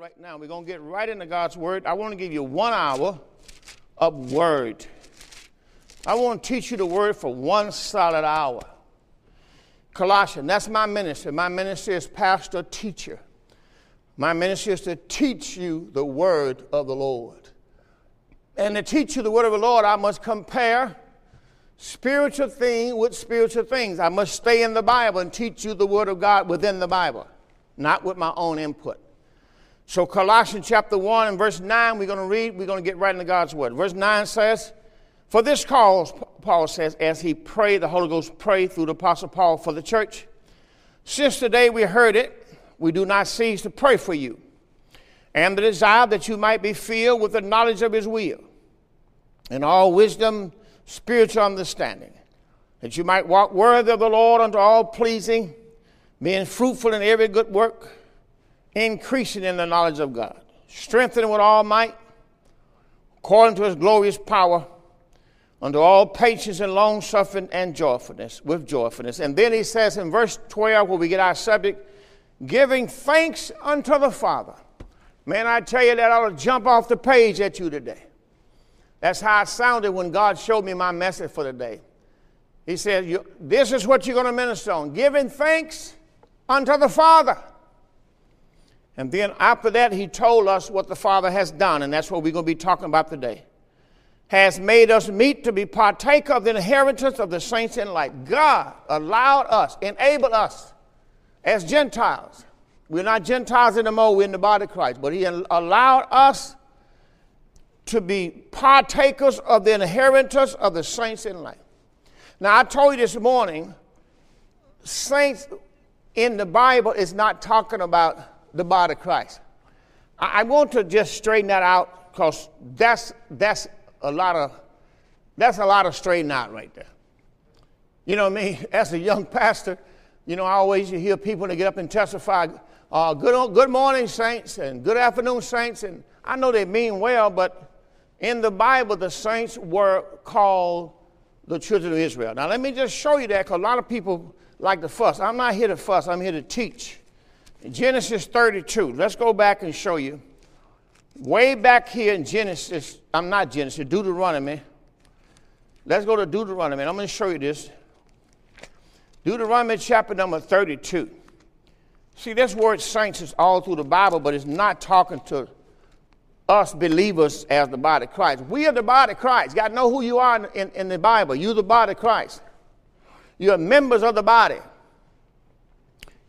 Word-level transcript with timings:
right 0.00 0.18
now. 0.18 0.38
We're 0.38 0.46
going 0.46 0.64
to 0.64 0.72
get 0.72 0.80
right 0.80 1.06
into 1.06 1.26
God's 1.26 1.58
Word. 1.58 1.84
I 1.84 1.92
want 1.92 2.12
to 2.12 2.16
give 2.16 2.32
you 2.32 2.42
one 2.42 2.72
hour 2.72 3.20
of 3.98 4.32
Word. 4.32 4.86
I 6.06 6.14
want 6.14 6.42
to 6.42 6.48
teach 6.48 6.70
you 6.70 6.78
the 6.78 6.86
Word 6.86 7.16
for 7.16 7.34
one 7.34 7.70
solid 7.70 8.24
hour. 8.24 8.62
Colossians, 9.92 10.48
that's 10.48 10.70
my 10.70 10.86
ministry. 10.86 11.32
My 11.32 11.48
ministry 11.48 11.96
is 11.96 12.06
pastor 12.06 12.62
teacher. 12.62 13.20
My 14.16 14.32
ministry 14.32 14.72
is 14.72 14.80
to 14.82 14.96
teach 14.96 15.58
you 15.58 15.90
the 15.92 16.04
Word 16.06 16.64
of 16.72 16.86
the 16.86 16.96
Lord. 16.96 17.50
And 18.56 18.76
to 18.76 18.82
teach 18.82 19.16
you 19.16 19.22
the 19.22 19.30
Word 19.30 19.44
of 19.44 19.52
the 19.52 19.58
Lord, 19.58 19.84
I 19.84 19.96
must 19.96 20.22
compare 20.22 20.96
spiritual 21.76 22.48
things 22.48 22.94
with 22.94 23.14
spiritual 23.14 23.64
things. 23.64 23.98
I 23.98 24.08
must 24.08 24.32
stay 24.32 24.62
in 24.62 24.72
the 24.72 24.82
Bible 24.82 25.20
and 25.20 25.30
teach 25.30 25.62
you 25.62 25.74
the 25.74 25.86
Word 25.86 26.08
of 26.08 26.20
God 26.20 26.48
within 26.48 26.80
the 26.80 26.88
Bible, 26.88 27.26
not 27.76 28.02
with 28.02 28.16
my 28.16 28.32
own 28.34 28.58
input. 28.58 28.98
So, 29.90 30.06
Colossians 30.06 30.68
chapter 30.68 30.96
1 30.96 31.26
and 31.26 31.36
verse 31.36 31.58
9, 31.58 31.98
we're 31.98 32.06
going 32.06 32.20
to 32.20 32.24
read, 32.24 32.56
we're 32.56 32.64
going 32.64 32.78
to 32.78 32.88
get 32.88 32.96
right 32.96 33.12
into 33.12 33.24
God's 33.24 33.56
Word. 33.56 33.74
Verse 33.74 33.92
9 33.92 34.24
says, 34.24 34.72
For 35.30 35.42
this 35.42 35.64
cause, 35.64 36.12
Paul 36.42 36.68
says, 36.68 36.94
as 37.00 37.20
he 37.20 37.34
prayed, 37.34 37.82
the 37.82 37.88
Holy 37.88 38.08
Ghost 38.08 38.38
prayed 38.38 38.70
through 38.70 38.86
the 38.86 38.92
Apostle 38.92 39.26
Paul 39.26 39.56
for 39.56 39.72
the 39.72 39.82
church. 39.82 40.28
Since 41.02 41.40
the 41.40 41.48
day 41.48 41.70
we 41.70 41.82
heard 41.82 42.14
it, 42.14 42.56
we 42.78 42.92
do 42.92 43.04
not 43.04 43.26
cease 43.26 43.62
to 43.62 43.70
pray 43.70 43.96
for 43.96 44.14
you, 44.14 44.40
and 45.34 45.58
the 45.58 45.62
desire 45.62 46.06
that 46.06 46.28
you 46.28 46.36
might 46.36 46.62
be 46.62 46.72
filled 46.72 47.20
with 47.20 47.32
the 47.32 47.40
knowledge 47.40 47.82
of 47.82 47.92
his 47.92 48.06
will, 48.06 48.38
and 49.50 49.64
all 49.64 49.92
wisdom, 49.92 50.52
spiritual 50.86 51.42
understanding, 51.42 52.12
that 52.80 52.96
you 52.96 53.02
might 53.02 53.26
walk 53.26 53.52
worthy 53.52 53.90
of 53.90 53.98
the 53.98 54.08
Lord 54.08 54.40
unto 54.40 54.56
all 54.56 54.84
pleasing, 54.84 55.52
being 56.22 56.46
fruitful 56.46 56.94
in 56.94 57.02
every 57.02 57.26
good 57.26 57.48
work 57.48 57.96
increasing 58.74 59.44
in 59.44 59.56
the 59.56 59.66
knowledge 59.66 59.98
of 59.98 60.12
God, 60.12 60.40
strengthening 60.68 61.30
with 61.30 61.40
all 61.40 61.64
might, 61.64 61.94
according 63.18 63.56
to 63.56 63.62
his 63.62 63.74
glorious 63.74 64.18
power, 64.18 64.66
unto 65.62 65.78
all 65.78 66.06
patience 66.06 66.60
and 66.60 66.74
long 66.74 67.00
suffering 67.00 67.48
and 67.52 67.74
joyfulness, 67.74 68.42
with 68.44 68.66
joyfulness. 68.66 69.20
And 69.20 69.36
then 69.36 69.52
he 69.52 69.62
says 69.62 69.96
in 69.96 70.10
verse 70.10 70.38
12, 70.48 70.88
where 70.88 70.98
we 70.98 71.08
get 71.08 71.20
our 71.20 71.34
subject, 71.34 71.86
giving 72.46 72.88
thanks 72.88 73.52
unto 73.60 73.98
the 73.98 74.10
Father. 74.10 74.54
Man, 75.26 75.46
I 75.46 75.60
tell 75.60 75.84
you, 75.84 75.94
that 75.96 76.28
to 76.28 76.34
jump 76.34 76.66
off 76.66 76.88
the 76.88 76.96
page 76.96 77.40
at 77.40 77.58
you 77.58 77.68
today. 77.68 78.04
That's 79.00 79.20
how 79.20 79.42
it 79.42 79.48
sounded 79.48 79.92
when 79.92 80.10
God 80.10 80.38
showed 80.38 80.64
me 80.64 80.74
my 80.74 80.92
message 80.92 81.30
for 81.30 81.44
the 81.44 81.52
day. 81.52 81.80
He 82.66 82.76
said, 82.76 83.24
This 83.38 83.72
is 83.72 83.86
what 83.86 84.06
you're 84.06 84.14
going 84.14 84.26
to 84.26 84.32
minister 84.32 84.72
on 84.72 84.92
giving 84.92 85.28
thanks 85.28 85.94
unto 86.48 86.76
the 86.76 86.88
Father. 86.88 87.38
And 88.96 89.10
then 89.10 89.32
after 89.38 89.70
that, 89.70 89.92
he 89.92 90.06
told 90.06 90.48
us 90.48 90.70
what 90.70 90.88
the 90.88 90.96
Father 90.96 91.30
has 91.30 91.50
done, 91.50 91.82
and 91.82 91.92
that's 91.92 92.10
what 92.10 92.22
we're 92.22 92.32
going 92.32 92.44
to 92.44 92.46
be 92.46 92.54
talking 92.54 92.86
about 92.86 93.08
today. 93.08 93.44
Has 94.28 94.60
made 94.60 94.90
us 94.90 95.08
meet 95.08 95.44
to 95.44 95.52
be 95.52 95.66
partaker 95.66 96.34
of 96.34 96.44
the 96.44 96.50
inheritance 96.50 97.18
of 97.18 97.30
the 97.30 97.40
saints 97.40 97.76
in 97.76 97.92
light. 97.92 98.24
God 98.26 98.74
allowed 98.88 99.46
us, 99.46 99.76
enabled 99.80 100.32
us 100.32 100.72
as 101.44 101.64
Gentiles. 101.64 102.44
We're 102.88 103.04
not 103.04 103.24
Gentiles 103.24 103.78
anymore, 103.78 104.14
we're 104.16 104.24
in 104.24 104.32
the 104.32 104.38
body 104.38 104.64
of 104.64 104.70
Christ, 104.70 105.00
but 105.00 105.12
he 105.12 105.24
allowed 105.24 106.06
us 106.10 106.56
to 107.86 108.00
be 108.00 108.30
partakers 108.50 109.38
of 109.40 109.64
the 109.64 109.74
inheritance 109.74 110.54
of 110.54 110.74
the 110.74 110.84
saints 110.84 111.26
in 111.26 111.42
light. 111.42 111.58
Now, 112.38 112.58
I 112.58 112.64
told 112.64 112.94
you 112.94 113.00
this 113.00 113.18
morning, 113.18 113.74
saints 114.84 115.48
in 116.14 116.36
the 116.36 116.46
Bible 116.46 116.92
is 116.92 117.12
not 117.12 117.42
talking 117.42 117.80
about 117.80 118.18
the 118.54 118.64
body 118.64 118.92
of 118.92 119.00
Christ. 119.00 119.40
I, 120.18 120.40
I 120.40 120.42
want 120.42 120.72
to 120.72 120.84
just 120.84 121.14
straighten 121.14 121.48
that 121.48 121.62
out 121.62 122.12
because 122.12 122.48
that's, 122.76 123.12
that's 123.30 123.68
a 124.02 124.10
lot 124.10 124.36
of 124.36 124.52
that's 125.40 125.56
a 125.56 125.64
lot 125.64 125.86
of 125.86 125.96
straighten 125.96 126.30
out 126.30 126.52
right 126.52 126.72
there. 126.74 126.86
You 128.04 128.16
know 128.16 128.28
what 128.28 128.38
I 128.38 128.44
mean? 128.44 128.66
As 128.72 128.92
a 128.92 128.98
young 128.98 129.24
pastor, 129.24 129.78
you 130.26 130.36
know, 130.36 130.44
I 130.44 130.52
always 130.52 130.90
hear 130.90 131.16
people 131.16 131.46
that 131.48 131.56
get 131.56 131.66
up 131.66 131.78
and 131.78 131.90
testify, 131.90 132.48
uh, 132.92 133.14
good, 133.14 133.54
good 133.54 133.70
morning, 133.70 134.06
saints, 134.06 134.58
and 134.58 134.84
good 134.84 134.98
afternoon, 134.98 135.40
saints. 135.40 135.82
And 135.82 136.04
I 136.24 136.36
know 136.36 136.52
they 136.52 136.66
mean 136.66 137.00
well, 137.00 137.30
but 137.30 137.70
in 138.20 138.42
the 138.42 138.50
Bible, 138.50 138.96
the 138.96 139.10
saints 139.10 139.56
were 139.56 140.04
called 140.24 140.92
the 141.46 141.58
children 141.58 141.92
of 141.92 141.98
Israel. 141.98 142.34
Now, 142.34 142.46
let 142.46 142.60
me 142.60 142.70
just 142.70 142.94
show 142.94 143.16
you 143.16 143.26
that 143.28 143.46
because 143.46 143.56
a 143.56 143.62
lot 143.62 143.78
of 143.78 143.88
people 143.88 144.34
like 144.58 144.82
to 144.82 144.88
fuss. 144.88 145.20
I'm 145.20 145.38
not 145.38 145.54
here 145.54 145.68
to 145.68 145.76
fuss, 145.76 146.06
I'm 146.06 146.20
here 146.20 146.32
to 146.32 146.42
teach. 146.42 147.00
Genesis 147.68 148.26
32. 148.26 148.92
Let's 148.92 149.16
go 149.16 149.32
back 149.32 149.62
and 149.62 149.74
show 149.74 149.96
you. 149.96 150.20
Way 151.16 151.54
back 151.54 151.88
here 151.88 152.14
in 152.14 152.24
Genesis, 152.24 152.98
I'm 153.12 153.28
not 153.28 153.50
Genesis, 153.50 153.86
Deuteronomy. 153.86 154.62
Let's 155.84 156.06
go 156.06 156.16
to 156.16 156.24
Deuteronomy. 156.24 156.82
I'm 156.84 156.94
going 156.94 157.06
to 157.06 157.12
show 157.12 157.28
you 157.28 157.38
this. 157.38 157.68
Deuteronomy 159.24 159.76
chapter 159.76 160.14
number 160.14 160.40
32. 160.40 161.10
See, 162.16 162.32
this 162.32 162.54
word 162.54 162.80
saints 162.80 163.20
is 163.20 163.34
all 163.38 163.60
through 163.60 163.76
the 163.76 163.84
Bible, 163.84 164.20
but 164.20 164.34
it's 164.34 164.46
not 164.46 164.80
talking 164.80 165.20
to 165.26 165.48
us 166.48 166.74
believers 166.74 167.44
as 167.44 167.68
the 167.68 167.76
body 167.76 168.06
of 168.06 168.12
Christ. 168.12 168.44
We 168.44 168.66
are 168.66 168.72
the 168.72 168.82
body 168.82 169.12
of 169.12 169.18
Christ. 169.18 169.50
You 169.50 169.56
got 169.56 169.68
to 169.68 169.74
know 169.74 169.90
who 169.90 170.02
you 170.02 170.18
are 170.18 170.36
in, 170.36 170.46
in, 170.54 170.70
in 170.70 170.88
the 170.88 170.98
Bible. 170.98 171.34
You're 171.34 171.54
the 171.54 171.62
body 171.62 171.92
of 171.92 171.98
Christ. 171.98 172.42
You're 173.38 173.58
members 173.58 174.02
of 174.02 174.14
the 174.14 174.22
body. 174.22 174.58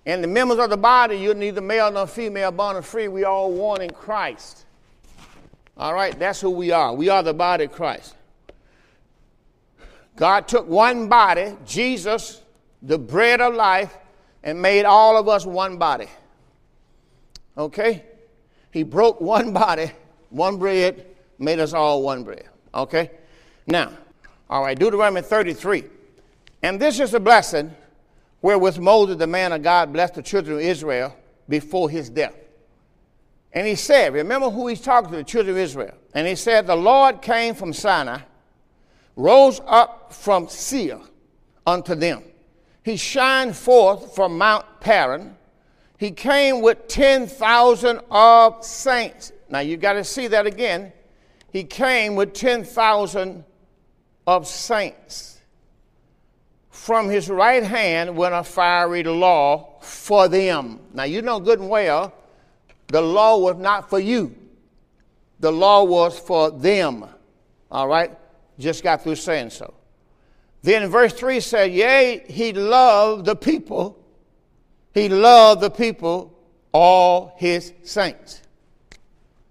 And 0.05 0.23
the 0.23 0.27
members 0.27 0.57
of 0.57 0.69
the 0.69 0.77
body, 0.77 1.17
you're 1.17 1.35
neither 1.35 1.61
male 1.61 1.91
nor 1.91 2.07
female, 2.07 2.51
born 2.51 2.75
or 2.75 2.81
free. 2.81 3.07
We 3.07 3.23
all 3.23 3.51
one 3.51 3.81
in 3.81 3.91
Christ. 3.91 4.65
All 5.77 5.93
right, 5.93 6.17
that's 6.17 6.41
who 6.41 6.49
we 6.49 6.71
are. 6.71 6.93
We 6.93 7.09
are 7.09 7.23
the 7.23 7.33
body 7.33 7.65
of 7.65 7.71
Christ. 7.71 8.15
God 10.15 10.47
took 10.47 10.67
one 10.67 11.07
body, 11.07 11.55
Jesus, 11.65 12.41
the 12.81 12.97
bread 12.97 13.41
of 13.41 13.53
life, 13.53 13.95
and 14.43 14.61
made 14.61 14.85
all 14.85 15.17
of 15.17 15.27
us 15.27 15.45
one 15.45 15.77
body. 15.77 16.07
Okay? 17.57 18.03
He 18.71 18.83
broke 18.83 19.21
one 19.21 19.53
body, 19.53 19.91
one 20.29 20.57
bread, 20.57 21.05
made 21.37 21.59
us 21.59 21.73
all 21.73 22.01
one 22.03 22.23
bread. 22.23 22.47
Okay? 22.73 23.11
Now, 23.67 23.91
all 24.49 24.63
right, 24.63 24.77
Deuteronomy 24.77 25.21
33. 25.21 25.85
And 26.63 26.79
this 26.79 26.99
is 26.99 27.13
a 27.13 27.19
blessing 27.19 27.73
wherewith 28.41 28.79
Moses, 28.79 29.17
the 29.17 29.27
man 29.27 29.51
of 29.51 29.63
God, 29.63 29.93
blessed 29.93 30.15
the 30.15 30.21
children 30.21 30.57
of 30.57 30.61
Israel 30.61 31.15
before 31.47 31.89
his 31.89 32.09
death. 32.09 32.35
And 33.53 33.67
he 33.67 33.75
said, 33.75 34.13
Remember 34.13 34.49
who 34.49 34.67
he's 34.67 34.81
talking 34.81 35.11
to, 35.11 35.17
the 35.17 35.23
children 35.23 35.55
of 35.55 35.61
Israel. 35.61 35.95
And 36.13 36.27
he 36.27 36.35
said, 36.35 36.67
The 36.67 36.75
Lord 36.75 37.21
came 37.21 37.53
from 37.53 37.73
Sinai, 37.73 38.21
rose 39.15 39.61
up 39.67 40.13
from 40.13 40.47
Seir 40.47 40.99
unto 41.67 41.95
them. 41.95 42.23
He 42.83 42.97
shined 42.97 43.55
forth 43.55 44.15
from 44.15 44.37
Mount 44.37 44.65
Paran. 44.79 45.37
He 45.97 46.11
came 46.11 46.61
with 46.61 46.87
10,000 46.87 48.01
of 48.09 48.65
saints. 48.65 49.31
Now 49.49 49.59
you've 49.59 49.81
got 49.81 49.93
to 49.93 50.03
see 50.03 50.27
that 50.27 50.47
again. 50.47 50.93
He 51.51 51.63
came 51.63 52.15
with 52.15 52.33
10,000 52.33 53.43
of 54.25 54.47
saints 54.47 55.40
from 56.71 57.09
his 57.09 57.29
right 57.29 57.63
hand 57.63 58.15
went 58.15 58.33
a 58.33 58.43
fiery 58.43 59.03
law 59.03 59.79
for 59.81 60.27
them. 60.27 60.79
Now, 60.93 61.03
you 61.03 61.21
know 61.21 61.39
good 61.39 61.59
and 61.59 61.69
well, 61.69 62.13
the 62.87 63.01
law 63.01 63.37
was 63.37 63.57
not 63.57 63.89
for 63.89 63.99
you, 63.99 64.35
the 65.39 65.51
law 65.51 65.83
was 65.83 66.17
for 66.17 66.49
them. 66.49 67.05
All 67.69 67.87
right? 67.87 68.17
Just 68.57 68.83
got 68.83 69.03
through 69.03 69.15
saying 69.15 69.51
so. 69.51 69.73
Then 70.61 70.89
verse 70.89 71.13
3 71.13 71.39
said, 71.39 71.71
Yea, 71.71 72.23
he 72.27 72.53
loved 72.53 73.25
the 73.25 73.35
people, 73.35 73.97
he 74.93 75.09
loved 75.09 75.61
the 75.61 75.69
people, 75.69 76.37
all 76.71 77.33
his 77.37 77.73
saints. 77.83 78.41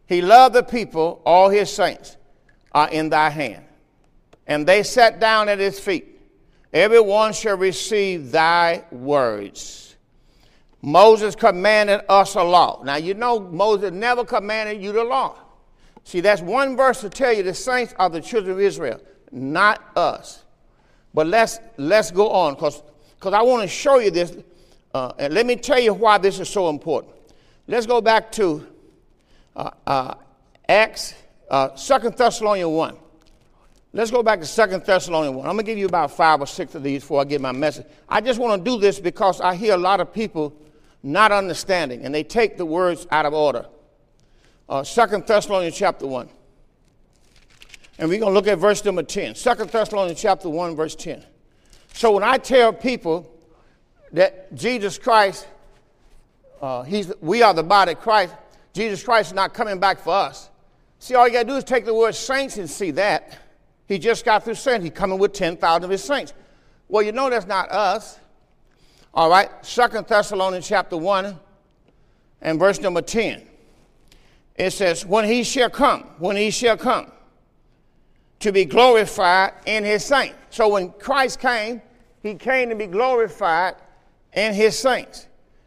He 0.06 0.22
loved 0.22 0.54
the 0.54 0.62
people, 0.62 1.22
all 1.24 1.50
his 1.50 1.72
saints 1.72 2.16
are 2.72 2.88
in 2.88 3.10
thy 3.10 3.30
hand. 3.30 3.64
And 4.46 4.66
they 4.66 4.82
sat 4.82 5.20
down 5.20 5.48
at 5.48 5.58
his 5.58 5.78
feet. 5.78 6.19
Everyone 6.72 7.32
shall 7.32 7.56
receive 7.56 8.30
thy 8.30 8.84
words. 8.90 9.96
Moses 10.82 11.34
commanded 11.34 12.02
us 12.08 12.36
a 12.36 12.42
law. 12.42 12.82
Now, 12.84 12.96
you 12.96 13.14
know, 13.14 13.40
Moses 13.40 13.90
never 13.92 14.24
commanded 14.24 14.82
you 14.82 14.92
the 14.92 15.04
law. 15.04 15.36
See, 16.04 16.20
that's 16.20 16.40
one 16.40 16.76
verse 16.76 17.00
to 17.02 17.10
tell 17.10 17.32
you 17.32 17.42
the 17.42 17.54
saints 17.54 17.94
are 17.98 18.08
the 18.08 18.20
children 18.20 18.52
of 18.52 18.60
Israel, 18.60 19.00
not 19.30 19.82
us. 19.96 20.44
But 21.12 21.26
let's, 21.26 21.58
let's 21.76 22.10
go 22.10 22.30
on 22.30 22.54
because 22.54 22.82
I 23.24 23.42
want 23.42 23.62
to 23.62 23.68
show 23.68 23.98
you 23.98 24.10
this. 24.10 24.36
Uh, 24.94 25.12
and 25.18 25.34
let 25.34 25.46
me 25.46 25.56
tell 25.56 25.78
you 25.78 25.92
why 25.92 26.18
this 26.18 26.40
is 26.40 26.48
so 26.48 26.68
important. 26.68 27.14
Let's 27.66 27.86
go 27.86 28.00
back 28.00 28.32
to 28.32 28.66
uh, 29.54 29.70
uh, 29.86 30.14
Acts, 30.68 31.14
uh, 31.50 31.68
2 31.68 32.10
Thessalonians 32.10 32.70
1. 32.70 32.96
Let's 33.92 34.12
go 34.12 34.22
back 34.22 34.38
to 34.38 34.46
Second 34.46 34.84
Thessalonians 34.84 35.36
1. 35.36 35.46
I'm 35.46 35.54
going 35.54 35.64
to 35.64 35.70
give 35.70 35.78
you 35.78 35.86
about 35.86 36.12
five 36.12 36.40
or 36.40 36.46
six 36.46 36.76
of 36.76 36.84
these 36.84 37.02
before 37.02 37.20
I 37.20 37.24
get 37.24 37.40
my 37.40 37.50
message. 37.50 37.86
I 38.08 38.20
just 38.20 38.38
want 38.38 38.64
to 38.64 38.70
do 38.70 38.78
this 38.78 39.00
because 39.00 39.40
I 39.40 39.56
hear 39.56 39.74
a 39.74 39.78
lot 39.78 39.98
of 40.00 40.12
people 40.12 40.54
not 41.02 41.32
understanding 41.32 42.04
and 42.04 42.14
they 42.14 42.22
take 42.22 42.56
the 42.56 42.64
words 42.64 43.08
out 43.10 43.26
of 43.26 43.34
order. 43.34 43.66
uh, 44.68 44.84
2 44.84 45.24
Thessalonians 45.26 45.76
chapter 45.76 46.06
1. 46.06 46.28
And 47.98 48.08
we're 48.08 48.20
going 48.20 48.30
to 48.30 48.34
look 48.34 48.46
at 48.46 48.58
verse 48.58 48.84
number 48.84 49.02
10. 49.02 49.34
2 49.34 49.54
Thessalonians 49.64 50.20
chapter 50.20 50.48
1, 50.48 50.76
verse 50.76 50.94
10. 50.94 51.24
So 51.92 52.12
when 52.12 52.22
I 52.22 52.38
tell 52.38 52.72
people 52.72 53.28
that 54.12 54.54
Jesus 54.54 54.98
Christ, 54.98 55.48
uh, 56.62 56.84
he's, 56.84 57.12
we 57.20 57.42
are 57.42 57.52
the 57.52 57.64
body 57.64 57.92
of 57.92 58.00
Christ, 58.00 58.34
Jesus 58.72 59.02
Christ 59.02 59.30
is 59.30 59.34
not 59.34 59.52
coming 59.52 59.80
back 59.80 59.98
for 59.98 60.14
us. 60.14 60.48
See, 61.00 61.16
all 61.16 61.26
you 61.26 61.32
got 61.34 61.42
to 61.42 61.48
do 61.48 61.56
is 61.56 61.64
take 61.64 61.84
the 61.84 61.94
word 61.94 62.14
saints 62.14 62.56
and 62.56 62.70
see 62.70 62.92
that. 62.92 63.49
He 63.90 63.98
just 63.98 64.24
got 64.24 64.44
through 64.44 64.54
saying 64.54 64.82
he's 64.82 64.92
coming 64.92 65.18
with 65.18 65.32
10,000 65.32 65.82
of 65.82 65.90
his 65.90 66.04
saints. 66.04 66.32
Well, 66.88 67.02
you 67.02 67.10
know 67.10 67.28
that's 67.28 67.48
not 67.48 67.72
us. 67.72 68.20
All 69.12 69.28
right, 69.28 69.50
Second 69.62 70.06
Thessalonians 70.06 70.68
chapter 70.68 70.96
1 70.96 71.36
and 72.40 72.56
verse 72.60 72.80
number 72.80 73.02
10. 73.02 73.42
It 74.54 74.70
says, 74.70 75.04
When 75.04 75.24
he 75.24 75.42
shall 75.42 75.70
come, 75.70 76.02
when 76.20 76.36
he 76.36 76.52
shall 76.52 76.76
come, 76.76 77.10
to 78.38 78.52
be 78.52 78.64
glorified 78.64 79.54
in 79.66 79.82
his 79.82 80.04
saints. 80.04 80.36
So 80.50 80.68
when 80.68 80.90
Christ 80.92 81.40
came, 81.40 81.82
he 82.22 82.34
came 82.34 82.68
to 82.68 82.76
be 82.76 82.86
glorified 82.86 83.74
in 84.34 84.54
his 84.54 84.78
saints 84.78 85.26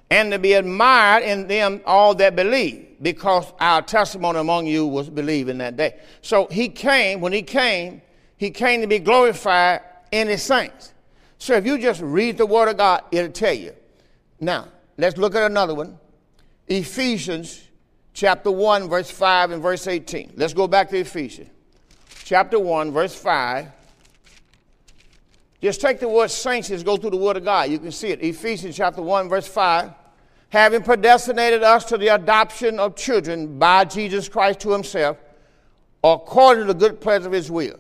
and 0.09 0.31
to 0.31 0.39
be 0.39 0.53
admired 0.53 1.23
in 1.23 1.49
them 1.49 1.81
all 1.85 2.15
that 2.15 2.37
believe 2.37 2.87
because 3.01 3.51
our 3.59 3.81
testimony 3.81 4.39
among 4.39 4.65
you 4.65 4.87
was 4.87 5.09
believed 5.09 5.49
in 5.49 5.57
that 5.57 5.75
day. 5.75 5.99
So 6.21 6.47
he 6.49 6.69
came, 6.69 7.19
when 7.19 7.33
he 7.33 7.41
came, 7.41 8.01
he 8.43 8.51
came 8.51 8.81
to 8.81 8.87
be 8.87 8.99
glorified 8.99 9.79
in 10.11 10.27
his 10.27 10.43
saints. 10.43 10.93
So 11.37 11.53
if 11.53 11.65
you 11.65 11.77
just 11.77 12.01
read 12.01 12.37
the 12.37 12.45
word 12.45 12.67
of 12.67 12.75
God, 12.75 13.03
it'll 13.09 13.31
tell 13.31 13.53
you. 13.53 13.73
Now, 14.41 14.67
let's 14.97 15.15
look 15.15 15.33
at 15.33 15.49
another 15.49 15.73
one. 15.73 15.97
Ephesians 16.67 17.65
chapter 18.13 18.51
1, 18.51 18.89
verse 18.89 19.09
5 19.09 19.51
and 19.51 19.63
verse 19.63 19.87
18. 19.87 20.33
Let's 20.35 20.53
go 20.53 20.67
back 20.67 20.89
to 20.89 20.97
Ephesians 20.97 21.49
chapter 22.25 22.59
1, 22.59 22.91
verse 22.91 23.15
5. 23.15 23.67
Just 25.61 25.79
take 25.79 26.01
the 26.01 26.09
word 26.09 26.29
saints 26.29 26.69
and 26.69 26.83
go 26.83 26.97
through 26.97 27.11
the 27.11 27.15
word 27.15 27.37
of 27.37 27.45
God. 27.45 27.69
You 27.69 27.79
can 27.79 27.93
see 27.93 28.09
it. 28.09 28.21
Ephesians 28.21 28.75
chapter 28.75 29.01
1, 29.01 29.29
verse 29.29 29.47
5. 29.47 29.89
Having 30.49 30.83
predestinated 30.83 31.63
us 31.63 31.85
to 31.85 31.97
the 31.97 32.09
adoption 32.09 32.77
of 32.77 32.97
children 32.97 33.57
by 33.57 33.85
Jesus 33.85 34.27
Christ 34.27 34.59
to 34.59 34.71
himself, 34.71 35.15
according 36.03 36.67
to 36.67 36.73
the 36.73 36.77
good 36.77 36.99
pleasure 36.99 37.27
of 37.27 37.31
his 37.31 37.49
will. 37.49 37.79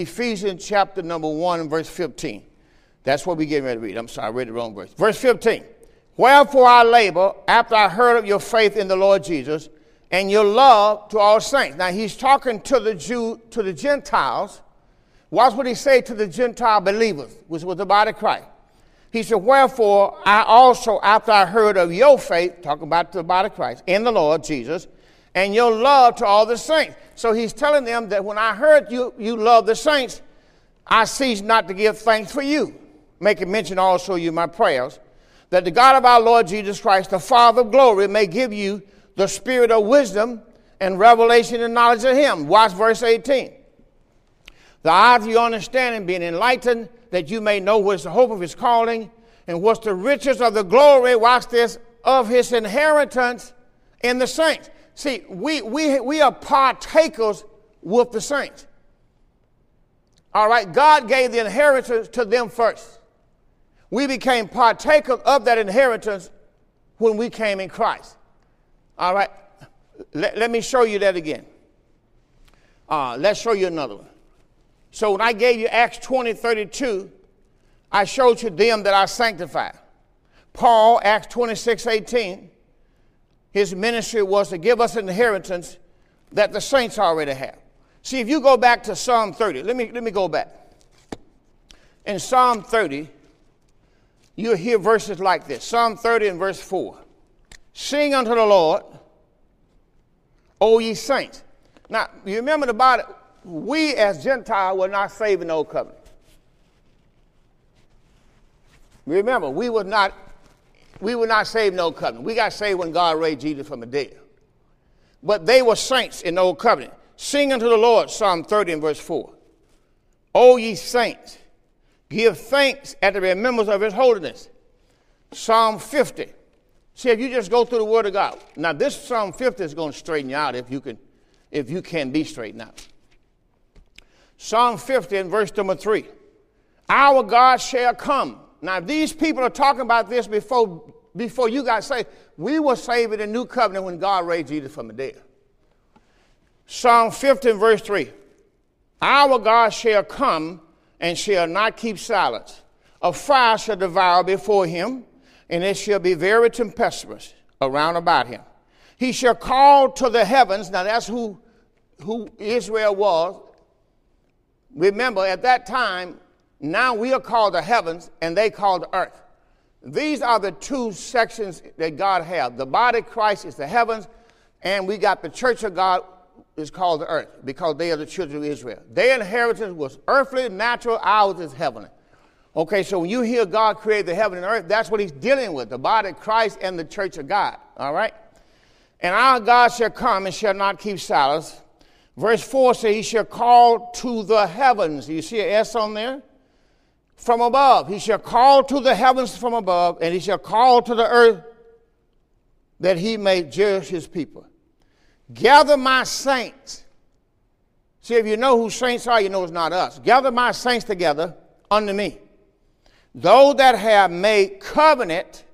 Ephesians 0.00 0.66
chapter 0.66 1.02
number 1.02 1.28
1, 1.28 1.68
verse 1.68 1.88
15. 1.88 2.42
That's 3.04 3.26
what 3.26 3.36
we're 3.36 3.46
getting 3.46 3.64
ready 3.64 3.80
to 3.80 3.86
read. 3.86 3.96
I'm 3.96 4.08
sorry, 4.08 4.28
I 4.28 4.30
read 4.30 4.48
the 4.48 4.52
wrong 4.52 4.74
verse. 4.74 4.92
Verse 4.94 5.18
15. 5.18 5.64
Wherefore 6.16 6.66
I 6.66 6.82
labor 6.82 7.34
after 7.46 7.74
I 7.74 7.88
heard 7.88 8.16
of 8.16 8.26
your 8.26 8.40
faith 8.40 8.76
in 8.76 8.88
the 8.88 8.96
Lord 8.96 9.24
Jesus 9.24 9.68
and 10.10 10.30
your 10.30 10.44
love 10.44 11.08
to 11.10 11.18
all 11.18 11.40
saints. 11.40 11.76
Now 11.76 11.90
he's 11.90 12.16
talking 12.16 12.60
to 12.62 12.80
the 12.80 12.94
Jew, 12.94 13.40
to 13.50 13.62
the 13.62 13.72
Gentiles. 13.72 14.62
Watch 15.30 15.54
what 15.54 15.66
he 15.66 15.74
say 15.74 16.00
to 16.02 16.14
the 16.14 16.26
Gentile 16.26 16.80
believers, 16.80 17.34
which 17.48 17.64
was 17.64 17.76
the 17.76 17.86
body 17.86 18.10
of 18.10 18.16
Christ. 18.16 18.46
He 19.10 19.22
said, 19.22 19.36
Wherefore 19.36 20.18
I 20.24 20.42
also, 20.42 21.00
after 21.00 21.32
I 21.32 21.46
heard 21.46 21.76
of 21.76 21.92
your 21.92 22.18
faith, 22.18 22.62
talking 22.62 22.84
about 22.84 23.12
the 23.12 23.22
body 23.22 23.46
of 23.46 23.54
Christ, 23.54 23.82
in 23.86 24.02
the 24.04 24.12
Lord 24.12 24.42
Jesus, 24.44 24.86
and 25.34 25.54
your 25.54 25.72
love 25.72 26.16
to 26.16 26.26
all 26.26 26.46
the 26.46 26.56
saints. 26.56 26.96
So 27.14 27.32
he's 27.32 27.52
telling 27.52 27.84
them 27.84 28.08
that 28.10 28.24
when 28.24 28.38
I 28.38 28.54
heard 28.54 28.90
you, 28.90 29.14
you 29.18 29.36
love 29.36 29.66
the 29.66 29.74
saints, 29.74 30.22
I 30.86 31.04
cease 31.04 31.40
not 31.40 31.68
to 31.68 31.74
give 31.74 31.98
thanks 31.98 32.32
for 32.32 32.42
you. 32.42 32.74
Making 33.20 33.50
mention 33.50 33.78
also 33.78 34.16
you 34.16 34.32
my 34.32 34.46
prayers, 34.46 34.98
that 35.50 35.64
the 35.64 35.70
God 35.70 35.96
of 35.96 36.04
our 36.04 36.20
Lord 36.20 36.46
Jesus 36.46 36.80
Christ, 36.80 37.10
the 37.10 37.18
Father 37.18 37.62
of 37.62 37.70
glory, 37.70 38.08
may 38.08 38.26
give 38.26 38.52
you 38.52 38.82
the 39.16 39.26
spirit 39.26 39.70
of 39.70 39.84
wisdom 39.84 40.42
and 40.80 40.98
revelation 40.98 41.62
and 41.62 41.72
knowledge 41.72 42.04
of 42.04 42.16
him. 42.16 42.48
Watch 42.48 42.72
verse 42.72 43.02
18. 43.02 43.52
The 44.82 44.90
eyes 44.90 45.22
of 45.22 45.28
your 45.28 45.44
understanding 45.44 46.04
being 46.04 46.22
enlightened, 46.22 46.88
that 47.10 47.30
you 47.30 47.40
may 47.40 47.60
know 47.60 47.78
what's 47.78 48.02
the 48.02 48.10
hope 48.10 48.30
of 48.30 48.40
his 48.40 48.54
calling 48.54 49.10
and 49.46 49.62
what's 49.62 49.84
the 49.84 49.94
riches 49.94 50.40
of 50.40 50.52
the 50.52 50.62
glory, 50.62 51.16
watch 51.16 51.48
this, 51.48 51.78
of 52.02 52.28
his 52.28 52.52
inheritance 52.52 53.52
in 54.02 54.18
the 54.18 54.26
saints. 54.26 54.68
See, 54.94 55.24
we, 55.28 55.62
we, 55.62 56.00
we 56.00 56.20
are 56.20 56.32
partakers 56.32 57.44
with 57.82 58.12
the 58.12 58.20
saints. 58.20 58.66
All 60.32 60.48
right, 60.48 60.70
God 60.72 61.08
gave 61.08 61.32
the 61.32 61.40
inheritance 61.40 62.08
to 62.08 62.24
them 62.24 62.48
first. 62.48 63.00
We 63.90 64.06
became 64.06 64.48
partakers 64.48 65.20
of 65.24 65.44
that 65.44 65.58
inheritance 65.58 66.30
when 66.98 67.16
we 67.16 67.30
came 67.30 67.60
in 67.60 67.68
Christ. 67.68 68.16
All 68.98 69.14
right, 69.14 69.30
let, 70.12 70.36
let 70.36 70.50
me 70.50 70.60
show 70.60 70.82
you 70.82 70.98
that 71.00 71.16
again. 71.16 71.44
Uh, 72.88 73.16
let's 73.18 73.40
show 73.40 73.52
you 73.52 73.66
another 73.66 73.96
one. 73.96 74.08
So 74.90 75.12
when 75.12 75.20
I 75.20 75.32
gave 75.32 75.58
you 75.58 75.66
Acts 75.66 75.98
20, 75.98 76.34
32, 76.34 77.10
I 77.90 78.04
showed 78.04 78.42
you 78.42 78.50
them 78.50 78.84
that 78.84 78.94
I 78.94 79.06
sanctified. 79.06 79.78
Paul, 80.52 81.00
Acts 81.02 81.28
26, 81.28 81.86
18, 81.86 82.50
his 83.54 83.72
ministry 83.72 84.20
was 84.20 84.48
to 84.48 84.58
give 84.58 84.80
us 84.80 84.96
an 84.96 85.08
inheritance 85.08 85.78
that 86.32 86.52
the 86.52 86.60
saints 86.60 86.98
already 86.98 87.32
have. 87.32 87.56
See, 88.02 88.18
if 88.18 88.28
you 88.28 88.40
go 88.40 88.56
back 88.56 88.82
to 88.82 88.96
Psalm 88.96 89.32
30, 89.32 89.62
let 89.62 89.76
me, 89.76 89.92
let 89.92 90.02
me 90.02 90.10
go 90.10 90.26
back. 90.26 90.48
In 92.04 92.18
Psalm 92.18 92.64
30, 92.64 93.08
you'll 94.34 94.56
hear 94.56 94.76
verses 94.76 95.20
like 95.20 95.46
this 95.46 95.62
Psalm 95.62 95.96
30 95.96 96.26
and 96.26 96.38
verse 96.38 96.60
4. 96.60 96.98
Sing 97.72 98.12
unto 98.12 98.34
the 98.34 98.44
Lord, 98.44 98.82
O 100.60 100.80
ye 100.80 100.94
saints. 100.94 101.44
Now, 101.88 102.08
you 102.24 102.36
remember 102.36 102.66
the 102.66 102.74
Bible, 102.74 103.04
we 103.44 103.94
as 103.94 104.24
Gentiles 104.24 104.80
were 104.80 104.88
not 104.88 105.12
saved 105.12 105.42
in 105.42 105.48
the 105.48 105.54
old 105.54 105.68
covenant. 105.68 106.00
Remember, 109.06 109.48
we 109.48 109.70
were 109.70 109.84
not 109.84 110.12
we 111.00 111.14
were 111.14 111.26
not 111.26 111.46
saved 111.46 111.72
in 111.72 111.76
the 111.76 111.82
old 111.82 111.96
covenant. 111.96 112.24
We 112.24 112.34
got 112.34 112.52
saved 112.52 112.78
when 112.78 112.92
God 112.92 113.18
raised 113.18 113.40
Jesus 113.40 113.66
from 113.66 113.80
the 113.80 113.86
dead. 113.86 114.16
But 115.22 115.46
they 115.46 115.62
were 115.62 115.76
saints 115.76 116.22
in 116.22 116.34
the 116.36 116.42
old 116.42 116.58
covenant. 116.58 116.92
Sing 117.16 117.52
unto 117.52 117.68
the 117.68 117.76
Lord, 117.76 118.10
Psalm 118.10 118.44
30 118.44 118.72
and 118.72 118.82
verse 118.82 119.00
4. 119.00 119.32
O 120.34 120.56
ye 120.56 120.74
saints, 120.74 121.38
give 122.10 122.38
thanks 122.38 122.96
at 123.02 123.14
the 123.14 123.20
remembrance 123.20 123.70
of 123.70 123.80
his 123.80 123.92
holiness. 123.92 124.48
Psalm 125.32 125.78
50. 125.78 126.32
See, 126.94 127.10
if 127.10 127.18
you 127.18 127.28
just 127.28 127.50
go 127.50 127.64
through 127.64 127.78
the 127.78 127.84
word 127.84 128.06
of 128.06 128.12
God. 128.12 128.38
Now, 128.56 128.72
this 128.72 128.94
Psalm 128.96 129.32
50 129.32 129.64
is 129.64 129.74
going 129.74 129.92
to 129.92 129.98
straighten 129.98 130.30
you 130.30 130.36
out 130.36 130.54
if 130.54 130.70
you 130.70 130.80
can, 130.80 130.98
if 131.50 131.70
you 131.70 131.82
can 131.82 132.10
be 132.10 132.24
straightened 132.24 132.62
out. 132.62 132.86
Psalm 134.36 134.76
50 134.76 135.16
and 135.16 135.30
verse 135.30 135.56
number 135.56 135.74
3. 135.74 136.04
Our 136.88 137.22
God 137.22 137.56
shall 137.56 137.94
come. 137.94 138.40
Now, 138.64 138.80
these 138.80 139.12
people 139.12 139.42
are 139.42 139.50
talking 139.50 139.82
about 139.82 140.08
this 140.08 140.26
before, 140.26 140.82
before 141.14 141.48
you 141.48 141.62
got 141.62 141.84
saved. 141.84 142.08
We 142.36 142.58
were 142.58 142.76
saved 142.76 143.12
in 143.12 143.18
the 143.18 143.26
new 143.26 143.44
covenant 143.44 143.84
when 143.84 143.98
God 143.98 144.26
raised 144.26 144.48
Jesus 144.48 144.72
from 144.72 144.88
the 144.88 144.94
dead. 144.94 145.20
Psalm 146.66 147.10
15, 147.10 147.58
verse 147.58 147.82
3. 147.82 148.10
Our 149.02 149.38
God 149.38 149.68
shall 149.68 150.02
come 150.02 150.62
and 150.98 151.16
shall 151.16 151.46
not 151.46 151.76
keep 151.76 151.98
silence. 151.98 152.62
A 153.02 153.12
fire 153.12 153.58
shall 153.58 153.76
devour 153.76 154.24
before 154.24 154.66
him, 154.66 155.04
and 155.50 155.62
it 155.62 155.76
shall 155.76 155.98
be 155.98 156.14
very 156.14 156.48
tempestuous 156.48 157.34
around 157.60 157.96
about 157.96 158.28
him. 158.28 158.40
He 158.96 159.12
shall 159.12 159.34
call 159.34 159.92
to 159.92 160.08
the 160.08 160.24
heavens. 160.24 160.70
Now, 160.70 160.84
that's 160.84 161.06
who, 161.06 161.38
who 162.02 162.30
Israel 162.38 162.94
was 162.96 163.44
Remember, 164.74 165.24
at 165.24 165.42
that 165.42 165.66
time, 165.66 166.18
now 166.70 166.94
we 166.94 167.12
are 167.12 167.20
called 167.20 167.54
the 167.54 167.62
heavens 167.62 168.10
and 168.20 168.36
they 168.36 168.50
called 168.50 168.82
the 168.82 168.96
earth. 168.96 169.20
These 169.82 170.22
are 170.22 170.38
the 170.38 170.52
two 170.52 170.92
sections 170.92 171.62
that 171.76 171.96
God 171.96 172.22
has. 172.22 172.52
The 172.54 172.66
body 172.66 173.00
of 173.00 173.06
Christ 173.06 173.44
is 173.44 173.54
the 173.54 173.66
heavens, 173.66 174.08
and 174.62 174.86
we 174.86 174.96
got 174.96 175.20
the 175.20 175.28
church 175.28 175.62
of 175.62 175.74
God 175.74 176.04
is 176.56 176.70
called 176.70 177.02
the 177.02 177.06
earth 177.06 177.28
because 177.44 177.76
they 177.76 177.90
are 177.90 177.96
the 177.96 178.06
children 178.06 178.38
of 178.38 178.44
Israel. 178.44 178.82
Their 178.90 179.16
inheritance 179.16 179.74
was 179.74 179.98
earthly, 180.08 180.48
natural, 180.48 180.98
ours 181.02 181.40
is 181.40 181.52
heavenly. 181.52 181.90
Okay, 182.56 182.82
so 182.84 183.00
when 183.00 183.10
you 183.10 183.22
hear 183.22 183.44
God 183.44 183.76
create 183.76 184.06
the 184.06 184.14
heaven 184.14 184.38
and 184.38 184.46
earth, 184.46 184.68
that's 184.68 184.90
what 184.90 185.00
he's 185.00 185.12
dealing 185.12 185.52
with 185.52 185.70
the 185.70 185.78
body 185.78 186.10
of 186.10 186.20
Christ 186.20 186.58
and 186.62 186.78
the 186.78 186.84
church 186.84 187.18
of 187.18 187.26
God. 187.26 187.58
All 187.76 187.92
right? 187.92 188.14
And 189.00 189.14
our 189.14 189.40
God 189.40 189.68
shall 189.68 189.90
come 189.90 190.26
and 190.26 190.34
shall 190.34 190.54
not 190.54 190.78
keep 190.78 191.00
silence. 191.00 191.60
Verse 192.16 192.42
4 192.42 192.74
says, 192.74 192.94
He 192.94 193.02
shall 193.02 193.24
call 193.24 193.90
to 193.96 194.22
the 194.22 194.46
heavens. 194.46 195.08
You 195.08 195.20
see 195.20 195.40
an 195.40 195.48
S 195.48 195.74
on 195.74 195.94
there? 195.94 196.22
From 197.16 197.40
above. 197.40 197.88
He 197.88 197.98
shall 197.98 198.18
call 198.18 198.64
to 198.64 198.80
the 198.80 198.94
heavens 198.94 199.36
from 199.36 199.54
above, 199.54 199.98
and 200.00 200.12
He 200.12 200.20
shall 200.20 200.38
call 200.38 200.82
to 200.82 200.94
the 200.94 201.06
earth 201.06 201.42
that 202.80 202.98
He 202.98 203.16
may 203.16 203.42
judge 203.42 203.86
His 203.86 204.06
people. 204.06 204.46
Gather 205.32 205.76
my 205.76 206.04
saints. 206.04 206.84
See, 208.02 208.14
if 208.14 208.26
you 208.26 208.36
know 208.36 208.60
who 208.60 208.68
saints 208.68 209.06
are, 209.06 209.20
you 209.20 209.30
know 209.30 209.42
it's 209.44 209.52
not 209.52 209.72
us. 209.72 209.98
Gather 209.98 210.30
my 210.30 210.52
saints 210.52 210.84
together 210.84 211.34
unto 211.70 211.92
me. 211.92 212.18
Those 213.14 213.54
that 213.56 213.78
have 213.78 214.10
made 214.10 214.60
covenant 214.60 215.44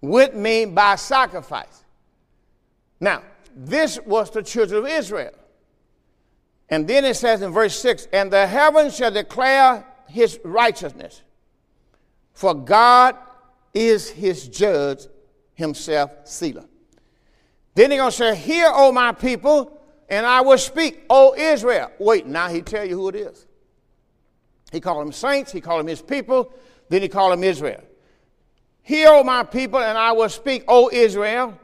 with 0.00 0.34
me 0.34 0.66
by 0.66 0.96
sacrifice. 0.96 1.84
Now, 3.00 3.22
this 3.56 3.98
was 4.00 4.30
the 4.30 4.42
children 4.42 4.84
of 4.84 4.90
Israel. 4.90 5.34
And 6.68 6.86
then 6.86 7.04
it 7.04 7.14
says 7.14 7.42
in 7.42 7.52
verse 7.52 7.78
6 7.80 8.08
And 8.12 8.32
the 8.32 8.46
heavens 8.46 8.96
shall 8.96 9.10
declare 9.10 9.84
his 10.14 10.38
righteousness, 10.44 11.22
for 12.32 12.54
God 12.54 13.16
is 13.74 14.08
his 14.08 14.46
judge 14.46 15.08
himself, 15.54 16.12
Selah. 16.22 16.66
Then 17.74 17.90
he's 17.90 17.98
going 17.98 18.12
to 18.12 18.16
say, 18.16 18.36
Hear, 18.36 18.70
O 18.72 18.92
my 18.92 19.10
people, 19.10 19.76
and 20.08 20.24
I 20.24 20.40
will 20.40 20.56
speak, 20.56 21.02
O 21.10 21.34
Israel. 21.36 21.90
Wait, 21.98 22.26
now 22.26 22.48
he 22.48 22.62
tell 22.62 22.84
you 22.84 22.94
who 22.94 23.08
it 23.08 23.16
is. 23.16 23.44
He 24.70 24.78
called 24.78 25.04
them 25.04 25.12
saints, 25.12 25.50
he 25.50 25.60
called 25.60 25.80
them 25.80 25.88
his 25.88 26.00
people, 26.00 26.54
then 26.88 27.02
he 27.02 27.08
called 27.08 27.32
them 27.32 27.42
Israel. 27.42 27.82
Hear, 28.82 29.08
O 29.08 29.24
my 29.24 29.42
people, 29.42 29.80
and 29.80 29.98
I 29.98 30.12
will 30.12 30.28
speak, 30.28 30.62
O 30.68 30.90
Israel, 30.92 31.58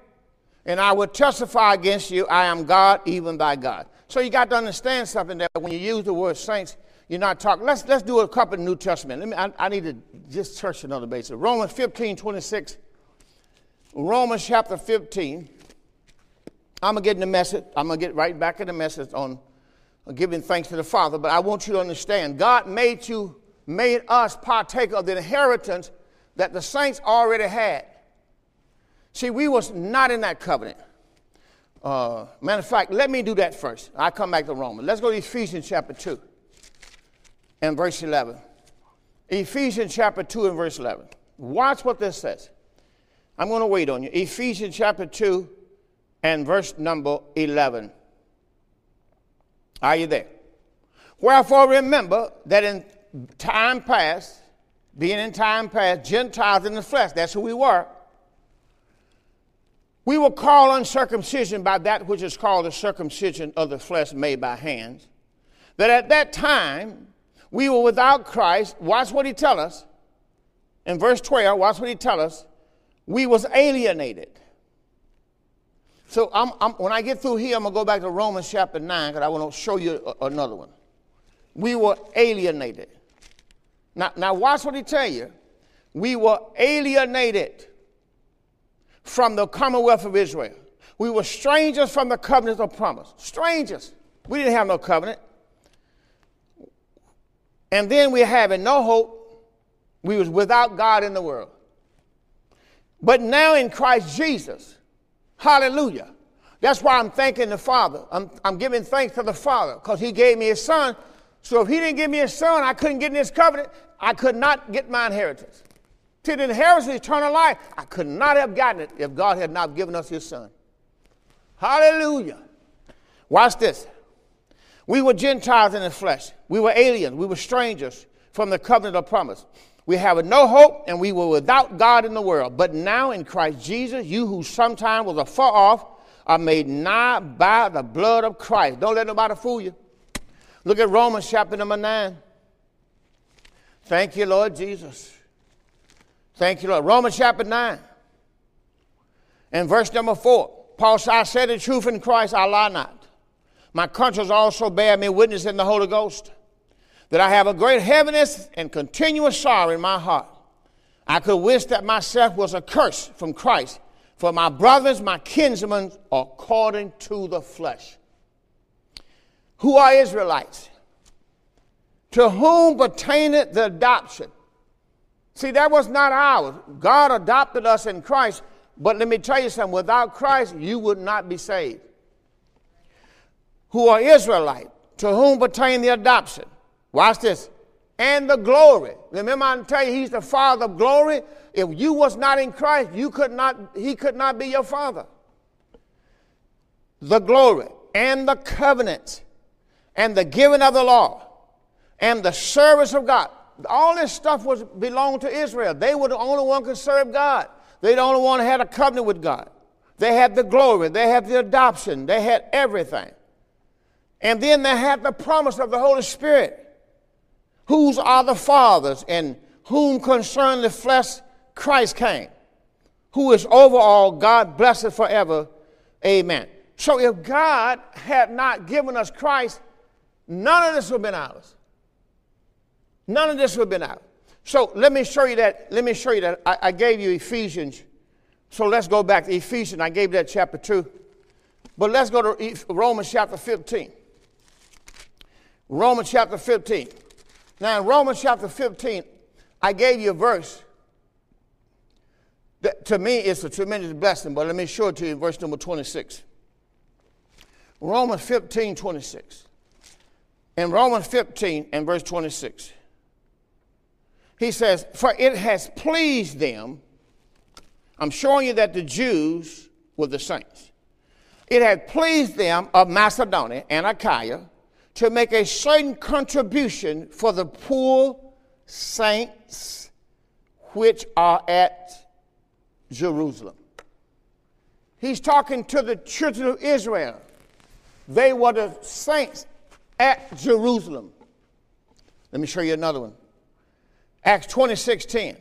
and 0.67 0.81
I 0.81 0.91
will 0.91 1.07
testify 1.07 1.75
against 1.75 2.11
you, 2.11 2.27
I 2.27 2.47
am 2.47 2.65
God, 2.65 3.01
even 3.07 3.39
thy 3.39 3.55
God. 3.55 3.87
So 4.09 4.19
you 4.19 4.29
got 4.29 4.51
to 4.51 4.57
understand 4.57 5.09
something 5.09 5.39
that 5.39 5.51
when 5.55 5.73
you 5.73 5.79
use 5.79 6.03
the 6.03 6.13
word 6.13 6.37
saints, 6.37 6.77
you're 7.11 7.19
not 7.19 7.41
talking. 7.41 7.67
Let's, 7.67 7.85
let's 7.89 8.05
do 8.05 8.21
a 8.21 8.29
couple 8.29 8.55
of 8.55 8.61
New 8.61 8.77
Testament. 8.77 9.19
Let 9.19 9.29
me, 9.29 9.35
I, 9.37 9.67
I 9.67 9.69
need 9.69 9.83
to 9.83 9.97
just 10.31 10.59
touch 10.59 10.85
another 10.85 11.09
basis. 11.09 11.33
Romans 11.33 11.73
15, 11.73 12.15
26. 12.15 12.77
Romans 13.95 14.47
chapter 14.47 14.77
15. 14.77 15.49
I'm 16.81 16.95
going 16.95 17.03
to 17.03 17.09
get 17.09 17.17
in 17.17 17.21
the 17.21 17.27
message. 17.27 17.65
I'm 17.77 17.89
going 17.89 17.99
to 17.99 18.07
get 18.07 18.15
right 18.15 18.39
back 18.39 18.61
in 18.61 18.69
the 18.69 18.73
message 18.73 19.09
on 19.13 19.41
giving 20.15 20.41
thanks 20.41 20.69
to 20.69 20.77
the 20.77 20.85
Father. 20.85 21.19
But 21.19 21.33
I 21.33 21.41
want 21.41 21.67
you 21.67 21.73
to 21.73 21.81
understand 21.81 22.39
God 22.39 22.69
made 22.69 23.09
you, 23.09 23.35
made 23.67 24.03
us 24.07 24.37
partake 24.37 24.93
of 24.93 25.05
the 25.05 25.17
inheritance 25.17 25.91
that 26.37 26.53
the 26.53 26.63
saints 26.63 27.01
already 27.05 27.49
had. 27.49 27.87
See, 29.15 29.31
we 29.31 29.49
was 29.49 29.73
not 29.73 30.13
in 30.13 30.21
that 30.21 30.39
covenant. 30.39 30.79
Uh, 31.83 32.27
matter 32.41 32.61
of 32.61 32.67
fact, 32.69 32.93
let 32.93 33.11
me 33.11 33.23
do 33.23 33.35
that 33.35 33.57
first. 33.57 33.91
I 33.97 34.13
come 34.13 34.31
back 34.31 34.47
to 34.47 34.55
Romans. 34.55 34.87
Let's 34.87 35.01
go 35.01 35.11
to 35.11 35.17
Ephesians 35.17 35.69
chapter 35.69 35.93
2 35.93 36.21
and 37.63 37.77
verse 37.77 38.03
11. 38.03 38.37
Ephesians 39.29 39.95
chapter 39.95 40.23
2 40.23 40.49
and 40.49 40.57
verse 40.57 40.79
11. 40.79 41.07
Watch 41.39 41.85
what 41.85 41.99
this 41.99 42.17
says. 42.17 42.51
I'm 43.39 43.49
going 43.49 43.61
to 43.61 43.67
wait 43.67 43.89
on 43.89 44.03
you. 44.03 44.11
Ephesians 44.13 44.77
chapter 44.77 45.07
2 45.07 45.49
and 46.23 46.45
verse 46.45 46.77
number 46.77 47.19
11. 47.37 47.91
Are 49.83 49.97
you 49.97 50.07
there? 50.07 50.27
Wherefore 51.21 51.69
remember 51.69 52.33
that 52.47 52.65
in 52.65 52.85
time 53.39 53.83
past, 53.83 54.41
being 54.99 55.19
in 55.19 55.33
time 55.33 55.69
past, 55.69 56.09
Gentiles 56.09 56.67
in 56.67 56.75
the 56.75 56.83
flesh, 56.83 57.13
that's 57.13 57.33
who 57.33 57.41
we 57.41 57.53
were. 57.53 57.87
We 60.05 60.19
were 60.19 60.31
called 60.31 60.77
uncircumcision 60.79 61.63
by 61.63 61.79
that 61.79 62.07
which 62.07 62.23
is 62.23 62.37
called 62.37 62.67
the 62.67 62.73
circumcision 62.73 63.53
of 63.57 63.71
the 63.71 63.79
flesh 63.79 64.13
made 64.13 64.41
by 64.41 64.57
hands. 64.57 65.07
That 65.77 65.91
at 65.91 66.09
that 66.09 66.33
time 66.33 67.07
we 67.51 67.69
were 67.69 67.83
without 67.83 68.25
Christ. 68.25 68.77
Watch 68.81 69.13
what 69.13 69.27
he 69.27 69.33
tell 69.33 69.59
us. 69.59 69.85
In 70.87 70.99
verse 70.99 71.21
12, 71.21 71.59
watch 71.59 71.79
what 71.79 71.89
he 71.89 71.95
tell 71.95 72.21
us. 72.21 72.45
We 73.07 73.27
was 73.27 73.47
alienated. 73.53 74.29
So 76.09 76.31
I'm, 76.33 76.53
I'm, 76.61 76.73
when 76.73 76.93
I 76.93 77.03
get 77.03 77.21
through 77.23 77.37
here, 77.37 77.57
I'm 77.57 77.63
going 77.63 77.73
to 77.73 77.81
go 77.81 77.85
back 77.85 78.01
to 78.01 78.11
Romans 78.11 78.51
chapter 78.51 78.81
9 78.81 79.13
because 79.13 79.25
I 79.25 79.29
want 79.29 79.53
to 79.53 79.59
show 79.59 79.77
you 79.77 80.01
a, 80.05 80.27
another 80.27 80.55
one. 80.55 80.71
We 81.55 81.75
were 81.75 81.97
alienated. 82.17 82.89
Now, 83.95 84.13
now 84.17 84.35
watch 84.35 84.65
what 84.65 84.75
he 84.75 84.83
tell 84.83 85.07
you. 85.07 85.33
We 85.93 86.17
were 86.17 86.39
alienated 86.57 87.67
from 89.03 89.37
the 89.37 89.47
commonwealth 89.47 90.05
of 90.05 90.17
Israel. 90.17 90.55
We 90.99 91.11
were 91.11 91.25
strangers 91.25 91.93
from 91.93 92.09
the 92.09 92.19
covenant 92.19 92.61
of 92.61 92.77
promise. 92.77 93.13
Strangers. 93.17 93.93
We 94.29 94.39
didn't 94.39 94.55
have 94.55 94.67
no 94.67 94.79
covenant. 94.79 95.19
And 97.73 97.91
then 97.91 98.11
we 98.11 98.21
having 98.21 98.63
no 98.63 98.83
hope. 98.83 99.17
We 100.03 100.17
was 100.17 100.29
without 100.29 100.77
God 100.77 101.05
in 101.05 101.15
the 101.15 101.23
world. 101.23 101.51
But 103.03 103.21
now 103.21 103.55
in 103.55 103.71
Christ 103.71 104.17
Jesus, 104.17 104.77
hallelujah. 105.37 106.13
That's 106.61 106.83
why 106.83 106.99
I'm 106.99 107.11
thanking 107.11 107.49
the 107.49 107.59
Father. 107.59 108.05
I'm, 108.11 108.31
I'm 108.45 108.59
giving 108.59 108.83
thanks 108.83 109.15
to 109.15 109.23
the 109.23 109.33
Father 109.33 109.75
because 109.75 110.01
He 110.01 110.13
gave 110.13 110.39
me 110.39 110.47
His 110.47 110.63
Son. 110.63 110.95
So 111.43 111.63
if 111.63 111.69
He 111.69 111.77
didn't 111.77 111.97
give 111.97 112.11
me 112.11 112.19
His 112.19 112.35
Son, 112.35 112.63
I 112.63 112.75
couldn't 112.75 112.99
get 112.99 113.13
in 113.13 113.17
His 113.17 113.31
covenant. 113.31 113.71
I 113.99 114.15
could 114.15 114.37
not 114.37 114.73
get 114.73 114.91
my 114.91 115.07
inheritance. 115.07 115.63
To 116.25 116.37
the 116.37 116.45
inheritance 116.45 116.89
of 116.89 116.95
eternal 116.95 117.33
life, 117.33 117.57
I 117.79 117.85
could 117.85 118.07
not 118.07 118.37
have 118.37 118.55
gotten 118.55 118.83
it 118.83 118.91
if 118.99 119.15
God 119.15 119.39
had 119.39 119.51
not 119.51 119.75
given 119.75 119.95
us 119.95 120.09
His 120.09 120.27
Son. 120.27 120.51
Hallelujah. 121.57 122.39
Watch 123.31 123.57
this. 123.57 123.87
We 124.87 125.01
were 125.01 125.15
Gentiles 125.15 125.73
in 125.73 125.83
the 125.83 125.91
flesh. 125.91 126.33
We 126.51 126.59
were 126.59 126.73
aliens. 126.75 127.15
We 127.15 127.27
were 127.27 127.37
strangers 127.37 128.07
from 128.33 128.51
the 128.51 128.59
covenant 128.59 128.97
of 128.97 129.07
promise. 129.07 129.47
We 129.87 129.97
have 129.97 130.23
no 130.27 130.49
hope 130.49 130.85
and 130.89 130.99
we 130.99 131.13
were 131.13 131.29
without 131.29 131.79
God 131.79 132.05
in 132.05 132.13
the 132.13 132.21
world. 132.21 132.57
But 132.57 132.75
now 132.75 133.13
in 133.13 133.25
Christ 133.25 133.65
Jesus, 133.65 134.05
you 134.05 134.27
who 134.27 134.43
sometime 134.43 135.05
was 135.05 135.17
afar 135.17 135.53
off 135.53 135.87
are 136.27 136.39
made 136.39 136.67
nigh 136.67 137.21
by 137.21 137.69
the 137.69 137.85
blood 137.85 138.25
of 138.25 138.37
Christ. 138.37 138.81
Don't 138.81 138.97
let 138.97 139.07
nobody 139.07 139.37
fool 139.37 139.61
you. 139.61 139.75
Look 140.65 140.81
at 140.81 140.91
Romans 140.91 141.31
chapter 141.31 141.57
number 141.57 141.77
9. 141.77 142.19
Thank 143.85 144.17
you, 144.17 144.27
Lord 144.27 144.57
Jesus. 144.57 145.17
Thank 146.35 146.65
you, 146.65 146.69
Lord. 146.69 146.85
Romans 146.85 147.17
chapter 147.17 147.45
9 147.45 147.79
and 149.53 149.69
verse 149.69 149.93
number 149.93 150.17
4. 150.17 150.51
Paul 150.77 150.99
said, 150.99 151.13
I 151.13 151.23
said 151.23 151.49
the 151.49 151.59
truth 151.59 151.87
in 151.87 152.01
Christ, 152.01 152.35
I 152.35 152.47
lie 152.47 152.71
not. 152.71 153.07
My 153.73 153.87
conscience 153.87 154.31
also 154.31 154.69
bear 154.69 154.97
me 154.97 155.09
witness 155.09 155.45
in 155.47 155.57
the 155.57 155.65
Holy 155.65 155.87
Ghost 155.87 156.33
that 157.11 157.21
I 157.21 157.29
have 157.31 157.47
a 157.47 157.55
great 157.55 157.83
heaviness 157.83 158.49
and 158.55 158.73
continuous 158.73 159.37
sorrow 159.37 159.71
in 159.71 159.81
my 159.81 159.99
heart. 159.99 160.27
I 161.07 161.21
could 161.21 161.37
wish 161.39 161.67
that 161.67 161.85
myself 161.85 162.37
was 162.37 162.55
accursed 162.55 163.15
from 163.17 163.33
Christ 163.33 163.81
for 164.17 164.33
my 164.33 164.49
brothers, 164.49 165.01
my 165.01 165.19
kinsmen, 165.19 165.91
according 166.13 166.93
to 167.01 167.27
the 167.27 167.41
flesh. 167.41 167.97
Who 169.59 169.77
are 169.77 169.95
Israelites? 169.95 170.69
To 172.13 172.31
whom 172.31 172.79
pertaineth 172.79 173.53
the 173.53 173.67
adoption? 173.67 174.31
See, 175.35 175.51
that 175.53 175.71
was 175.71 175.89
not 175.89 176.13
ours. 176.13 176.55
God 176.79 177.13
adopted 177.13 177.67
us 177.67 177.87
in 177.87 178.03
Christ, 178.03 178.43
but 178.77 178.99
let 178.99 179.09
me 179.09 179.19
tell 179.19 179.41
you 179.41 179.49
something 179.49 179.73
without 179.73 180.15
Christ, 180.15 180.57
you 180.57 180.79
would 180.79 180.99
not 180.99 181.29
be 181.29 181.37
saved. 181.37 181.81
Who 183.71 183.89
are 183.89 184.01
Israelite? 184.01 184.69
To 184.99 185.09
whom 185.09 185.39
pertain 185.39 185.81
the 185.81 185.89
adoption? 185.89 186.45
Watch 186.93 187.21
this. 187.21 187.51
And 187.99 188.29
the 188.29 188.37
glory. 188.37 188.95
Remember, 189.11 189.45
I 189.45 189.63
tell 189.63 189.85
you, 189.85 189.93
He's 189.93 190.11
the 190.11 190.21
Father 190.21 190.65
of 190.65 190.77
glory. 190.77 191.23
If 191.53 191.69
you 191.79 191.93
was 191.93 192.17
not 192.17 192.39
in 192.39 192.53
Christ, 192.53 192.93
you 192.95 193.11
could 193.11 193.33
not, 193.33 193.57
he 193.77 193.97
could 193.97 194.17
not 194.17 194.39
be 194.39 194.47
your 194.47 194.63
father. 194.63 195.07
The 197.03 197.19
glory 197.19 197.69
and 197.95 198.29
the 198.29 198.37
covenant 198.37 199.23
and 199.97 200.17
the 200.17 200.25
giving 200.25 200.63
of 200.63 200.75
the 200.75 200.85
law 200.85 201.27
and 201.99 202.23
the 202.23 202.33
service 202.33 202.95
of 202.95 203.07
God. 203.07 203.31
All 203.69 203.95
this 203.95 204.13
stuff 204.13 204.45
was 204.45 204.63
belonged 204.63 205.23
to 205.23 205.29
Israel. 205.29 205.75
They 205.75 205.95
were 205.95 206.09
the 206.09 206.17
only 206.17 206.45
one 206.45 206.65
could 206.65 206.79
serve 206.79 207.13
God. 207.13 207.49
They 207.81 207.95
the 207.95 208.01
only 208.01 208.23
one 208.23 208.41
had 208.41 208.61
a 208.61 208.67
covenant 208.67 209.07
with 209.07 209.23
God. 209.23 209.51
They 209.99 210.15
had 210.15 210.35
the 210.35 210.45
glory, 210.45 210.89
they 210.89 211.09
had 211.09 211.27
the 211.27 211.41
adoption, 211.41 212.07
they 212.07 212.23
had 212.23 212.47
everything. 212.53 213.11
And 214.23 214.41
then 214.41 214.63
they 214.63 214.77
had 214.77 215.03
the 215.03 215.13
promise 215.13 215.59
of 215.59 215.71
the 215.71 215.79
Holy 215.79 216.03
Spirit. 216.03 216.70
Whose 217.71 217.99
are 217.99 218.25
the 218.25 218.35
fathers 218.35 219.05
and 219.07 219.37
whom 219.67 220.01
concern 220.01 220.61
the 220.61 220.71
flesh 220.71 221.21
Christ 221.55 221.95
came, 221.95 222.27
who 223.13 223.31
is 223.31 223.47
over 223.49 223.77
all, 223.77 224.11
God 224.11 224.57
blessed 224.57 224.91
forever. 224.91 225.47
Amen. 226.05 226.49
So 226.75 226.99
if 226.99 227.23
God 227.23 227.79
had 227.93 228.33
not 228.33 228.67
given 228.67 228.97
us 228.97 229.09
Christ, 229.09 229.61
none 230.27 230.69
of 230.71 230.75
this 230.75 230.91
would 230.91 230.97
have 230.97 231.03
been 231.03 231.15
ours. 231.15 231.55
None 233.07 233.31
of 233.31 233.39
this 233.39 233.57
would 233.57 233.71
have 233.73 233.81
been 233.81 233.89
ours. 233.89 234.03
So 234.43 234.73
let 234.75 234.93
me 234.93 235.05
show 235.05 235.27
you 235.27 235.37
that. 235.37 235.69
Let 235.71 235.85
me 235.85 235.95
show 235.95 236.11
you 236.11 236.23
that. 236.23 236.43
I, 236.45 236.59
I 236.61 236.73
gave 236.73 236.99
you 236.99 237.13
Ephesians. 237.13 237.85
So 238.51 238.67
let's 238.67 238.89
go 238.89 239.05
back 239.05 239.27
to 239.27 239.33
Ephesians. 239.33 239.81
I 239.81 239.91
gave 239.91 240.11
that 240.11 240.27
chapter 240.27 240.59
2. 240.59 240.91
But 241.79 241.93
let's 241.93 242.11
go 242.11 242.35
to 242.35 242.65
Romans 242.69 243.13
chapter 243.13 243.37
15. 243.37 243.93
Romans 245.69 246.11
chapter 246.11 246.37
15. 246.37 246.89
Now, 247.61 247.81
in 247.81 247.87
Romans 247.87 248.21
chapter 248.21 248.49
15, 248.49 249.03
I 249.61 249.75
gave 249.75 250.01
you 250.01 250.11
a 250.11 250.15
verse 250.15 250.63
that, 252.63 252.87
to 252.87 252.99
me, 252.99 253.19
it's 253.19 253.45
a 253.45 253.51
tremendous 253.51 253.93
blessing, 253.93 254.33
but 254.33 254.47
let 254.47 254.57
me 254.57 254.65
show 254.65 254.89
it 254.89 254.97
to 254.97 255.07
you 255.07 255.13
in 255.13 255.21
verse 255.21 255.39
number 255.41 255.59
26. 255.59 256.23
Romans 257.81 258.23
15, 258.23 258.75
26. 258.75 259.45
In 260.57 260.71
Romans 260.71 261.07
15 261.07 261.69
and 261.73 261.87
verse 261.87 262.03
26, 262.03 262.73
he 264.39 264.51
says, 264.51 264.87
For 264.95 265.15
it 265.19 265.37
has 265.37 265.71
pleased 265.77 266.39
them. 266.39 266.81
I'm 267.99 268.11
showing 268.11 268.47
you 268.47 268.55
that 268.55 268.73
the 268.73 268.83
Jews 268.83 269.69
were 269.97 270.07
the 270.07 270.19
saints. 270.19 270.73
it 271.47 271.61
had 271.61 271.89
pleased 271.89 272.37
them 272.37 272.69
of 272.73 272.89
Macedonia 272.89 273.65
and 273.69 273.85
Achaia 273.85 274.49
to 274.95 275.11
make 275.11 275.33
a 275.33 275.45
certain 275.45 275.95
contribution 275.95 277.09
for 277.09 277.33
the 277.33 277.47
poor 277.47 278.19
saints 278.67 279.91
which 280.73 281.05
are 281.17 281.43
at 281.49 281.91
Jerusalem. 282.91 283.57
He's 284.99 285.21
talking 285.21 285.65
to 285.65 285.83
the 285.83 285.97
children 285.97 286.49
of 286.49 286.63
Israel. 286.63 287.21
They 288.07 288.33
were 288.33 288.53
the 288.53 288.77
saints 288.83 289.47
at 289.99 290.37
Jerusalem. 290.37 291.13
Let 292.33 292.41
me 292.41 292.47
show 292.47 292.61
you 292.61 292.75
another 292.75 293.01
one. 293.01 293.15
Acts 294.25 294.47
26 294.49 295.07
10. 295.07 295.37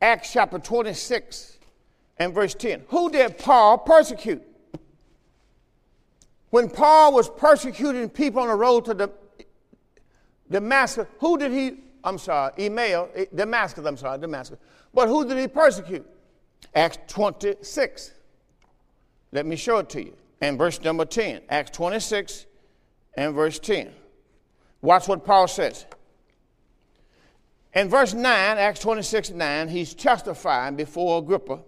Acts 0.00 0.32
chapter 0.32 0.58
26 0.58 1.58
and 2.18 2.34
verse 2.34 2.54
10. 2.54 2.84
Who 2.88 3.10
did 3.10 3.38
Paul 3.38 3.78
persecute? 3.78 4.42
When 6.50 6.70
Paul 6.70 7.12
was 7.12 7.28
persecuting 7.28 8.08
people 8.08 8.40
on 8.40 8.48
the 8.48 8.54
road 8.54 8.86
to 8.86 9.10
Damascus, 10.50 11.06
who 11.18 11.36
did 11.38 11.52
he, 11.52 11.80
I'm 12.02 12.18
sorry, 12.18 12.52
email, 12.58 13.10
eh, 13.14 13.26
Damascus, 13.34 13.84
I'm 13.84 13.96
sorry, 13.96 14.18
Damascus. 14.18 14.58
But 14.94 15.08
who 15.08 15.26
did 15.26 15.36
he 15.38 15.46
persecute? 15.46 16.06
Acts 16.74 16.98
26. 17.08 18.12
Let 19.32 19.44
me 19.44 19.56
show 19.56 19.78
it 19.78 19.90
to 19.90 20.04
you. 20.04 20.16
And 20.40 20.56
verse 20.56 20.80
number 20.80 21.04
10, 21.04 21.42
Acts 21.50 21.70
26 21.72 22.46
and 23.14 23.34
verse 23.34 23.58
10. 23.58 23.92
Watch 24.80 25.08
what 25.08 25.24
Paul 25.24 25.48
says. 25.48 25.84
In 27.74 27.88
verse 27.88 28.14
9, 28.14 28.24
Acts 28.24 28.80
26 28.80 29.30
9, 29.30 29.68
he's 29.68 29.92
testifying 29.92 30.76
before 30.76 31.18
Agrippa. 31.18 31.60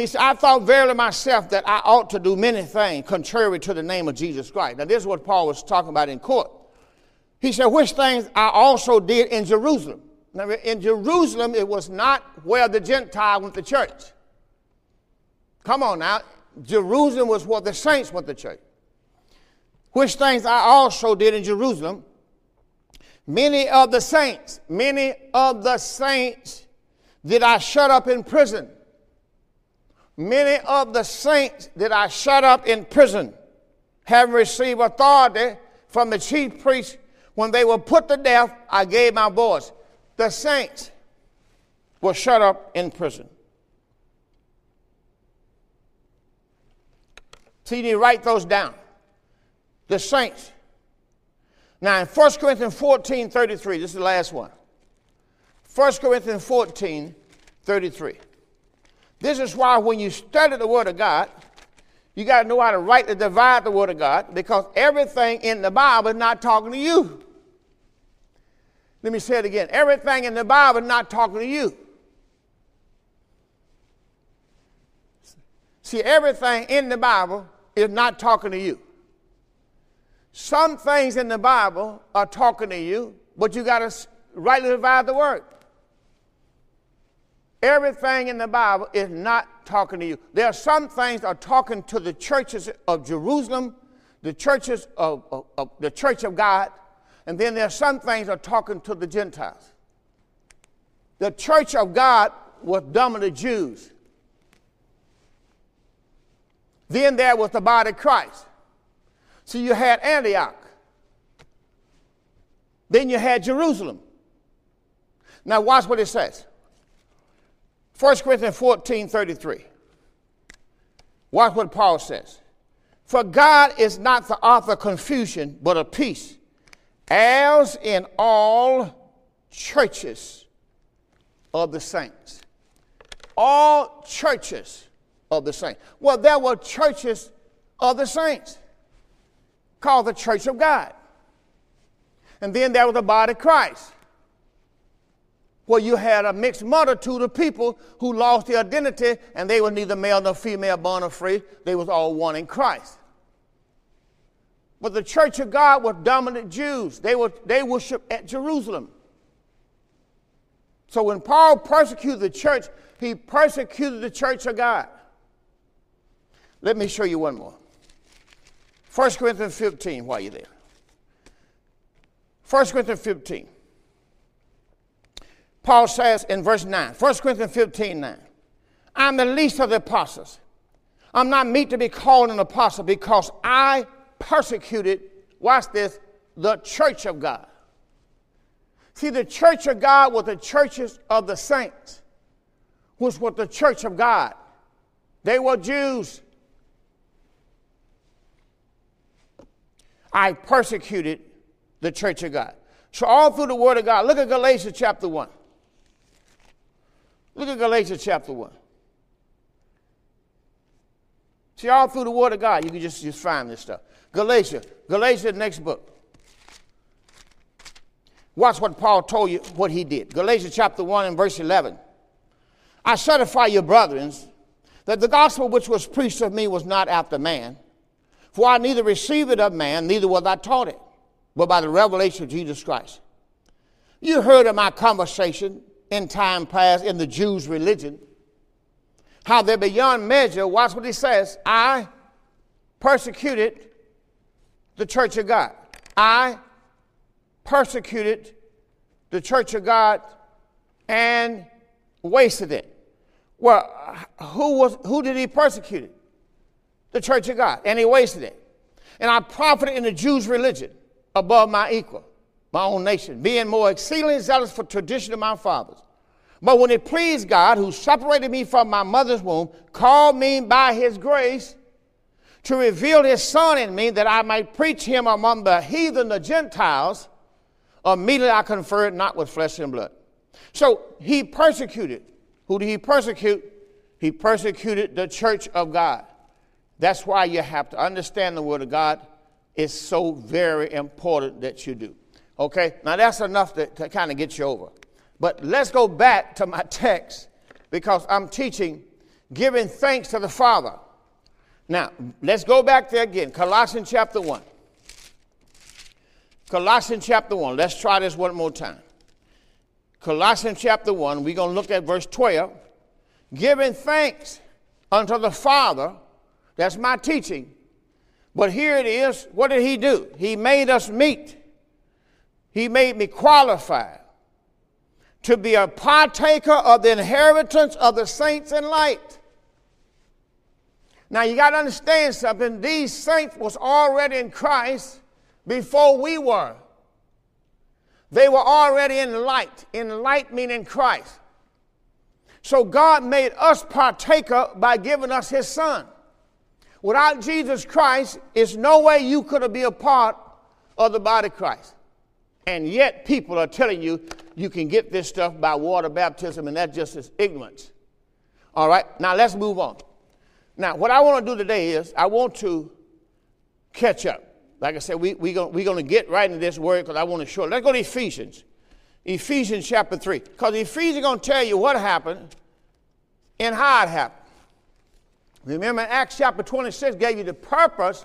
He 0.00 0.06
said, 0.06 0.22
I 0.22 0.32
thought 0.32 0.62
verily 0.62 0.94
myself 0.94 1.50
that 1.50 1.68
I 1.68 1.80
ought 1.84 2.08
to 2.10 2.18
do 2.18 2.34
many 2.34 2.62
things 2.62 3.06
contrary 3.06 3.58
to 3.60 3.74
the 3.74 3.82
name 3.82 4.08
of 4.08 4.14
Jesus 4.14 4.50
Christ. 4.50 4.78
Now, 4.78 4.86
this 4.86 5.02
is 5.02 5.06
what 5.06 5.24
Paul 5.24 5.46
was 5.46 5.62
talking 5.62 5.90
about 5.90 6.08
in 6.08 6.18
court. 6.18 6.50
He 7.38 7.52
said, 7.52 7.66
Which 7.66 7.92
things 7.92 8.30
I 8.34 8.48
also 8.48 8.98
did 8.98 9.28
in 9.28 9.44
Jerusalem. 9.44 10.00
Now, 10.32 10.48
in 10.48 10.80
Jerusalem, 10.80 11.54
it 11.54 11.68
was 11.68 11.90
not 11.90 12.22
where 12.44 12.66
the 12.66 12.80
Gentile 12.80 13.42
went 13.42 13.52
to 13.54 13.62
church. 13.62 14.04
Come 15.64 15.82
on 15.82 15.98
now. 15.98 16.20
Jerusalem 16.62 17.28
was 17.28 17.44
where 17.44 17.60
the 17.60 17.74
saints 17.74 18.10
went 18.10 18.26
to 18.26 18.34
church. 18.34 18.60
Which 19.92 20.14
things 20.14 20.46
I 20.46 20.60
also 20.60 21.14
did 21.14 21.34
in 21.34 21.44
Jerusalem. 21.44 22.06
Many 23.26 23.68
of 23.68 23.90
the 23.90 24.00
saints, 24.00 24.60
many 24.66 25.12
of 25.34 25.62
the 25.62 25.76
saints 25.76 26.64
did 27.22 27.42
I 27.42 27.58
shut 27.58 27.90
up 27.90 28.08
in 28.08 28.24
prison. 28.24 28.70
Many 30.20 30.62
of 30.66 30.92
the 30.92 31.02
saints 31.02 31.70
that 31.76 31.92
I 31.92 32.08
shut 32.08 32.44
up 32.44 32.66
in 32.66 32.84
prison, 32.84 33.32
having 34.04 34.34
received 34.34 34.78
authority 34.78 35.58
from 35.88 36.10
the 36.10 36.18
chief 36.18 36.62
priests. 36.62 36.98
When 37.36 37.50
they 37.52 37.64
were 37.64 37.78
put 37.78 38.06
to 38.08 38.18
death, 38.18 38.54
I 38.68 38.84
gave 38.84 39.14
my 39.14 39.30
voice. 39.30 39.72
The 40.18 40.28
saints 40.28 40.90
were 42.02 42.12
shut 42.12 42.42
up 42.42 42.70
in 42.74 42.90
prison. 42.90 43.30
So 47.64 47.76
you 47.76 47.82
need 47.82 47.92
to 47.92 47.98
write 47.98 48.22
those 48.22 48.44
down. 48.44 48.74
The 49.88 49.98
saints. 49.98 50.52
Now 51.80 51.98
in 51.98 52.06
1 52.06 52.32
Corinthians 52.32 52.74
14 52.74 53.30
33, 53.30 53.78
this 53.78 53.92
is 53.92 53.94
the 53.94 54.02
last 54.02 54.34
one. 54.34 54.50
1 55.74 55.92
Corinthians 55.94 56.44
14 56.44 57.14
33. 57.62 58.18
This 59.20 59.38
is 59.38 59.54
why 59.54 59.78
when 59.78 60.00
you 60.00 60.10
study 60.10 60.56
the 60.56 60.66
Word 60.66 60.88
of 60.88 60.96
God, 60.96 61.28
you 62.14 62.24
got 62.24 62.42
to 62.42 62.48
know 62.48 62.60
how 62.60 62.70
to 62.70 62.78
rightly 62.78 63.14
divide 63.14 63.64
the 63.64 63.70
Word 63.70 63.90
of 63.90 63.98
God 63.98 64.34
because 64.34 64.64
everything 64.74 65.42
in 65.42 65.62
the 65.62 65.70
Bible 65.70 66.08
is 66.08 66.16
not 66.16 66.42
talking 66.42 66.72
to 66.72 66.78
you. 66.78 67.22
Let 69.02 69.12
me 69.12 69.18
say 69.18 69.38
it 69.38 69.44
again. 69.44 69.68
Everything 69.70 70.24
in 70.24 70.34
the 70.34 70.44
Bible 70.44 70.80
is 70.80 70.86
not 70.86 71.08
talking 71.10 71.38
to 71.38 71.46
you. 71.46 71.76
See, 75.82 76.02
everything 76.02 76.64
in 76.68 76.88
the 76.88 76.96
Bible 76.96 77.46
is 77.74 77.88
not 77.88 78.18
talking 78.18 78.50
to 78.50 78.58
you. 78.58 78.78
Some 80.32 80.76
things 80.76 81.16
in 81.16 81.28
the 81.28 81.38
Bible 81.38 82.02
are 82.14 82.26
talking 82.26 82.70
to 82.70 82.78
you, 82.78 83.14
but 83.36 83.54
you 83.54 83.64
got 83.64 83.80
to 83.80 84.08
rightly 84.34 84.68
divide 84.68 85.06
the 85.06 85.14
word. 85.14 85.42
Everything 87.62 88.28
in 88.28 88.38
the 88.38 88.48
Bible 88.48 88.88
is 88.92 89.10
not 89.10 89.66
talking 89.66 90.00
to 90.00 90.06
you. 90.06 90.18
There 90.32 90.46
are 90.46 90.52
some 90.52 90.88
things 90.88 91.24
are 91.24 91.34
talking 91.34 91.82
to 91.84 92.00
the 92.00 92.12
churches 92.12 92.70
of 92.88 93.06
Jerusalem, 93.06 93.76
the 94.22 94.32
churches 94.32 94.88
of, 94.96 95.24
of, 95.30 95.44
of 95.58 95.70
the 95.78 95.90
church 95.90 96.24
of 96.24 96.34
God, 96.34 96.70
and 97.26 97.38
then 97.38 97.54
there 97.54 97.66
are 97.66 97.70
some 97.70 98.00
things 98.00 98.28
are 98.28 98.38
talking 98.38 98.80
to 98.82 98.94
the 98.94 99.06
Gentiles. 99.06 99.74
The 101.18 101.30
church 101.30 101.74
of 101.74 101.92
God 101.92 102.32
was 102.62 102.82
dumb 102.92 103.14
of 103.14 103.20
the 103.20 103.30
Jews. 103.30 103.90
Then 106.88 107.16
there 107.16 107.36
was 107.36 107.50
the 107.50 107.60
body 107.60 107.90
of 107.90 107.96
Christ. 107.98 108.46
So 109.44 109.58
you 109.58 109.74
had 109.74 110.00
Antioch. 110.00 110.56
Then 112.88 113.08
you 113.08 113.18
had 113.18 113.42
Jerusalem. 113.42 114.00
Now 115.44 115.60
watch 115.60 115.86
what 115.86 116.00
it 116.00 116.06
says. 116.06 116.46
1 118.00 118.16
Corinthians 118.16 118.56
14 118.56 119.08
33. 119.08 119.64
Watch 121.30 121.54
what 121.54 121.70
Paul 121.70 121.98
says. 121.98 122.40
For 123.04 123.22
God 123.22 123.78
is 123.78 123.98
not 123.98 124.26
the 124.26 124.38
author 124.38 124.72
of 124.72 124.80
confusion, 124.80 125.58
but 125.62 125.76
of 125.76 125.92
peace, 125.92 126.36
as 127.08 127.76
in 127.82 128.06
all 128.18 129.12
churches 129.50 130.46
of 131.52 131.72
the 131.72 131.80
saints. 131.80 132.40
All 133.36 134.02
churches 134.08 134.86
of 135.30 135.44
the 135.44 135.52
saints. 135.52 135.80
Well, 135.98 136.16
there 136.16 136.38
were 136.38 136.56
churches 136.56 137.30
of 137.78 137.96
the 137.96 138.06
saints 138.06 138.58
called 139.80 140.06
the 140.06 140.12
Church 140.12 140.46
of 140.46 140.58
God. 140.58 140.92
And 142.40 142.54
then 142.54 142.72
there 142.72 142.86
was 142.86 142.94
the 142.94 143.02
body 143.02 143.32
of 143.32 143.38
Christ, 143.38 143.92
where 145.70 145.80
you 145.80 145.94
had 145.94 146.24
a 146.24 146.32
mixed 146.32 146.64
multitude 146.64 147.22
of 147.22 147.32
people 147.32 147.78
who 148.00 148.12
lost 148.12 148.48
their 148.48 148.58
identity 148.58 149.14
and 149.36 149.48
they 149.48 149.60
were 149.60 149.70
neither 149.70 149.94
male 149.94 150.20
nor 150.20 150.34
female, 150.34 150.76
born 150.76 151.04
or 151.04 151.10
free. 151.10 151.40
They 151.64 151.76
was 151.76 151.88
all 151.88 152.12
one 152.16 152.34
in 152.34 152.48
Christ. 152.48 152.98
But 154.80 154.94
the 154.94 155.02
church 155.04 155.38
of 155.38 155.52
God 155.52 155.84
was 155.84 155.94
dominant 156.02 156.50
Jews. 156.50 156.98
They, 156.98 157.14
were, 157.14 157.32
they 157.46 157.62
worshiped 157.62 158.12
at 158.12 158.26
Jerusalem. 158.26 158.88
So 160.88 161.04
when 161.04 161.20
Paul 161.20 161.58
persecuted 161.58 162.18
the 162.18 162.30
church, 162.30 162.66
he 162.98 163.14
persecuted 163.14 164.00
the 164.00 164.10
church 164.10 164.46
of 164.46 164.56
God. 164.56 164.88
Let 166.62 166.76
me 166.76 166.88
show 166.88 167.04
you 167.04 167.20
one 167.20 167.36
more. 167.36 167.54
1 168.92 169.10
Corinthians 169.12 169.56
15, 169.56 170.04
while 170.04 170.18
you're 170.18 170.32
there. 170.32 170.42
1 172.48 172.66
Corinthians 172.66 173.02
15. 173.02 173.46
Paul 175.62 175.88
says 175.88 176.24
in 176.28 176.42
verse 176.42 176.64
9, 176.64 176.94
1 176.94 177.14
Corinthians 177.16 177.52
15, 177.52 178.00
9, 178.00 178.18
I'm 178.96 179.16
the 179.16 179.24
least 179.24 179.60
of 179.60 179.70
the 179.70 179.76
apostles. 179.76 180.40
I'm 181.12 181.28
not 181.28 181.46
meet 181.46 181.70
to 181.70 181.78
be 181.78 181.88
called 181.88 182.30
an 182.30 182.38
apostle 182.38 182.84
because 182.84 183.30
I 183.42 183.86
persecuted, 184.18 185.02
watch 185.38 185.66
this, 185.72 185.98
the 186.36 186.56
church 186.58 187.06
of 187.06 187.20
God. 187.20 187.46
See, 188.94 189.10
the 189.10 189.24
church 189.24 189.66
of 189.66 189.80
God 189.80 190.12
was 190.12 190.24
the 190.24 190.36
churches 190.36 190.98
of 191.08 191.26
the 191.26 191.36
saints, 191.36 192.02
which 192.98 193.18
was 193.18 193.34
the 193.36 193.46
church 193.46 193.84
of 193.84 193.96
God. 193.96 194.34
They 195.24 195.38
were 195.38 195.56
Jews. 195.56 196.20
I 200.12 200.32
persecuted 200.32 201.20
the 201.80 201.92
church 201.92 202.22
of 202.22 202.32
God. 202.32 202.54
So, 202.92 203.06
all 203.06 203.30
through 203.30 203.46
the 203.46 203.54
Word 203.54 203.78
of 203.78 203.84
God, 203.84 204.06
look 204.06 204.18
at 204.18 204.28
Galatians 204.28 204.76
chapter 204.76 205.08
1. 205.08 205.28
Look 207.40 207.48
at 207.48 207.58
Galatians 207.58 208.04
chapter 208.04 208.32
1. 208.32 208.50
See, 211.56 211.68
all 211.68 211.88
through 211.88 212.04
the 212.04 212.10
Word 212.10 212.34
of 212.34 212.40
God, 212.40 212.64
you 212.64 212.70
can 212.70 212.80
just, 212.80 213.02
just 213.02 213.18
find 213.18 213.50
this 213.50 213.60
stuff. 213.60 213.80
Galatians, 214.12 214.66
Galatians, 214.88 215.36
next 215.36 215.58
book. 215.58 215.90
Watch 218.36 218.60
what 218.60 218.78
Paul 218.78 219.02
told 219.02 219.30
you, 219.30 219.38
what 219.56 219.70
he 219.70 219.82
did. 219.82 220.14
Galatians 220.14 220.54
chapter 220.54 220.84
1 220.84 221.06
and 221.06 221.16
verse 221.16 221.40
11. 221.40 221.76
I 222.84 222.94
certify 222.94 223.46
you, 223.46 223.62
brethren, 223.62 224.12
that 224.84 225.00
the 225.00 225.08
gospel 225.08 225.48
which 225.48 225.68
was 225.68 225.86
preached 225.86 226.20
of 226.20 226.32
me 226.32 226.46
was 226.46 226.64
not 226.64 226.88
after 226.88 227.18
man 227.18 227.56
for 228.32 228.48
I 228.48 228.58
neither 228.58 228.82
received 228.84 229.30
it 229.30 229.40
of 229.40 229.52
man, 229.52 229.86
neither 229.86 230.06
was 230.06 230.24
I 230.24 230.36
taught 230.36 230.68
it, 230.68 230.78
but 231.34 231.48
by 231.48 231.60
the 231.60 231.68
revelation 231.68 232.24
of 232.24 232.30
Jesus 232.30 232.62
Christ. 232.62 233.00
You 234.00 234.22
heard 234.22 234.46
of 234.46 234.54
my 234.54 234.70
conversation 234.70 235.62
in 235.90 236.08
time 236.08 236.46
past 236.46 236.84
in 236.84 236.98
the 236.98 237.06
Jews' 237.06 237.48
religion, 237.48 237.98
how 239.24 239.42
they're 239.42 239.56
beyond 239.56 240.06
measure, 240.08 240.46
watch 240.46 240.74
what 240.74 240.84
he 240.84 240.92
says, 240.92 241.38
I 241.44 241.88
persecuted 242.78 243.68
the 244.76 244.86
church 244.86 245.16
of 245.16 245.26
God. 245.26 245.52
I 245.96 246.38
persecuted 247.44 248.34
the 249.10 249.20
church 249.20 249.54
of 249.54 249.64
God 249.64 250.00
and 250.88 251.44
wasted 252.02 252.52
it. 252.52 252.76
Well, 253.38 253.96
who 254.20 254.58
was 254.58 254.76
who 254.86 255.02
did 255.02 255.16
he 255.16 255.26
persecute? 255.26 255.90
The 256.92 257.00
church 257.00 257.28
of 257.28 257.36
God, 257.36 257.60
and 257.64 257.78
he 257.78 257.84
wasted 257.84 258.22
it. 258.22 258.36
And 258.98 259.10
I 259.10 259.20
profited 259.20 259.76
in 259.76 259.82
the 259.82 259.92
Jews' 259.92 260.26
religion 260.26 260.70
above 261.14 261.48
my 261.48 261.70
equal, 261.70 262.04
my 262.52 262.64
own 262.64 262.84
nation, 262.84 263.22
being 263.22 263.46
more 263.46 263.70
exceedingly 263.70 264.18
zealous 264.20 264.52
for 264.52 264.64
tradition 264.64 265.12
of 265.12 265.18
my 265.18 265.36
fathers. 265.36 265.78
But 266.42 266.58
when 266.58 266.70
it 266.70 266.84
pleased 266.84 267.28
God, 267.28 267.58
who 267.58 267.70
separated 267.70 268.30
me 268.30 268.44
from 268.44 268.68
my 268.68 268.82
mother's 268.82 269.22
womb, 269.22 269.50
called 269.72 270.16
me 270.16 270.40
by 270.40 270.74
his 270.74 270.96
grace 270.98 271.54
to 272.44 272.56
reveal 272.56 273.04
his 273.04 273.22
son 273.22 273.58
in 273.58 273.74
me 273.74 273.90
that 273.90 274.06
I 274.06 274.22
might 274.22 274.54
preach 274.54 274.84
him 274.84 275.06
among 275.06 275.44
the 275.44 275.60
heathen, 275.60 276.08
the 276.08 276.18
Gentiles, 276.18 277.08
immediately 277.84 278.30
I 278.30 278.42
conferred 278.42 278.94
not 278.94 279.16
with 279.16 279.28
flesh 279.28 279.58
and 279.58 279.70
blood. 279.70 279.92
So 280.52 280.82
he 281.00 281.22
persecuted. 281.22 282.02
Who 282.46 282.58
did 282.58 282.68
he 282.68 282.78
persecute? 282.78 283.44
He 283.98 284.10
persecuted 284.10 284.96
the 284.96 285.06
church 285.06 285.48
of 285.48 285.72
God. 285.72 286.06
That's 286.78 287.06
why 287.06 287.26
you 287.26 287.42
have 287.42 287.68
to 287.70 287.78
understand 287.78 288.36
the 288.36 288.42
word 288.42 288.62
of 288.62 288.70
God. 288.70 289.06
It's 289.54 289.74
so 289.74 290.12
very 290.12 290.72
important 290.72 291.42
that 291.42 291.66
you 291.66 291.74
do. 291.74 291.94
Okay? 292.40 292.76
Now 292.84 292.96
that's 292.96 293.20
enough 293.20 293.54
to, 293.54 293.66
to 293.66 293.88
kind 293.88 294.10
of 294.10 294.16
get 294.16 294.38
you 294.38 294.46
over. 294.46 294.68
But 295.20 295.44
let's 295.44 295.70
go 295.70 295.86
back 295.86 296.34
to 296.36 296.46
my 296.46 296.62
text 296.70 297.28
because 297.70 298.06
I'm 298.08 298.28
teaching 298.28 298.82
giving 299.32 299.68
thanks 299.68 300.08
to 300.08 300.18
the 300.18 300.28
Father. 300.28 300.76
Now, 301.68 301.92
let's 302.20 302.42
go 302.42 302.64
back 302.64 302.90
there 302.90 303.04
again. 303.04 303.30
Colossians 303.30 303.90
chapter 303.90 304.20
1. 304.20 304.42
Colossians 306.48 307.06
chapter 307.06 307.36
1. 307.36 307.56
Let's 307.56 307.80
try 307.80 308.00
this 308.00 308.16
one 308.16 308.34
more 308.34 308.50
time. 308.50 308.78
Colossians 310.00 310.58
chapter 310.60 310.92
1, 310.92 311.22
we're 311.22 311.34
going 311.34 311.50
to 311.50 311.54
look 311.54 311.70
at 311.70 311.84
verse 311.84 312.06
12. 312.06 312.52
Giving 313.34 313.74
thanks 313.74 314.40
unto 314.90 315.16
the 315.18 315.30
Father. 315.30 315.92
That's 316.56 316.76
my 316.76 316.96
teaching. 316.96 317.54
But 318.34 318.52
here 318.52 318.76
it 318.78 318.86
is. 318.86 319.28
What 319.30 319.48
did 319.48 319.62
he 319.62 319.76
do? 319.76 320.08
He 320.18 320.34
made 320.34 320.70
us 320.70 320.88
meet. 320.88 321.36
He 322.52 322.68
made 322.68 322.96
me 322.96 323.06
qualified 323.06 324.00
to 325.22 325.36
be 325.36 325.54
a 325.54 325.68
partaker 325.68 326.52
of 326.52 326.82
the 326.82 326.92
inheritance 326.92 327.76
of 327.76 327.94
the 327.94 328.06
saints 328.06 328.52
in 328.52 328.64
light. 328.64 329.18
Now 331.10 331.22
you 331.22 331.36
got 331.36 331.50
to 331.50 331.56
understand 331.56 332.14
something. 332.14 332.60
These 332.60 332.92
saints 332.92 333.36
was 333.36 333.56
already 333.56 334.16
in 334.16 334.30
Christ 334.30 335.00
before 335.46 335.98
we 335.98 336.18
were. 336.18 336.54
They 338.12 338.28
were 338.28 338.38
already 338.38 338.98
in 338.98 339.24
light. 339.24 339.66
In 339.72 340.02
light 340.02 340.32
meaning 340.32 340.64
Christ. 340.64 341.18
So 342.42 342.64
God 342.64 343.04
made 343.04 343.32
us 343.38 343.64
partaker 343.64 344.48
by 344.56 344.76
giving 344.76 345.10
us 345.10 345.28
his 345.28 345.46
son. 345.46 345.86
Without 346.82 347.20
Jesus 347.20 347.64
Christ, 347.64 348.18
there's 348.34 348.56
no 348.56 348.80
way 348.80 349.00
you 349.00 349.22
could 349.22 349.52
be 349.52 349.62
a 349.62 349.70
part 349.70 350.16
of 350.78 350.92
the 350.92 351.00
body 351.00 351.26
of 351.26 351.36
Christ. 351.36 351.74
And 352.46 352.68
yet 352.68 353.04
people 353.04 353.38
are 353.38 353.46
telling 353.46 353.82
you 353.82 354.00
you 354.34 354.50
can 354.50 354.68
get 354.68 354.90
this 354.90 355.08
stuff 355.08 355.38
by 355.40 355.54
water 355.54 355.88
baptism, 355.88 356.48
and 356.48 356.56
that 356.56 356.72
just 356.72 356.96
is 356.96 357.10
ignorance. 357.18 357.70
All 358.54 358.68
right, 358.68 358.86
now 359.00 359.14
let's 359.14 359.34
move 359.34 359.58
on. 359.58 359.76
Now, 360.56 360.76
what 360.76 360.90
I 360.90 361.00
want 361.00 361.24
to 361.24 361.32
do 361.32 361.38
today 361.38 361.70
is 361.70 361.94
I 361.96 362.06
want 362.06 362.34
to 362.36 362.70
catch 363.72 364.06
up. 364.06 364.24
Like 364.60 364.76
I 364.76 364.78
said, 364.78 364.96
we, 364.96 365.14
we 365.14 365.32
gonna, 365.32 365.48
we're 365.48 365.64
going 365.64 365.82
to 365.82 365.88
get 365.88 366.10
right 366.10 366.28
into 366.30 366.40
this 366.40 366.58
word 366.58 366.84
because 366.84 366.96
I 366.96 367.02
want 367.04 367.20
to 367.20 367.26
show. 367.26 367.44
Let's 367.44 367.64
go 367.64 367.72
to 367.72 367.78
Ephesians. 367.78 368.44
Ephesians 369.04 369.66
chapter 369.66 369.96
3. 369.96 370.18
Because 370.18 370.54
Ephesians 370.54 371.02
going 371.02 371.20
to 371.20 371.30
tell 371.30 371.42
you 371.42 371.56
what 371.56 371.76
happened 371.76 372.36
and 373.38 373.54
how 373.54 373.84
it 373.84 373.88
happened. 373.88 374.20
Remember, 375.46 375.82
Acts 375.82 376.18
chapter 376.18 376.42
26 376.42 376.96
gave 376.96 377.16
you 377.16 377.24
the 377.24 377.32
purpose. 377.32 378.04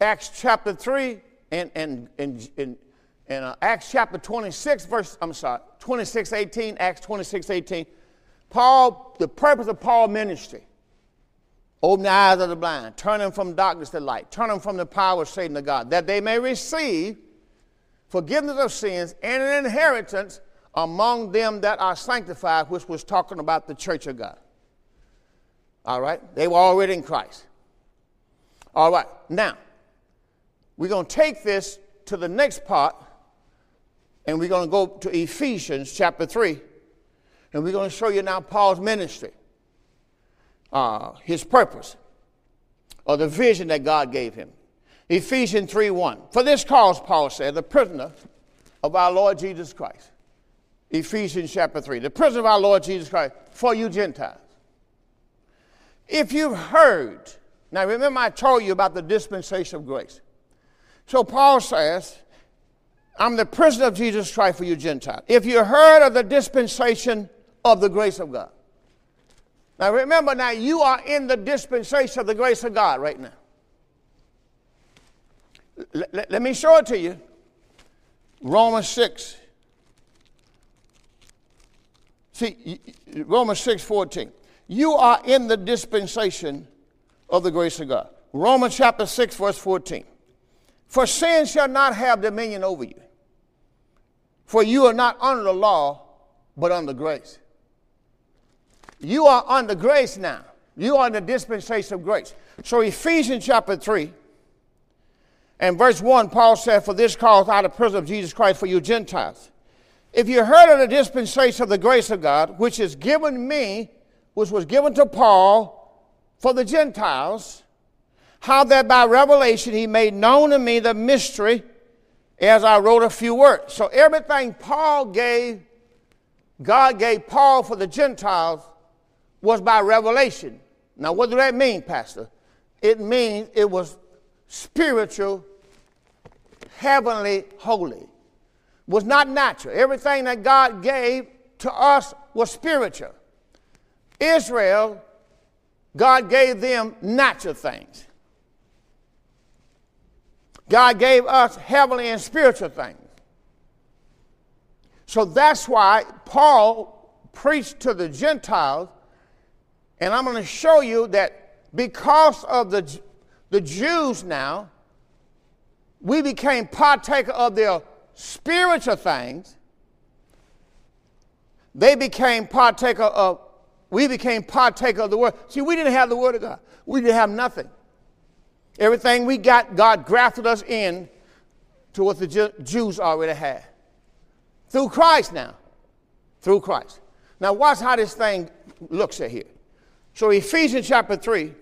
Acts 0.00 0.30
chapter 0.38 0.74
3 0.74 1.20
and, 1.54 2.08
and, 2.18 2.48
and, 2.56 2.76
and, 3.28 3.44
uh, 3.44 3.56
Acts 3.62 3.90
chapter 3.90 4.18
26, 4.18 4.86
verse, 4.86 5.18
I'm 5.22 5.32
sorry, 5.32 5.60
26, 5.78 6.32
18, 6.32 6.76
Acts 6.78 7.00
26, 7.00 7.50
18. 7.50 7.86
Paul, 8.50 9.16
the 9.18 9.28
purpose 9.28 9.66
of 9.66 9.80
Paul's 9.80 10.10
ministry 10.10 10.66
Open 11.84 12.04
the 12.04 12.08
eyes 12.08 12.40
of 12.40 12.48
the 12.48 12.56
blind, 12.56 12.96
turn 12.96 13.18
them 13.18 13.30
from 13.30 13.52
darkness 13.52 13.90
to 13.90 14.00
light, 14.00 14.30
turn 14.30 14.48
them 14.48 14.58
from 14.58 14.78
the 14.78 14.86
power 14.86 15.20
of 15.20 15.28
Satan 15.28 15.54
to 15.54 15.60
God, 15.60 15.90
that 15.90 16.06
they 16.06 16.18
may 16.18 16.38
receive 16.38 17.18
forgiveness 18.08 18.56
of 18.56 18.72
sins 18.72 19.14
and 19.22 19.42
an 19.42 19.66
inheritance 19.66 20.40
among 20.74 21.30
them 21.30 21.60
that 21.60 21.78
are 21.80 21.94
sanctified, 21.94 22.70
which 22.70 22.88
was 22.88 23.04
talking 23.04 23.38
about 23.38 23.68
the 23.68 23.74
church 23.74 24.06
of 24.06 24.16
God. 24.16 24.38
All 25.84 26.00
right? 26.00 26.22
They 26.34 26.48
were 26.48 26.56
already 26.56 26.94
in 26.94 27.02
Christ. 27.02 27.44
All 28.74 28.90
right, 28.90 29.06
now, 29.28 29.58
we're 30.76 30.88
going 30.88 31.06
to 31.06 31.14
take 31.14 31.42
this 31.42 31.78
to 32.06 32.16
the 32.16 32.28
next 32.28 32.64
part, 32.64 32.96
and 34.26 34.38
we're 34.38 34.48
going 34.48 34.66
to 34.66 34.70
go 34.70 34.86
to 34.86 35.16
Ephesians 35.16 35.92
chapter 35.92 36.26
3, 36.26 36.58
and 37.52 37.62
we're 37.62 37.72
going 37.72 37.88
to 37.88 37.96
show 37.96 38.08
you 38.08 38.22
now 38.22 38.40
Paul's 38.40 38.80
ministry 38.80 39.30
uh, 40.74 41.12
his 41.22 41.44
purpose 41.44 41.96
or 43.06 43.16
the 43.16 43.28
vision 43.28 43.68
that 43.68 43.84
God 43.84 44.12
gave 44.12 44.34
him. 44.34 44.50
Ephesians 45.08 45.70
3 45.70 45.90
1. 45.90 46.18
For 46.32 46.42
this 46.42 46.64
cause, 46.64 47.00
Paul 47.00 47.30
said, 47.30 47.54
the 47.54 47.62
prisoner 47.62 48.10
of 48.82 48.96
our 48.96 49.12
Lord 49.12 49.38
Jesus 49.38 49.72
Christ. 49.72 50.10
Ephesians 50.90 51.52
chapter 51.52 51.80
3. 51.80 52.00
The 52.00 52.10
prisoner 52.10 52.40
of 52.40 52.46
our 52.46 52.60
Lord 52.60 52.82
Jesus 52.82 53.08
Christ 53.08 53.34
for 53.50 53.74
you 53.74 53.88
Gentiles. 53.88 54.38
If 56.08 56.32
you've 56.32 56.56
heard, 56.56 57.30
now 57.70 57.86
remember 57.86 58.20
I 58.20 58.30
told 58.30 58.62
you 58.62 58.72
about 58.72 58.94
the 58.94 59.02
dispensation 59.02 59.76
of 59.76 59.86
grace. 59.86 60.20
So 61.06 61.24
Paul 61.24 61.60
says, 61.60 62.18
I'm 63.18 63.36
the 63.36 63.46
prisoner 63.46 63.86
of 63.86 63.94
Jesus 63.94 64.32
Christ 64.32 64.58
for 64.58 64.64
you 64.64 64.76
Gentiles. 64.76 65.22
If 65.28 65.44
you 65.44 65.62
heard 65.62 66.06
of 66.06 66.14
the 66.14 66.22
dispensation 66.22 67.28
of 67.64 67.80
the 67.80 67.88
grace 67.88 68.18
of 68.18 68.32
God. 68.32 68.50
Now 69.78 69.92
remember, 69.92 70.34
now 70.34 70.50
you 70.50 70.80
are 70.80 71.00
in 71.04 71.26
the 71.26 71.36
dispensation 71.36 72.20
of 72.20 72.26
the 72.26 72.34
grace 72.34 72.62
of 72.64 72.74
God 72.74 73.00
right 73.00 73.18
now. 73.18 73.32
L- 75.94 76.24
let 76.28 76.42
me 76.42 76.54
show 76.54 76.76
it 76.76 76.86
to 76.86 76.98
you. 76.98 77.18
Romans 78.40 78.88
6. 78.88 79.36
See, 82.32 82.80
Romans 83.26 83.60
6 83.60 83.82
14. 83.82 84.30
You 84.66 84.92
are 84.92 85.20
in 85.24 85.46
the 85.46 85.56
dispensation 85.56 86.66
of 87.28 87.42
the 87.42 87.50
grace 87.50 87.80
of 87.80 87.88
God. 87.88 88.08
Romans 88.32 88.76
chapter 88.76 89.06
6, 89.06 89.36
verse 89.36 89.58
14. 89.58 90.04
For 90.88 91.06
sin 91.06 91.46
shall 91.46 91.68
not 91.68 91.96
have 91.96 92.20
dominion 92.20 92.62
over 92.62 92.84
you. 92.84 93.00
For 94.46 94.62
you 94.62 94.86
are 94.86 94.92
not 94.92 95.20
under 95.20 95.44
the 95.44 95.52
law, 95.52 96.02
but 96.56 96.70
under 96.70 96.92
grace. 96.92 97.38
You 99.00 99.26
are 99.26 99.44
under 99.48 99.74
grace 99.74 100.16
now. 100.16 100.44
You 100.76 100.96
are 100.96 101.06
in 101.06 101.12
the 101.12 101.20
dispensation 101.20 101.94
of 101.94 102.04
grace. 102.04 102.34
So, 102.62 102.80
Ephesians 102.80 103.44
chapter 103.44 103.76
3 103.76 104.12
and 105.60 105.78
verse 105.78 106.00
1, 106.00 106.30
Paul 106.30 106.56
said, 106.56 106.84
For 106.84 106.94
this 106.94 107.16
cause 107.16 107.48
out 107.48 107.64
of 107.64 107.76
prison 107.76 107.98
of 107.98 108.06
Jesus 108.06 108.32
Christ 108.32 108.60
for 108.60 108.66
you 108.66 108.80
Gentiles. 108.80 109.50
If 110.12 110.28
you 110.28 110.44
heard 110.44 110.72
of 110.72 110.78
the 110.78 110.86
dispensation 110.86 111.64
of 111.64 111.68
the 111.68 111.78
grace 111.78 112.10
of 112.10 112.22
God, 112.22 112.58
which 112.58 112.78
is 112.78 112.94
given 112.94 113.48
me, 113.48 113.90
which 114.34 114.50
was 114.50 114.64
given 114.64 114.94
to 114.94 115.06
Paul 115.06 116.06
for 116.38 116.54
the 116.54 116.64
Gentiles, 116.64 117.63
how 118.44 118.62
that 118.62 118.86
by 118.86 119.06
revelation 119.06 119.72
he 119.72 119.86
made 119.86 120.12
known 120.12 120.50
to 120.50 120.58
me 120.58 120.78
the 120.78 120.92
mystery 120.92 121.62
as 122.38 122.62
I 122.62 122.78
wrote 122.78 123.02
a 123.02 123.08
few 123.08 123.34
words. 123.34 123.72
So 123.72 123.86
everything 123.86 124.52
Paul 124.52 125.06
gave, 125.06 125.62
God 126.60 126.98
gave 126.98 127.26
Paul 127.26 127.62
for 127.62 127.74
the 127.74 127.86
Gentiles 127.86 128.60
was 129.40 129.62
by 129.62 129.80
revelation. 129.80 130.60
Now, 130.94 131.14
what 131.14 131.30
does 131.30 131.38
that 131.38 131.54
mean, 131.54 131.80
Pastor? 131.80 132.28
It 132.82 133.00
means 133.00 133.48
it 133.54 133.70
was 133.70 133.96
spiritual, 134.48 135.42
heavenly, 136.76 137.44
holy. 137.56 138.06
Was 138.86 139.04
not 139.04 139.26
natural. 139.26 139.74
Everything 139.74 140.24
that 140.24 140.42
God 140.42 140.82
gave 140.82 141.28
to 141.60 141.72
us 141.72 142.12
was 142.34 142.50
spiritual. 142.50 143.14
Israel, 144.20 145.02
God 145.96 146.28
gave 146.28 146.60
them 146.60 146.94
natural 147.00 147.54
things. 147.54 148.04
God 150.68 150.98
gave 150.98 151.26
us 151.26 151.56
heavenly 151.56 152.08
and 152.08 152.20
spiritual 152.20 152.70
things. 152.70 152.98
So 155.06 155.24
that's 155.24 155.68
why 155.68 156.04
Paul 156.24 157.12
preached 157.32 157.80
to 157.80 157.94
the 157.94 158.08
Gentiles 158.08 158.88
and 160.04 160.12
I'm 160.12 160.24
going 160.24 160.36
to 160.36 160.44
show 160.44 160.80
you 160.80 161.06
that 161.08 161.74
because 161.74 162.44
of 162.44 162.70
the, 162.70 163.00
the 163.50 163.60
Jews 163.60 164.24
now, 164.24 164.70
we 166.00 166.22
became 166.22 166.66
partaker 166.66 167.32
of 167.32 167.54
their 167.54 167.80
spiritual 168.14 168.96
things. 168.96 169.56
They 171.74 171.94
became 171.94 172.46
partaker 172.46 173.04
of, 173.04 173.40
we 173.90 174.06
became 174.06 174.42
partaker 174.42 175.02
of 175.02 175.10
the 175.10 175.18
word. 175.18 175.34
See, 175.48 175.62
we 175.62 175.74
didn't 175.76 175.92
have 175.92 176.08
the 176.08 176.16
word 176.16 176.34
of 176.34 176.42
God. 176.42 176.60
We 176.86 177.00
didn't 177.00 177.14
have 177.14 177.30
nothing. 177.30 177.68
Everything 178.78 179.26
we 179.26 179.38
got, 179.38 179.76
God 179.76 180.04
grafted 180.04 180.46
us 180.46 180.62
in 180.62 181.08
to 181.92 182.04
what 182.04 182.18
the 182.18 182.52
Jews 182.62 182.98
already 182.98 183.34
had. 183.34 183.64
Through 184.68 184.88
Christ 184.88 185.32
now. 185.32 185.54
Through 186.40 186.60
Christ. 186.60 187.00
Now, 187.40 187.52
watch 187.52 187.78
how 187.80 187.96
this 187.96 188.14
thing 188.14 188.50
looks 188.88 189.20
at 189.20 189.30
here. 189.30 189.44
So, 190.14 190.30
Ephesians 190.30 190.86
chapter 190.86 191.16
3 191.16 191.52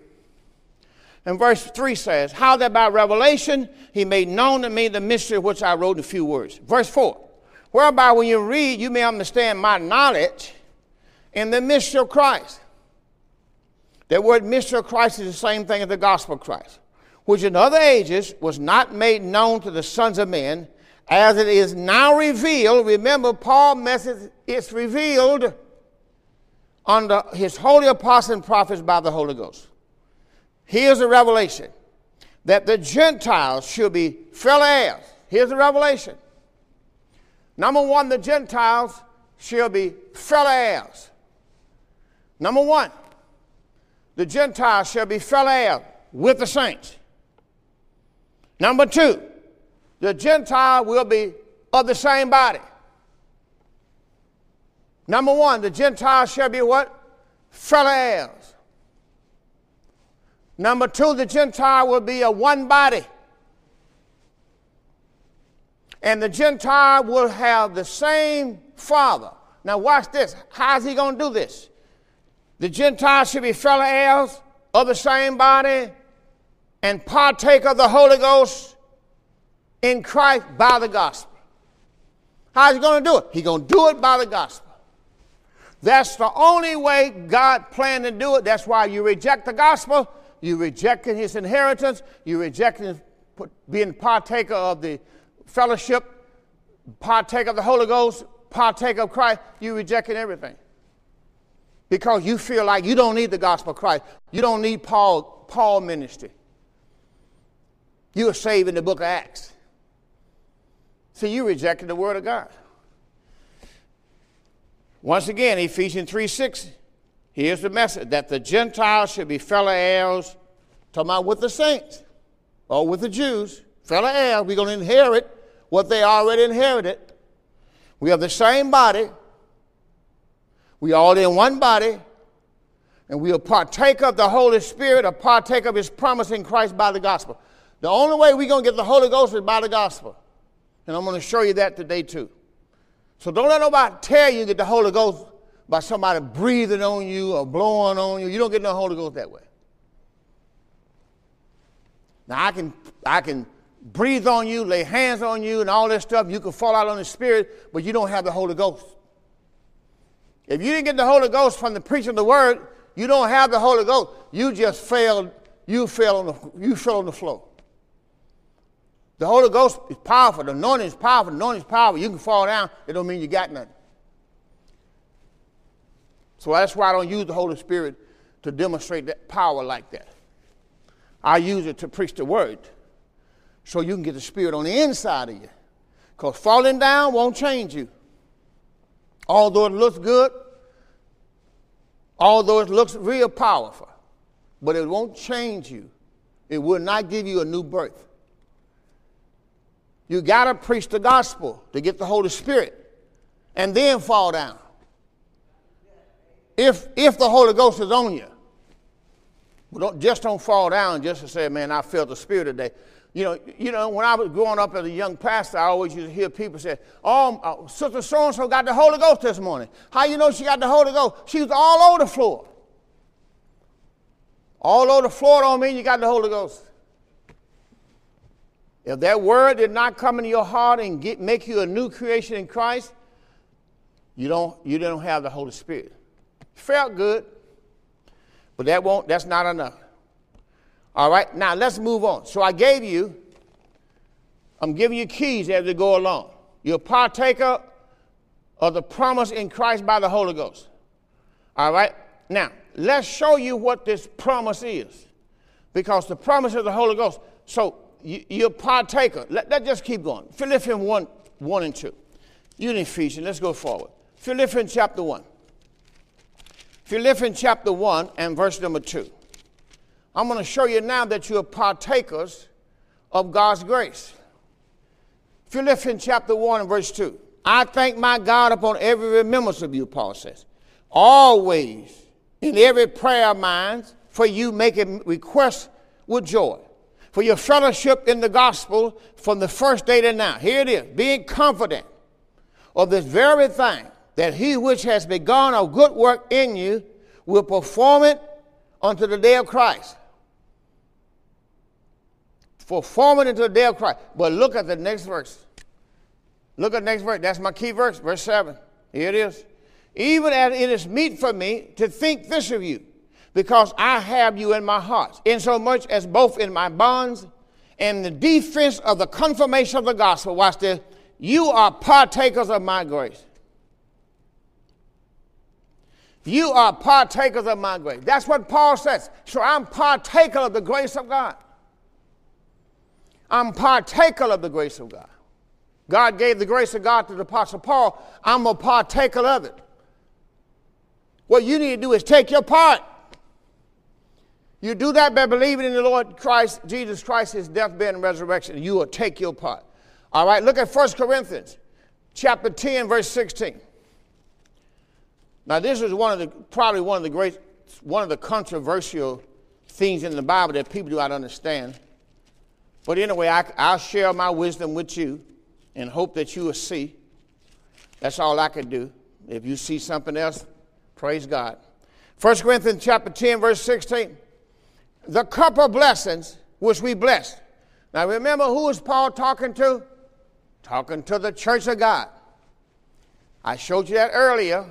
and 1.24 1.38
verse 1.38 1.64
3 1.64 1.94
says, 1.94 2.32
How 2.32 2.56
that 2.56 2.72
by 2.72 2.88
revelation 2.88 3.68
he 3.92 4.04
made 4.04 4.28
known 4.28 4.62
to 4.62 4.70
me 4.70 4.88
the 4.88 5.00
mystery 5.00 5.38
which 5.38 5.62
I 5.62 5.74
wrote 5.74 5.96
in 5.96 6.00
a 6.00 6.04
few 6.04 6.24
words. 6.24 6.58
Verse 6.58 6.88
4 6.88 7.18
Whereby 7.70 8.12
when 8.12 8.28
you 8.28 8.40
read, 8.40 8.80
you 8.80 8.90
may 8.90 9.02
understand 9.02 9.58
my 9.58 9.78
knowledge 9.78 10.52
in 11.32 11.50
the 11.50 11.60
mystery 11.60 12.00
of 12.00 12.08
Christ. 12.08 12.60
That 14.08 14.22
word 14.22 14.44
mystery 14.44 14.78
of 14.78 14.86
Christ 14.86 15.20
is 15.20 15.26
the 15.26 15.32
same 15.32 15.64
thing 15.64 15.80
as 15.80 15.88
the 15.88 15.96
gospel 15.96 16.34
of 16.34 16.40
Christ, 16.40 16.80
which 17.24 17.42
in 17.42 17.56
other 17.56 17.78
ages 17.78 18.34
was 18.40 18.58
not 18.58 18.94
made 18.94 19.22
known 19.22 19.60
to 19.60 19.70
the 19.70 19.82
sons 19.82 20.18
of 20.18 20.28
men, 20.28 20.68
as 21.08 21.36
it 21.36 21.48
is 21.48 21.74
now 21.74 22.16
revealed. 22.16 22.86
Remember, 22.86 23.32
Paul 23.32 23.76
message 23.76 24.30
it's 24.46 24.72
revealed 24.72 25.54
under 26.84 27.22
his 27.32 27.56
holy 27.56 27.86
apostles 27.86 28.34
and 28.34 28.44
prophets 28.44 28.80
by 28.80 29.00
the 29.00 29.10
Holy 29.10 29.34
Ghost. 29.34 29.68
Here's 30.64 31.00
a 31.00 31.08
revelation 31.08 31.70
that 32.44 32.66
the 32.66 32.78
Gentiles 32.78 33.68
should 33.68 33.92
be 33.92 34.18
fellow 34.32 34.64
heirs. 34.64 35.04
Here's 35.28 35.50
a 35.50 35.56
revelation. 35.56 36.16
Number 37.56 37.82
one, 37.82 38.08
the 38.08 38.18
Gentiles 38.18 39.00
shall 39.38 39.68
be 39.68 39.94
fellow 40.14 40.50
heirs. 40.50 41.10
Number 42.40 42.62
one, 42.62 42.90
the 44.16 44.26
Gentiles 44.26 44.90
shall 44.90 45.06
be 45.06 45.18
fellow 45.18 45.50
heirs 45.50 45.82
with 46.12 46.38
the 46.38 46.46
saints. 46.46 46.96
Number 48.62 48.86
two, 48.86 49.20
the 49.98 50.14
Gentile 50.14 50.84
will 50.84 51.04
be 51.04 51.34
of 51.72 51.88
the 51.88 51.96
same 51.96 52.30
body. 52.30 52.60
Number 55.08 55.34
one, 55.34 55.60
the 55.62 55.68
Gentile 55.68 56.26
shall 56.26 56.48
be 56.48 56.62
what? 56.62 56.96
Fellow 57.50 57.90
heirs. 57.90 58.54
Number 60.56 60.86
two, 60.86 61.12
the 61.14 61.26
Gentile 61.26 61.88
will 61.88 62.02
be 62.02 62.22
a 62.22 62.30
one 62.30 62.68
body. 62.68 63.04
And 66.00 66.22
the 66.22 66.28
Gentile 66.28 67.02
will 67.02 67.26
have 67.26 67.74
the 67.74 67.84
same 67.84 68.60
father. 68.76 69.32
Now, 69.64 69.78
watch 69.78 70.12
this. 70.12 70.36
How's 70.50 70.84
he 70.84 70.94
going 70.94 71.18
to 71.18 71.24
do 71.24 71.34
this? 71.34 71.68
The 72.60 72.68
Gentile 72.68 73.24
should 73.24 73.42
be 73.42 73.54
fellow 73.54 73.82
heirs 73.82 74.40
of 74.72 74.86
the 74.86 74.94
same 74.94 75.36
body 75.36 75.90
and 76.82 77.04
partake 77.04 77.64
of 77.64 77.76
the 77.76 77.88
Holy 77.88 78.18
Ghost 78.18 78.76
in 79.80 80.02
Christ 80.02 80.44
by 80.58 80.78
the 80.78 80.88
gospel. 80.88 81.30
How's 82.54 82.74
he 82.74 82.80
going 82.80 83.02
to 83.02 83.10
do 83.10 83.18
it? 83.18 83.26
He's 83.32 83.44
going 83.44 83.66
to 83.66 83.68
do 83.68 83.88
it 83.88 84.00
by 84.00 84.18
the 84.18 84.26
gospel. 84.26 84.70
That's 85.82 86.16
the 86.16 86.32
only 86.34 86.76
way 86.76 87.10
God 87.10 87.70
planned 87.70 88.04
to 88.04 88.10
do 88.10 88.36
it. 88.36 88.44
That's 88.44 88.66
why 88.66 88.86
you 88.86 89.02
reject 89.02 89.46
the 89.46 89.52
gospel, 89.52 90.08
you 90.40 90.56
rejecting 90.56 91.16
his 91.16 91.34
inheritance, 91.34 92.02
you 92.24 92.40
rejecting 92.40 93.00
being 93.68 93.92
partaker 93.92 94.54
of 94.54 94.82
the 94.82 95.00
fellowship, 95.46 96.04
partake 97.00 97.46
of 97.46 97.56
the 97.56 97.62
Holy 97.62 97.86
Ghost, 97.86 98.24
partake 98.50 98.98
of 98.98 99.10
Christ, 99.10 99.40
you 99.58 99.74
rejecting 99.74 100.16
everything. 100.16 100.54
Because 101.88 102.24
you 102.24 102.38
feel 102.38 102.64
like 102.64 102.84
you 102.84 102.94
don't 102.94 103.14
need 103.14 103.30
the 103.30 103.38
gospel 103.38 103.72
of 103.72 103.76
Christ. 103.76 104.04
You 104.30 104.40
don't 104.40 104.62
need 104.62 104.82
Paul, 104.82 105.46
Paul 105.48 105.80
ministry. 105.80 106.30
You 108.14 108.28
are 108.28 108.34
saved 108.34 108.68
in 108.68 108.74
the 108.74 108.82
book 108.82 109.00
of 109.00 109.04
Acts. 109.04 109.52
See, 111.14 111.28
you 111.28 111.46
rejected 111.46 111.88
the 111.88 111.94
word 111.94 112.16
of 112.16 112.24
God. 112.24 112.48
Once 115.02 115.28
again, 115.28 115.58
Ephesians 115.58 116.10
3 116.10 116.26
6, 116.26 116.70
here's 117.32 117.60
the 117.60 117.70
message 117.70 118.10
that 118.10 118.28
the 118.28 118.38
Gentiles 118.38 119.12
should 119.12 119.28
be 119.28 119.38
fellow 119.38 119.72
heirs, 119.72 120.36
talking 120.92 121.08
about 121.08 121.24
with 121.24 121.40
the 121.40 121.50
saints 121.50 122.02
or 122.68 122.86
with 122.86 123.00
the 123.00 123.08
Jews, 123.08 123.62
fellow 123.82 124.08
heirs. 124.08 124.44
We're 124.46 124.56
going 124.56 124.78
to 124.78 124.84
inherit 124.84 125.28
what 125.70 125.88
they 125.88 126.02
already 126.02 126.44
inherited. 126.44 126.98
We 127.98 128.10
have 128.10 128.20
the 128.20 128.28
same 128.28 128.70
body. 128.70 129.08
We 130.80 130.92
all 130.92 131.16
in 131.16 131.34
one 131.34 131.58
body. 131.58 131.98
And 133.08 133.20
we'll 133.20 133.38
partake 133.38 134.02
of 134.02 134.16
the 134.16 134.28
Holy 134.28 134.60
Spirit 134.60 135.04
or 135.04 135.12
partake 135.12 135.66
of 135.66 135.74
His 135.74 135.90
promise 135.90 136.30
in 136.30 136.44
Christ 136.44 136.76
by 136.76 136.92
the 136.92 137.00
gospel. 137.00 137.38
The 137.82 137.88
only 137.88 138.16
way 138.16 138.32
we're 138.32 138.48
going 138.48 138.62
to 138.62 138.70
get 138.70 138.76
the 138.76 138.84
Holy 138.84 139.08
Ghost 139.08 139.34
is 139.34 139.40
by 139.40 139.60
the 139.60 139.68
gospel. 139.68 140.16
And 140.86 140.96
I'm 140.96 141.04
going 141.04 141.20
to 141.20 141.20
show 141.20 141.42
you 141.42 141.52
that 141.54 141.76
today 141.76 142.04
too. 142.04 142.30
So 143.18 143.32
don't 143.32 143.48
let 143.48 143.60
nobody 143.60 143.96
tell 144.00 144.30
you 144.30 144.44
get 144.44 144.56
the 144.56 144.64
Holy 144.64 144.92
Ghost 144.92 145.26
by 145.68 145.80
somebody 145.80 146.20
breathing 146.20 146.80
on 146.80 147.04
you 147.08 147.34
or 147.34 147.44
blowing 147.44 147.98
on 147.98 148.20
you. 148.20 148.28
You 148.28 148.38
don't 148.38 148.52
get 148.52 148.62
no 148.62 148.72
Holy 148.72 148.94
Ghost 148.94 149.16
that 149.16 149.28
way. 149.28 149.42
Now 152.28 152.46
I 152.46 152.52
can 152.52 152.72
I 153.04 153.20
can 153.20 153.46
breathe 153.82 154.28
on 154.28 154.46
you, 154.46 154.64
lay 154.64 154.84
hands 154.84 155.20
on 155.20 155.42
you, 155.42 155.60
and 155.60 155.68
all 155.68 155.88
that 155.88 156.02
stuff. 156.02 156.30
You 156.30 156.38
can 156.38 156.52
fall 156.52 156.76
out 156.76 156.86
on 156.86 156.98
the 156.98 157.04
Spirit, 157.04 157.72
but 157.72 157.82
you 157.82 157.92
don't 157.92 158.10
have 158.10 158.24
the 158.24 158.30
Holy 158.30 158.54
Ghost. 158.54 158.86
If 160.46 160.62
you 160.62 160.70
didn't 160.70 160.84
get 160.84 160.96
the 160.96 161.06
Holy 161.06 161.28
Ghost 161.28 161.58
from 161.58 161.74
the 161.74 161.80
preaching 161.80 162.10
of 162.10 162.16
the 162.16 162.24
Word, 162.24 162.60
you 162.94 163.08
don't 163.08 163.28
have 163.28 163.50
the 163.50 163.58
Holy 163.58 163.84
Ghost. 163.84 164.10
You 164.30 164.52
just 164.52 164.82
failed. 164.82 165.32
You 165.66 165.88
fell 165.88 166.18
on 166.18 166.26
the 166.26 166.64
you 166.64 166.76
fell 166.76 166.98
on 166.98 167.06
the 167.06 167.12
floor. 167.12 167.42
The 169.22 169.28
Holy 169.28 169.50
Ghost 169.50 169.78
is 169.88 169.96
powerful. 170.02 170.42
The 170.42 170.50
anointing 170.50 170.88
is 170.88 170.96
powerful. 170.96 171.30
The 171.30 171.36
anointing 171.36 171.60
is 171.60 171.68
powerful. 171.68 172.00
You 172.00 172.08
can 172.08 172.18
fall 172.18 172.44
down. 172.44 172.68
It 172.88 172.94
don't 172.94 173.06
mean 173.06 173.20
you 173.20 173.28
got 173.28 173.52
nothing. 173.52 173.72
So 176.38 176.50
that's 176.50 176.74
why 176.74 176.88
I 176.88 176.92
don't 176.92 177.08
use 177.08 177.26
the 177.26 177.32
Holy 177.32 177.54
Spirit 177.54 177.94
to 178.42 178.50
demonstrate 178.50 179.06
that 179.06 179.28
power 179.28 179.62
like 179.62 179.92
that. 179.92 180.08
I 181.22 181.36
use 181.36 181.66
it 181.66 181.78
to 181.78 181.86
preach 181.86 182.14
the 182.14 182.24
word 182.24 182.58
so 183.62 183.80
you 183.80 183.94
can 183.94 184.02
get 184.02 184.14
the 184.14 184.20
Spirit 184.20 184.54
on 184.54 184.64
the 184.64 184.82
inside 184.82 185.28
of 185.28 185.36
you. 185.36 185.48
Because 186.16 186.36
falling 186.36 186.80
down 186.80 187.12
won't 187.12 187.36
change 187.36 187.76
you. 187.76 187.86
Although 189.28 189.66
it 189.66 189.72
looks 189.72 189.98
good, 189.98 190.32
although 192.18 192.58
it 192.58 192.70
looks 192.70 192.96
real 192.96 193.28
powerful, 193.28 193.88
but 194.60 194.74
it 194.74 194.88
won't 194.88 195.14
change 195.14 195.70
you. 195.70 195.88
It 196.48 196.58
will 196.58 196.80
not 196.80 197.08
give 197.08 197.28
you 197.28 197.40
a 197.40 197.44
new 197.44 197.62
birth. 197.62 198.08
You 200.08 200.20
got 200.22 200.44
to 200.44 200.54
preach 200.54 200.88
the 200.88 200.98
gospel 200.98 201.64
to 201.72 201.80
get 201.80 201.98
the 201.98 202.06
Holy 202.06 202.28
Spirit 202.28 202.78
and 203.54 203.74
then 203.74 204.00
fall 204.00 204.32
down. 204.32 204.58
If, 206.56 206.86
if 206.96 207.18
the 207.18 207.28
Holy 207.28 207.54
Ghost 207.54 207.80
is 207.80 207.90
on 207.90 208.14
you, 208.14 208.26
don't, 209.78 210.00
just 210.00 210.22
don't 210.22 210.40
fall 210.40 210.68
down 210.70 211.02
just 211.02 211.22
to 211.22 211.28
say, 211.28 211.48
man, 211.48 211.70
I 211.70 211.82
felt 211.82 212.08
the 212.08 212.16
Spirit 212.16 212.44
today. 212.44 212.70
You 213.14 213.24
know, 213.24 213.38
you 213.58 213.72
know, 213.72 213.88
when 213.90 214.06
I 214.06 214.14
was 214.14 214.28
growing 214.30 214.58
up 214.58 214.74
as 214.74 214.86
a 214.86 214.90
young 214.90 215.16
pastor, 215.16 215.58
I 215.58 215.64
always 215.64 215.94
used 215.94 216.08
to 216.08 216.14
hear 216.14 216.30
people 216.30 216.58
say, 216.58 216.78
"Oh, 217.04 217.40
uh, 217.42 217.68
Sister 217.68 218.00
So 218.00 218.26
and 218.26 218.34
So 218.34 218.48
got 218.48 218.64
the 218.64 218.72
Holy 218.72 218.96
Ghost 218.98 219.20
this 219.20 219.38
morning." 219.38 219.68
How 219.90 220.04
you 220.04 220.16
know 220.16 220.30
she 220.30 220.44
got 220.44 220.60
the 220.60 220.68
Holy 220.68 220.92
Ghost? 220.92 221.28
She 221.28 221.42
was 221.42 221.50
all 221.50 221.92
over 221.92 222.04
the 222.04 222.10
floor. 222.10 222.48
All 224.62 224.90
over 224.90 225.02
the 225.02 225.10
floor 225.10 225.42
don't 225.42 225.60
mean 225.60 225.76
you 225.76 225.82
got 225.82 226.00
the 226.00 226.06
Holy 226.06 226.30
Ghost. 226.30 226.62
If 228.84 229.00
that 229.00 229.20
word 229.20 229.58
did 229.58 229.70
not 229.70 229.96
come 229.96 230.18
into 230.18 230.28
your 230.28 230.44
heart 230.44 230.80
and 230.80 231.00
get, 231.00 231.20
make 231.20 231.46
you 231.46 231.60
a 231.60 231.66
new 231.66 231.88
creation 231.88 232.36
in 232.36 232.46
Christ, 232.46 232.92
you 234.16 234.28
don't, 234.28 234.56
you 234.64 234.78
don't 234.78 235.02
have 235.02 235.22
the 235.22 235.30
Holy 235.30 235.52
Spirit. 235.52 235.94
Felt 236.54 236.96
good, 236.96 237.24
but 238.56 238.66
that 238.66 238.82
won't, 238.82 239.08
that's 239.08 239.24
not 239.24 239.46
enough. 239.46 239.74
All 240.94 241.10
right, 241.10 241.34
now 241.34 241.54
let's 241.54 241.78
move 241.78 242.04
on. 242.04 242.26
So 242.26 242.42
I 242.42 242.52
gave 242.52 242.84
you, 242.84 243.16
I'm 244.60 244.74
giving 244.74 244.98
you 244.98 245.06
keys 245.06 245.48
as 245.48 245.64
we 245.64 245.74
go 245.74 245.96
along. 245.96 246.30
You're 246.62 246.76
a 246.76 246.78
partaker 246.78 247.60
of 248.58 248.74
the 248.74 248.82
promise 248.82 249.30
in 249.30 249.48
Christ 249.48 249.86
by 249.86 250.00
the 250.00 250.08
Holy 250.08 250.34
Ghost. 250.34 250.68
All 251.56 251.72
right, 251.72 251.94
now 252.28 252.50
let's 252.74 253.06
show 253.06 253.36
you 253.36 253.56
what 253.56 253.84
this 253.84 254.08
promise 254.16 254.62
is. 254.62 255.06
Because 255.72 256.06
the 256.06 256.16
promise 256.16 256.54
of 256.54 256.64
the 256.64 256.72
Holy 256.72 256.94
Ghost. 256.94 257.18
So 257.46 257.76
you, 258.02 258.44
are 258.44 258.48
a 258.48 258.50
partaker. 258.50 259.26
Let, 259.28 259.52
us 259.52 259.62
just 259.64 259.84
keep 259.84 260.02
going. 260.02 260.26
Philippians 260.32 260.80
1, 260.80 261.06
1 261.38 261.62
and 261.62 261.74
2. 261.74 261.94
You 262.58 262.70
in 262.70 262.76
Ephesians, 262.76 263.24
let's 263.24 263.40
go 263.40 263.52
forward. 263.52 263.90
Philippians 264.16 264.72
chapter 264.72 265.02
1. 265.02 265.22
Philippians 266.84 267.40
chapter 267.40 267.72
1 267.72 268.10
and 268.18 268.36
verse 268.36 268.60
number 268.60 268.80
2. 268.80 269.10
I'm 270.14 270.26
going 270.26 270.38
to 270.38 270.44
show 270.44 270.66
you 270.66 270.80
now 270.80 271.04
that 271.06 271.30
you 271.30 271.38
are 271.38 271.42
partakers 271.42 272.48
of 273.10 273.32
God's 273.32 273.64
grace. 273.64 274.12
Philippians 275.48 276.04
chapter 276.04 276.36
1 276.36 276.60
and 276.60 276.68
verse 276.68 276.92
2. 276.92 277.18
I 277.44 277.64
thank 277.64 277.98
my 277.98 278.18
God 278.18 278.52
upon 278.52 278.76
every 278.78 279.08
remembrance 279.08 279.62
of 279.62 279.74
you, 279.74 279.86
Paul 279.86 280.14
says. 280.14 280.44
Always, 280.90 281.90
in 282.40 282.56
every 282.58 282.86
prayer 282.86 283.28
of 283.28 283.38
mine, 283.38 283.84
for 284.10 284.26
you 284.26 284.52
making 284.52 285.02
requests 285.06 285.68
with 286.06 286.26
joy. 286.26 286.58
For 287.12 287.22
your 287.22 287.36
fellowship 287.36 288.08
in 288.08 288.20
the 288.20 288.28
gospel 288.28 289.00
from 289.16 289.38
the 289.38 289.48
first 289.48 289.86
day 289.86 290.00
to 290.00 290.12
now. 290.12 290.38
Here 290.38 290.60
it 290.60 290.68
is, 290.68 290.96
being 290.96 291.24
confident 291.24 291.86
of 292.74 292.90
this 292.90 293.04
very 293.04 293.48
thing, 293.48 293.86
that 294.16 294.34
he 294.34 294.56
which 294.56 294.82
has 294.82 295.06
begun 295.06 295.54
a 295.54 295.66
good 295.66 295.92
work 295.92 296.26
in 296.30 296.56
you 296.56 296.82
will 297.26 297.42
perform 297.42 298.04
it 298.04 298.20
unto 298.80 299.06
the 299.06 299.18
day 299.18 299.36
of 299.36 299.46
Christ. 299.46 299.96
Perform 302.66 303.20
it 303.20 303.26
unto 303.28 303.42
the 303.42 303.48
day 303.48 303.66
of 303.66 303.76
Christ. 303.76 303.98
But 304.16 304.32
look 304.32 304.56
at 304.56 304.66
the 304.66 304.76
next 304.76 305.04
verse. 305.04 305.44
Look 306.56 306.74
at 306.74 306.80
the 306.80 306.84
next 306.86 307.02
verse. 307.02 307.20
That's 307.20 307.38
my 307.38 307.52
key 307.52 307.72
verse, 307.72 307.98
verse 307.98 308.22
7. 308.22 308.56
Here 308.92 309.08
it 309.08 309.14
is. 309.14 309.44
Even 309.94 310.32
as 310.32 310.54
it 310.54 310.70
is 310.70 310.86
meet 310.86 311.18
for 311.18 311.32
me 311.32 311.68
to 311.76 311.88
think 311.88 312.28
this 312.28 312.50
of 312.50 312.62
you, 312.62 312.82
because 313.34 313.72
I 313.78 314.00
have 314.00 314.38
you 314.38 314.54
in 314.54 314.64
my 314.64 314.80
heart, 314.80 315.20
insomuch 315.24 315.86
as 315.86 316.06
both 316.06 316.38
in 316.38 316.52
my 316.52 316.68
bonds 316.68 317.26
and 317.78 318.04
the 318.04 318.10
defense 318.10 318.78
of 318.80 318.98
the 318.98 319.06
confirmation 319.06 319.78
of 319.78 319.84
the 319.84 319.94
gospel, 319.94 320.36
watch 320.36 320.58
this, 320.58 320.80
you 321.18 321.46
are 321.46 321.72
partakers 321.72 322.50
of 322.50 322.62
my 322.62 322.84
grace. 322.84 323.24
You 326.24 326.50
are 326.50 326.72
partakers 326.72 327.46
of 327.46 327.58
my 327.58 327.78
grace. 327.78 328.00
That's 328.04 328.28
what 328.28 328.48
Paul 328.48 328.76
says. 328.76 329.10
So 329.24 329.40
I'm 329.40 329.66
partaker 329.66 330.38
of 330.38 330.52
the 330.52 330.60
grace 330.60 330.96
of 330.96 331.08
God. 331.08 331.36
I'm 333.30 333.52
partaker 333.52 334.24
of 334.24 334.42
the 334.42 334.48
grace 334.48 334.78
of 334.78 334.90
God. 334.90 335.08
God 335.88 336.18
gave 336.18 336.38
the 336.38 336.46
grace 336.46 336.74
of 336.74 336.82
God 336.82 337.08
to 337.08 337.14
the 337.14 337.22
Apostle 337.22 337.58
Paul. 337.58 338.00
I'm 338.22 338.46
a 338.46 338.54
partaker 338.54 339.20
of 339.20 339.44
it. 339.44 339.58
What 341.26 341.44
you 341.44 341.58
need 341.58 341.76
to 341.76 341.82
do 341.82 341.92
is 341.92 342.02
take 342.02 342.30
your 342.30 342.42
part. 342.42 342.82
You 344.62 344.76
do 344.76 344.92
that 344.92 345.12
by 345.12 345.26
believing 345.26 345.66
in 345.66 345.74
the 345.74 345.82
Lord 345.82 346.16
Christ, 346.16 346.60
Jesus 346.66 347.02
Christ, 347.02 347.32
his 347.32 347.48
death, 347.48 347.76
burial, 347.76 347.96
and 347.96 348.02
resurrection. 348.02 348.62
You 348.62 348.74
will 348.74 348.86
take 348.86 349.18
your 349.18 349.34
part. 349.34 349.64
All 350.12 350.24
right, 350.24 350.42
look 350.42 350.56
at 350.56 350.72
1 350.72 350.92
Corinthians 350.92 351.58
chapter 352.14 352.48
10, 352.48 352.86
verse 352.86 353.08
16. 353.08 353.60
Now, 355.46 355.58
this 355.58 355.80
is 355.80 355.92
one 355.92 356.12
of 356.12 356.18
the 356.20 356.28
probably 356.28 356.80
one 356.80 356.98
of 356.98 357.02
the 357.02 357.10
great, 357.10 357.40
one 357.82 358.04
of 358.04 358.08
the 358.08 358.16
controversial 358.16 359.20
things 359.66 360.04
in 360.04 360.14
the 360.14 360.22
Bible 360.22 360.52
that 360.52 360.70
people 360.70 360.90
do 360.90 360.96
not 360.96 361.10
understand. 361.10 361.80
But 362.86 362.98
anyway, 362.98 363.26
I, 363.26 363.44
I'll 363.58 363.78
share 363.78 364.12
my 364.12 364.30
wisdom 364.30 364.74
with 364.74 364.96
you 364.96 365.24
and 365.74 365.90
hope 365.90 366.14
that 366.14 366.36
you 366.36 366.44
will 366.44 366.54
see. 366.54 366.94
That's 367.98 368.20
all 368.20 368.38
I 368.38 368.48
can 368.48 368.68
do. 368.68 368.92
If 369.26 369.44
you 369.44 369.56
see 369.56 369.80
something 369.80 370.16
else, 370.16 370.46
praise 370.94 371.26
God. 371.26 371.58
1 372.20 372.36
Corinthians 372.36 372.84
chapter 372.84 373.10
10, 373.10 373.40
verse 373.40 373.60
16 373.60 374.16
the 375.06 375.24
cup 375.24 375.58
of 375.58 375.72
blessings 375.72 376.38
which 376.58 376.80
we 376.80 376.94
blessed. 376.94 377.40
Now 377.92 378.08
remember 378.08 378.44
who 378.44 378.68
is 378.68 378.80
Paul 378.80 379.10
talking 379.10 379.52
to? 379.54 379.82
Talking 380.62 381.02
to 381.04 381.18
the 381.18 381.32
church 381.32 381.66
of 381.66 381.78
God. 381.78 382.08
I 383.44 383.56
showed 383.56 383.88
you 383.88 383.96
that 383.96 384.12
earlier. 384.14 384.66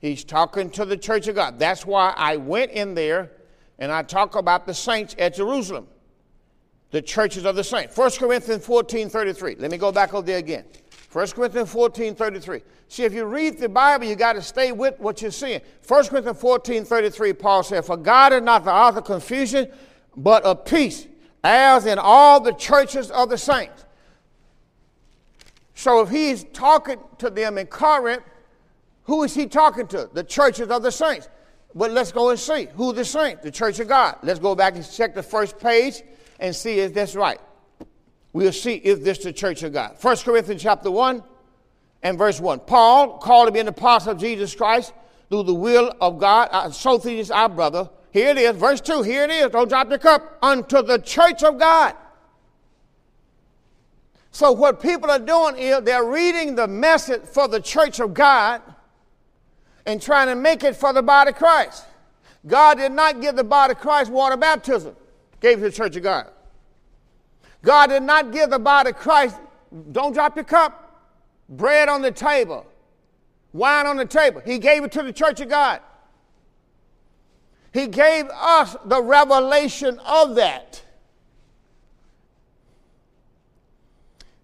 He's 0.00 0.24
talking 0.24 0.70
to 0.70 0.84
the 0.84 0.96
church 0.96 1.28
of 1.28 1.34
God. 1.34 1.58
That's 1.58 1.84
why 1.84 2.14
I 2.16 2.36
went 2.36 2.72
in 2.72 2.94
there 2.94 3.32
and 3.78 3.90
I 3.90 4.02
talk 4.02 4.36
about 4.36 4.66
the 4.66 4.74
saints 4.74 5.14
at 5.18 5.34
Jerusalem. 5.34 5.86
The 6.90 7.02
churches 7.02 7.44
of 7.44 7.56
the 7.56 7.64
saints. 7.64 7.96
1 7.96 8.10
Corinthians 8.12 8.64
14 8.64 9.08
33. 9.08 9.56
Let 9.56 9.70
me 9.70 9.78
go 9.78 9.90
back 9.90 10.14
over 10.14 10.26
there 10.26 10.38
again. 10.38 10.64
1 11.12 11.26
Corinthians 11.32 11.70
14 11.70 12.14
33. 12.14 12.62
See, 12.88 13.04
if 13.04 13.12
you 13.12 13.26
read 13.26 13.58
the 13.58 13.68
Bible, 13.68 14.06
you 14.06 14.16
got 14.16 14.32
to 14.32 14.42
stay 14.42 14.72
with 14.72 14.98
what 14.98 15.20
you're 15.20 15.30
seeing. 15.30 15.60
1 15.86 16.06
Corinthians 16.06 16.40
14 16.40 16.84
33, 16.86 17.32
Paul 17.34 17.62
said, 17.62 17.84
For 17.84 17.98
God 17.98 18.32
is 18.32 18.42
not 18.42 18.64
the 18.64 18.72
author 18.72 19.00
of 19.00 19.04
confusion, 19.04 19.70
but 20.16 20.42
of 20.44 20.64
peace, 20.64 21.06
as 21.44 21.84
in 21.84 21.98
all 21.98 22.40
the 22.40 22.54
churches 22.54 23.10
of 23.10 23.28
the 23.28 23.36
saints. 23.36 23.84
So 25.74 26.00
if 26.00 26.08
he's 26.08 26.44
talking 26.54 26.98
to 27.18 27.28
them 27.28 27.58
in 27.58 27.66
Corinth, 27.66 28.22
who 29.04 29.22
is 29.24 29.34
he 29.34 29.46
talking 29.46 29.86
to? 29.88 30.08
The 30.14 30.24
churches 30.24 30.68
of 30.68 30.82
the 30.82 30.92
saints. 30.92 31.28
But 31.74 31.90
let's 31.90 32.12
go 32.12 32.30
and 32.30 32.38
see 32.38 32.68
who 32.74 32.94
the 32.94 33.04
saints, 33.04 33.42
the 33.42 33.50
church 33.50 33.80
of 33.80 33.88
God. 33.88 34.16
Let's 34.22 34.38
go 34.38 34.54
back 34.54 34.76
and 34.76 34.90
check 34.90 35.14
the 35.14 35.22
first 35.22 35.58
page 35.58 36.02
and 36.40 36.56
see 36.56 36.80
if 36.80 36.94
that's 36.94 37.14
right 37.14 37.40
we'll 38.32 38.52
see 38.52 38.74
if 38.74 39.02
this 39.02 39.18
the 39.18 39.32
church 39.32 39.62
of 39.62 39.72
God. 39.72 39.96
1 40.00 40.16
Corinthians 40.18 40.62
chapter 40.62 40.90
1 40.90 41.22
and 42.02 42.18
verse 42.18 42.40
1. 42.40 42.60
Paul, 42.60 43.18
called 43.18 43.48
to 43.48 43.52
be 43.52 43.60
an 43.60 43.68
apostle 43.68 44.12
of 44.12 44.18
Jesus 44.18 44.54
Christ 44.54 44.92
through 45.28 45.44
the 45.44 45.54
will 45.54 45.94
of 46.00 46.18
God, 46.18 46.48
uh, 46.52 46.70
Sosthenes, 46.70 47.30
our 47.30 47.48
brother. 47.48 47.88
Here 48.10 48.28
it 48.28 48.38
is, 48.38 48.56
verse 48.56 48.80
2. 48.80 49.02
Here 49.02 49.24
it 49.24 49.30
is. 49.30 49.50
Don't 49.50 49.68
drop 49.68 49.88
the 49.88 49.98
cup. 49.98 50.38
Unto 50.42 50.82
the 50.82 50.98
church 50.98 51.42
of 51.42 51.58
God. 51.58 51.94
So, 54.30 54.52
what 54.52 54.80
people 54.80 55.10
are 55.10 55.18
doing 55.18 55.56
is 55.56 55.82
they're 55.82 56.04
reading 56.04 56.54
the 56.54 56.66
message 56.66 57.22
for 57.22 57.48
the 57.48 57.60
church 57.60 58.00
of 58.00 58.14
God 58.14 58.62
and 59.84 60.00
trying 60.00 60.28
to 60.28 60.34
make 60.34 60.64
it 60.64 60.74
for 60.74 60.92
the 60.92 61.02
body 61.02 61.30
of 61.30 61.36
Christ. 61.36 61.84
God 62.46 62.78
did 62.78 62.92
not 62.92 63.20
give 63.20 63.36
the 63.36 63.44
body 63.44 63.72
of 63.72 63.78
Christ 63.78 64.10
water 64.10 64.36
baptism, 64.36 64.96
gave 65.40 65.58
it 65.58 65.60
to 65.60 65.70
the 65.70 65.76
church 65.76 65.96
of 65.96 66.02
God. 66.02 66.30
God 67.62 67.88
did 67.88 68.02
not 68.02 68.32
give 68.32 68.50
the 68.50 68.58
body 68.58 68.90
of 68.90 68.96
Christ, 68.96 69.36
don't 69.92 70.12
drop 70.12 70.36
your 70.36 70.44
cup, 70.44 71.10
bread 71.48 71.88
on 71.88 72.02
the 72.02 72.10
table, 72.10 72.66
wine 73.52 73.86
on 73.86 73.96
the 73.96 74.04
table. 74.04 74.40
He 74.44 74.58
gave 74.58 74.82
it 74.84 74.92
to 74.92 75.02
the 75.02 75.12
church 75.12 75.40
of 75.40 75.48
God. 75.48 75.80
He 77.72 77.86
gave 77.86 78.26
us 78.28 78.76
the 78.84 79.02
revelation 79.02 79.98
of 80.00 80.34
that. 80.34 80.82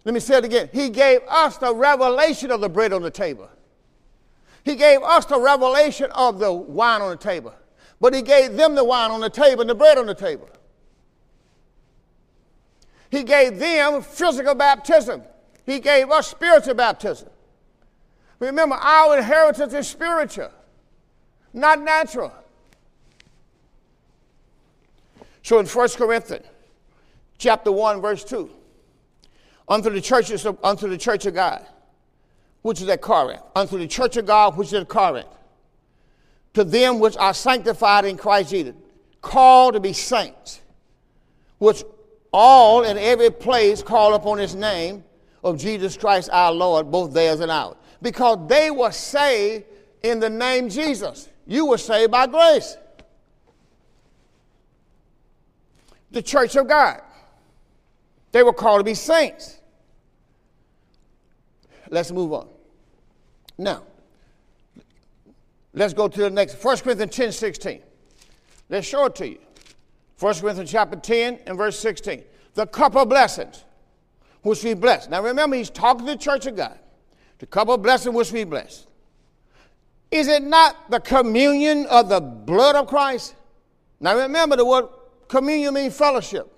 Let 0.05 0.15
me 0.15 0.21
say 0.21 0.39
it 0.39 0.45
again. 0.45 0.71
He 0.73 0.89
gave 0.89 1.21
us 1.29 1.59
the 1.59 1.75
revelation 1.75 2.51
of 2.51 2.63
the 2.63 2.69
bread 2.69 2.95
on 2.95 3.03
the 3.03 3.11
table. 3.11 3.51
He 4.65 4.75
gave 4.75 5.03
us 5.03 5.27
the 5.27 5.39
revelation 5.39 6.11
of 6.13 6.39
the 6.39 6.51
wine 6.51 7.03
on 7.03 7.11
the 7.11 7.17
table. 7.17 7.53
But 8.01 8.15
he 8.15 8.23
gave 8.23 8.57
them 8.57 8.75
the 8.75 8.85
wine 8.85 9.11
on 9.11 9.21
the 9.21 9.29
table 9.29 9.63
and 9.63 9.71
the 9.71 9.75
bread 9.75 9.99
on 9.99 10.07
the 10.07 10.15
table. 10.15 10.49
He 13.11 13.23
gave 13.23 13.59
them 13.59 14.03
physical 14.03 14.55
baptism. 14.55 15.23
He 15.65 15.81
gave 15.81 16.11
us 16.11 16.29
spiritual 16.29 16.75
baptism. 16.75 17.29
Remember, 18.39 18.77
our 18.77 19.19
inheritance 19.19 19.75
is 19.75 19.89
spiritual, 19.89 20.51
not 21.53 21.81
natural. 21.81 22.33
So 25.43 25.59
in 25.59 25.67
1 25.67 25.89
Corinthians 25.91 26.47
chapter 27.39 27.73
1, 27.73 28.01
verse 28.01 28.25
2, 28.25 28.51
unto 29.69 29.91
the 29.91 30.01
churches 30.01 30.45
of, 30.45 30.59
unto 30.63 30.89
the 30.89 30.99
church 30.99 31.27
of 31.27 31.35
God, 31.35 31.67
which 32.63 32.81
is 32.81 32.89
at 32.89 33.01
Corinth, 33.01 33.43
unto 33.55 33.79
the 33.79 33.87
church 33.87 34.17
of 34.17 34.27
God 34.27 34.57
which 34.57 34.69
is 34.69 34.75
at 34.75 34.89
Corinth, 34.89 35.29
to 36.55 36.65
them 36.65 36.99
which 36.99 37.17
are 37.17 37.35
sanctified 37.35 38.05
in 38.05 38.17
Christ 38.17 38.51
Jesus, 38.51 38.75
called 39.23 39.75
to 39.75 39.81
be 39.81 39.93
saints, 39.93 40.61
which 41.59 41.83
all 42.33 42.85
in 42.85 42.99
every 42.99 43.31
place 43.31 43.83
call 43.83 44.15
upon 44.15 44.39
his 44.39 44.55
name 44.55 45.05
of 45.43 45.59
Jesus 45.59 45.97
Christ 45.97 46.29
our 46.33 46.53
Lord, 46.53 46.91
both 46.91 47.13
theirs 47.13 47.41
and 47.41 47.51
ours. 47.51 47.77
Because 48.03 48.39
they 48.49 48.71
were 48.71 48.93
saved 48.93 49.65
in 50.03 50.21
the 50.21 50.31
name 50.31 50.69
Jesus. 50.69 51.29
You 51.47 51.67
were 51.67 51.79
saved 51.79 52.13
by 52.13 52.27
grace. 52.27 52.77
The 56.11 56.23
church 56.23 56.57
of 56.57 56.69
God. 56.69 57.03
They 58.33 58.43
were 58.43 58.53
called 58.53 58.81
to 58.81 58.85
be 58.85 58.95
saints. 58.95 59.61
Let's 61.91 62.11
move 62.11 62.33
on. 62.33 62.49
Now, 63.57 63.83
let's 65.73 65.95
go 65.95 66.09
to 66.09 66.21
the 66.21 66.31
next. 66.31 66.63
1 66.63 66.79
Corinthians 66.79 67.17
10 67.17 67.33
16. 67.33 67.83
Let's 68.69 68.87
show 68.87 69.07
it 69.07 69.15
to 69.17 69.29
you. 69.29 69.39
1 70.19 70.35
Corinthians 70.37 70.71
chapter 70.71 70.99
10 70.99 71.41
and 71.47 71.57
verse 71.57 71.79
16. 71.79 72.25
The 72.55 72.67
cup 72.67 72.97
of 72.97 73.09
blessings 73.09 73.65
which 74.43 74.65
we 74.65 74.75
bless. 74.75 75.09
Now 75.09 75.23
remember, 75.23 75.57
he's 75.57 75.71
talking 75.71 76.07
to 76.07 76.13
the 76.13 76.19
church 76.19 76.47
of 76.47 76.57
God. 76.57 76.79
The 77.39 77.47
cup 77.47 77.69
of 77.69 77.83
blessing 77.83 78.13
which 78.13 78.33
we 78.33 78.45
bless. 78.45 78.87
Is 80.11 80.27
it 80.27 80.43
not 80.43 80.91
the 80.91 81.01
communion 81.01 81.87
of 81.87 82.09
the 82.09 82.21
blood 82.21 82.75
of 82.75 82.87
Christ? 82.87 83.35
Now 84.01 84.17
remember 84.17 84.57
the 84.57 84.65
word 84.65 84.87
communion 85.29 85.75
means 85.75 85.97
fellowship. 85.97 86.53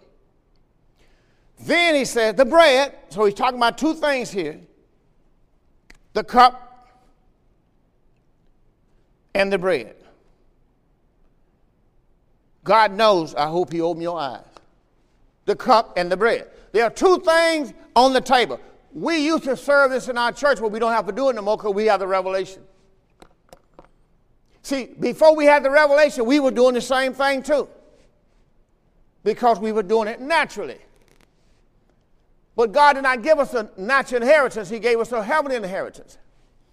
Then 1.58 1.94
he 1.94 2.04
says 2.04 2.36
the 2.36 2.44
bread, 2.44 2.96
so 3.10 3.24
he's 3.24 3.34
talking 3.34 3.58
about 3.58 3.76
two 3.76 3.94
things 3.94 4.30
here 4.30 4.60
the 6.12 6.24
cup 6.24 6.88
and 9.34 9.52
the 9.52 9.58
bread. 9.58 9.96
God 12.64 12.92
knows, 12.92 13.34
I 13.34 13.46
hope 13.46 13.72
He 13.72 13.80
opened 13.80 14.02
your 14.02 14.18
eyes. 14.18 14.44
The 15.46 15.56
cup 15.56 15.94
and 15.96 16.10
the 16.10 16.16
bread. 16.16 16.48
There 16.72 16.84
are 16.84 16.90
two 16.90 17.18
things 17.20 17.72
on 17.96 18.12
the 18.12 18.20
table. 18.20 18.60
We 18.92 19.18
used 19.18 19.44
to 19.44 19.56
serve 19.56 19.90
this 19.90 20.08
in 20.08 20.18
our 20.18 20.32
church, 20.32 20.60
but 20.60 20.70
we 20.70 20.78
don't 20.78 20.92
have 20.92 21.06
to 21.06 21.12
do 21.12 21.28
it 21.28 21.36
no 21.36 21.42
more 21.42 21.56
because 21.56 21.74
we 21.74 21.86
have 21.86 22.00
the 22.00 22.06
revelation. 22.06 22.62
See, 24.62 24.90
before 24.98 25.34
we 25.34 25.46
had 25.46 25.62
the 25.62 25.70
revelation, 25.70 26.26
we 26.26 26.38
were 26.38 26.50
doing 26.50 26.74
the 26.74 26.80
same 26.80 27.14
thing 27.14 27.42
too 27.42 27.68
because 29.24 29.58
we 29.58 29.72
were 29.72 29.82
doing 29.82 30.08
it 30.08 30.20
naturally. 30.20 30.78
But 32.56 32.72
God 32.72 32.94
did 32.94 33.02
not 33.02 33.22
give 33.22 33.38
us 33.38 33.54
a 33.54 33.70
natural 33.76 34.22
inheritance, 34.22 34.68
He 34.68 34.78
gave 34.78 34.98
us 34.98 35.12
a 35.12 35.22
heavenly 35.22 35.56
inheritance. 35.56 36.18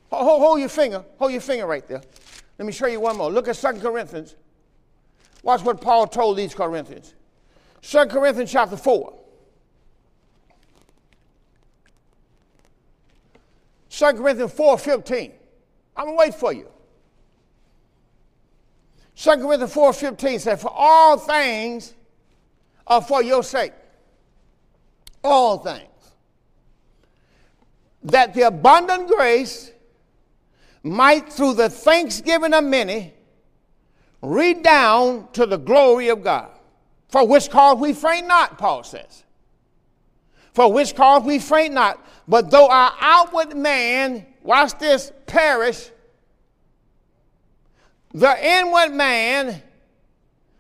Hold, 0.10 0.42
hold, 0.42 0.60
your 0.60 0.70
finger, 0.70 1.04
hold 1.18 1.32
your 1.32 1.42
finger 1.42 1.66
right 1.66 1.86
there. 1.88 2.02
Let 2.58 2.66
me 2.66 2.72
show 2.72 2.88
you 2.88 3.00
one 3.00 3.18
more. 3.18 3.30
Look 3.30 3.48
at 3.48 3.56
2 3.56 3.74
Corinthians. 3.80 4.36
Watch 5.48 5.62
what 5.64 5.80
Paul 5.80 6.08
told 6.08 6.36
these 6.36 6.54
Corinthians. 6.54 7.14
2 7.82 8.08
Corinthians 8.08 8.52
chapter 8.52 8.76
4. 8.76 9.14
2 13.90 14.06
Corinthians 14.12 14.52
4 14.52 14.78
15. 14.78 15.32
I'm 15.96 16.06
going 16.08 16.18
to 16.18 16.20
wait 16.20 16.36
for 16.36 16.52
you. 16.52 16.68
2 19.16 19.38
Corinthians 19.38 19.74
4 19.74 19.94
15 19.94 20.40
says, 20.40 20.62
For 20.62 20.70
all 20.70 21.18
things 21.18 21.94
are 22.86 23.02
for 23.02 23.24
your 23.24 23.42
sake. 23.42 23.72
All 25.24 25.60
things. 25.60 26.12
That 28.04 28.34
the 28.34 28.42
abundant 28.42 29.08
grace 29.08 29.72
might, 30.84 31.32
through 31.32 31.54
the 31.54 31.70
thanksgiving 31.70 32.54
of 32.54 32.66
many, 32.66 33.14
redound 34.22 35.34
to 35.34 35.46
the 35.46 35.58
glory 35.58 36.10
of 36.10 36.24
God. 36.24 36.50
For 37.10 37.26
which 37.26 37.50
cause 37.50 37.78
we 37.78 37.94
faint 37.94 38.28
not, 38.28 38.58
Paul 38.58 38.84
says. 38.84 39.24
For 40.54 40.72
which 40.72 40.96
cause 40.96 41.24
we 41.24 41.40
faint 41.40 41.74
not, 41.74 42.04
but 42.28 42.52
though 42.52 42.68
our 42.68 42.92
outward 43.00 43.56
man, 43.56 44.26
watch 44.42 44.78
this, 44.80 45.12
perish, 45.26 45.92
the 48.14 48.46
inward 48.46 48.94
man 48.94 49.62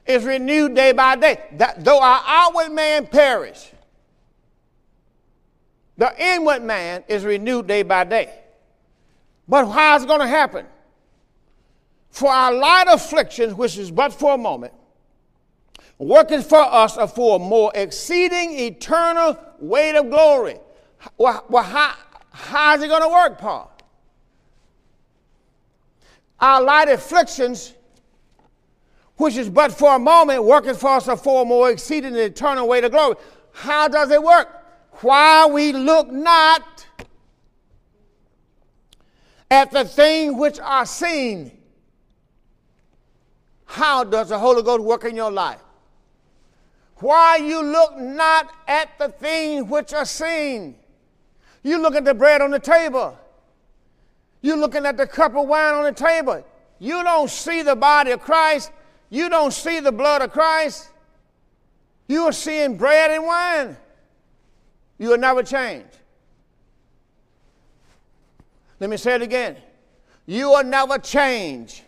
is 0.06 0.24
renewed 0.24 0.76
day 0.76 0.92
by 0.94 1.16
day. 1.16 1.42
That, 1.54 1.84
though 1.84 2.00
our 2.00 2.22
outward 2.26 2.72
man 2.72 3.08
perish, 3.08 3.72
the 5.98 6.14
inward 6.24 6.62
man 6.62 7.04
is 7.08 7.26
renewed 7.26 7.68
day 7.68 7.84
by 7.84 8.04
day. 8.04 8.32
But 9.48 9.68
how 9.68 9.96
is 9.96 10.04
it 10.04 10.08
going 10.08 10.22
to 10.22 10.28
happen? 10.28 10.66
For 12.10 12.30
our 12.30 12.54
light 12.54 12.86
afflictions, 12.88 13.54
which 13.54 13.78
is 13.78 13.92
but 13.92 14.14
for 14.14 14.34
a 14.34 14.38
moment, 14.38 14.74
working 15.98 16.42
for 16.42 16.62
us 16.62 16.98
a 16.98 17.08
for 17.08 17.40
more 17.40 17.72
exceeding 17.76 18.58
eternal 18.60 19.38
weight 19.60 19.96
of 19.96 20.10
glory. 20.10 20.58
Well, 21.18 21.44
how, 21.52 21.94
how 22.32 22.76
is 22.76 22.82
it 22.82 22.88
going 22.88 23.04
to 23.04 23.10
work, 23.10 23.38
Paul? 23.38 23.72
Our 26.40 26.62
light 26.62 26.90
afflictions, 26.90 27.74
which 29.16 29.36
is 29.36 29.50
but 29.50 29.72
for 29.72 29.96
a 29.96 30.00
moment, 30.00 30.44
working 30.44 30.76
for 30.76 30.90
us 30.90 31.08
a 31.08 31.18
for 31.18 31.46
more 31.46 31.72
exceeding 31.72 32.16
eternal 32.16 32.68
weight 32.68 32.84
of 32.84 32.92
glory. 32.92 33.16
How 33.52 33.88
does 33.88 34.12
it 34.12 34.22
work? 34.22 34.48
Why 35.02 35.48
we 35.48 35.74
look 35.74 36.12
not 36.12 36.86
at 39.50 39.72
the 39.72 39.86
things 39.86 40.36
which 40.36 40.60
are 40.60 40.86
seen. 40.86 41.57
How 43.68 44.04
does 44.04 44.30
the 44.30 44.40
Holy 44.40 44.64
Ghost 44.64 44.84
work 44.84 45.04
in 45.04 45.16
your 45.16 45.32
life? 45.32 45.60
Why 46.96 47.38
you 47.38 47.62
look 47.62 47.96
not 47.98 48.52
at 48.68 48.98
the 48.98 49.10
things 49.10 49.70
which 49.70 49.94
are 49.94 50.06
seen. 50.06 50.76
You 51.62 51.80
look 51.80 51.96
at 51.96 52.06
the 52.06 52.14
bread 52.14 52.42
on 52.42 52.50
the 52.50 52.60
table. 52.60 53.18
You're 54.42 54.58
looking 54.58 54.86
at 54.86 54.98
the 54.98 55.06
cup 55.06 55.36
of 55.36 55.48
wine 55.48 55.76
on 55.76 55.84
the 55.84 55.92
table. 55.92 56.44
You 56.80 57.04
don't 57.04 57.30
see 57.30 57.62
the 57.62 57.76
body 57.76 58.12
of 58.12 58.22
Christ. 58.22 58.72
You 59.10 59.30
don't 59.30 59.52
see 59.52 59.80
the 59.80 59.92
blood 59.92 60.22
of 60.22 60.32
Christ. 60.32 60.90
You 62.08 62.24
are 62.24 62.32
seeing 62.32 62.78
bread 62.78 63.12
and 63.12 63.26
wine. 63.26 63.78
You 64.98 65.10
will 65.10 65.18
never 65.18 65.44
change. 65.44 65.86
Let 68.80 68.90
me 68.90 68.98
say 68.98 69.16
it 69.16 69.22
again. 69.22 69.58
You 70.26 70.50
will 70.50 70.64
never 70.64 70.98
change. 70.98 71.84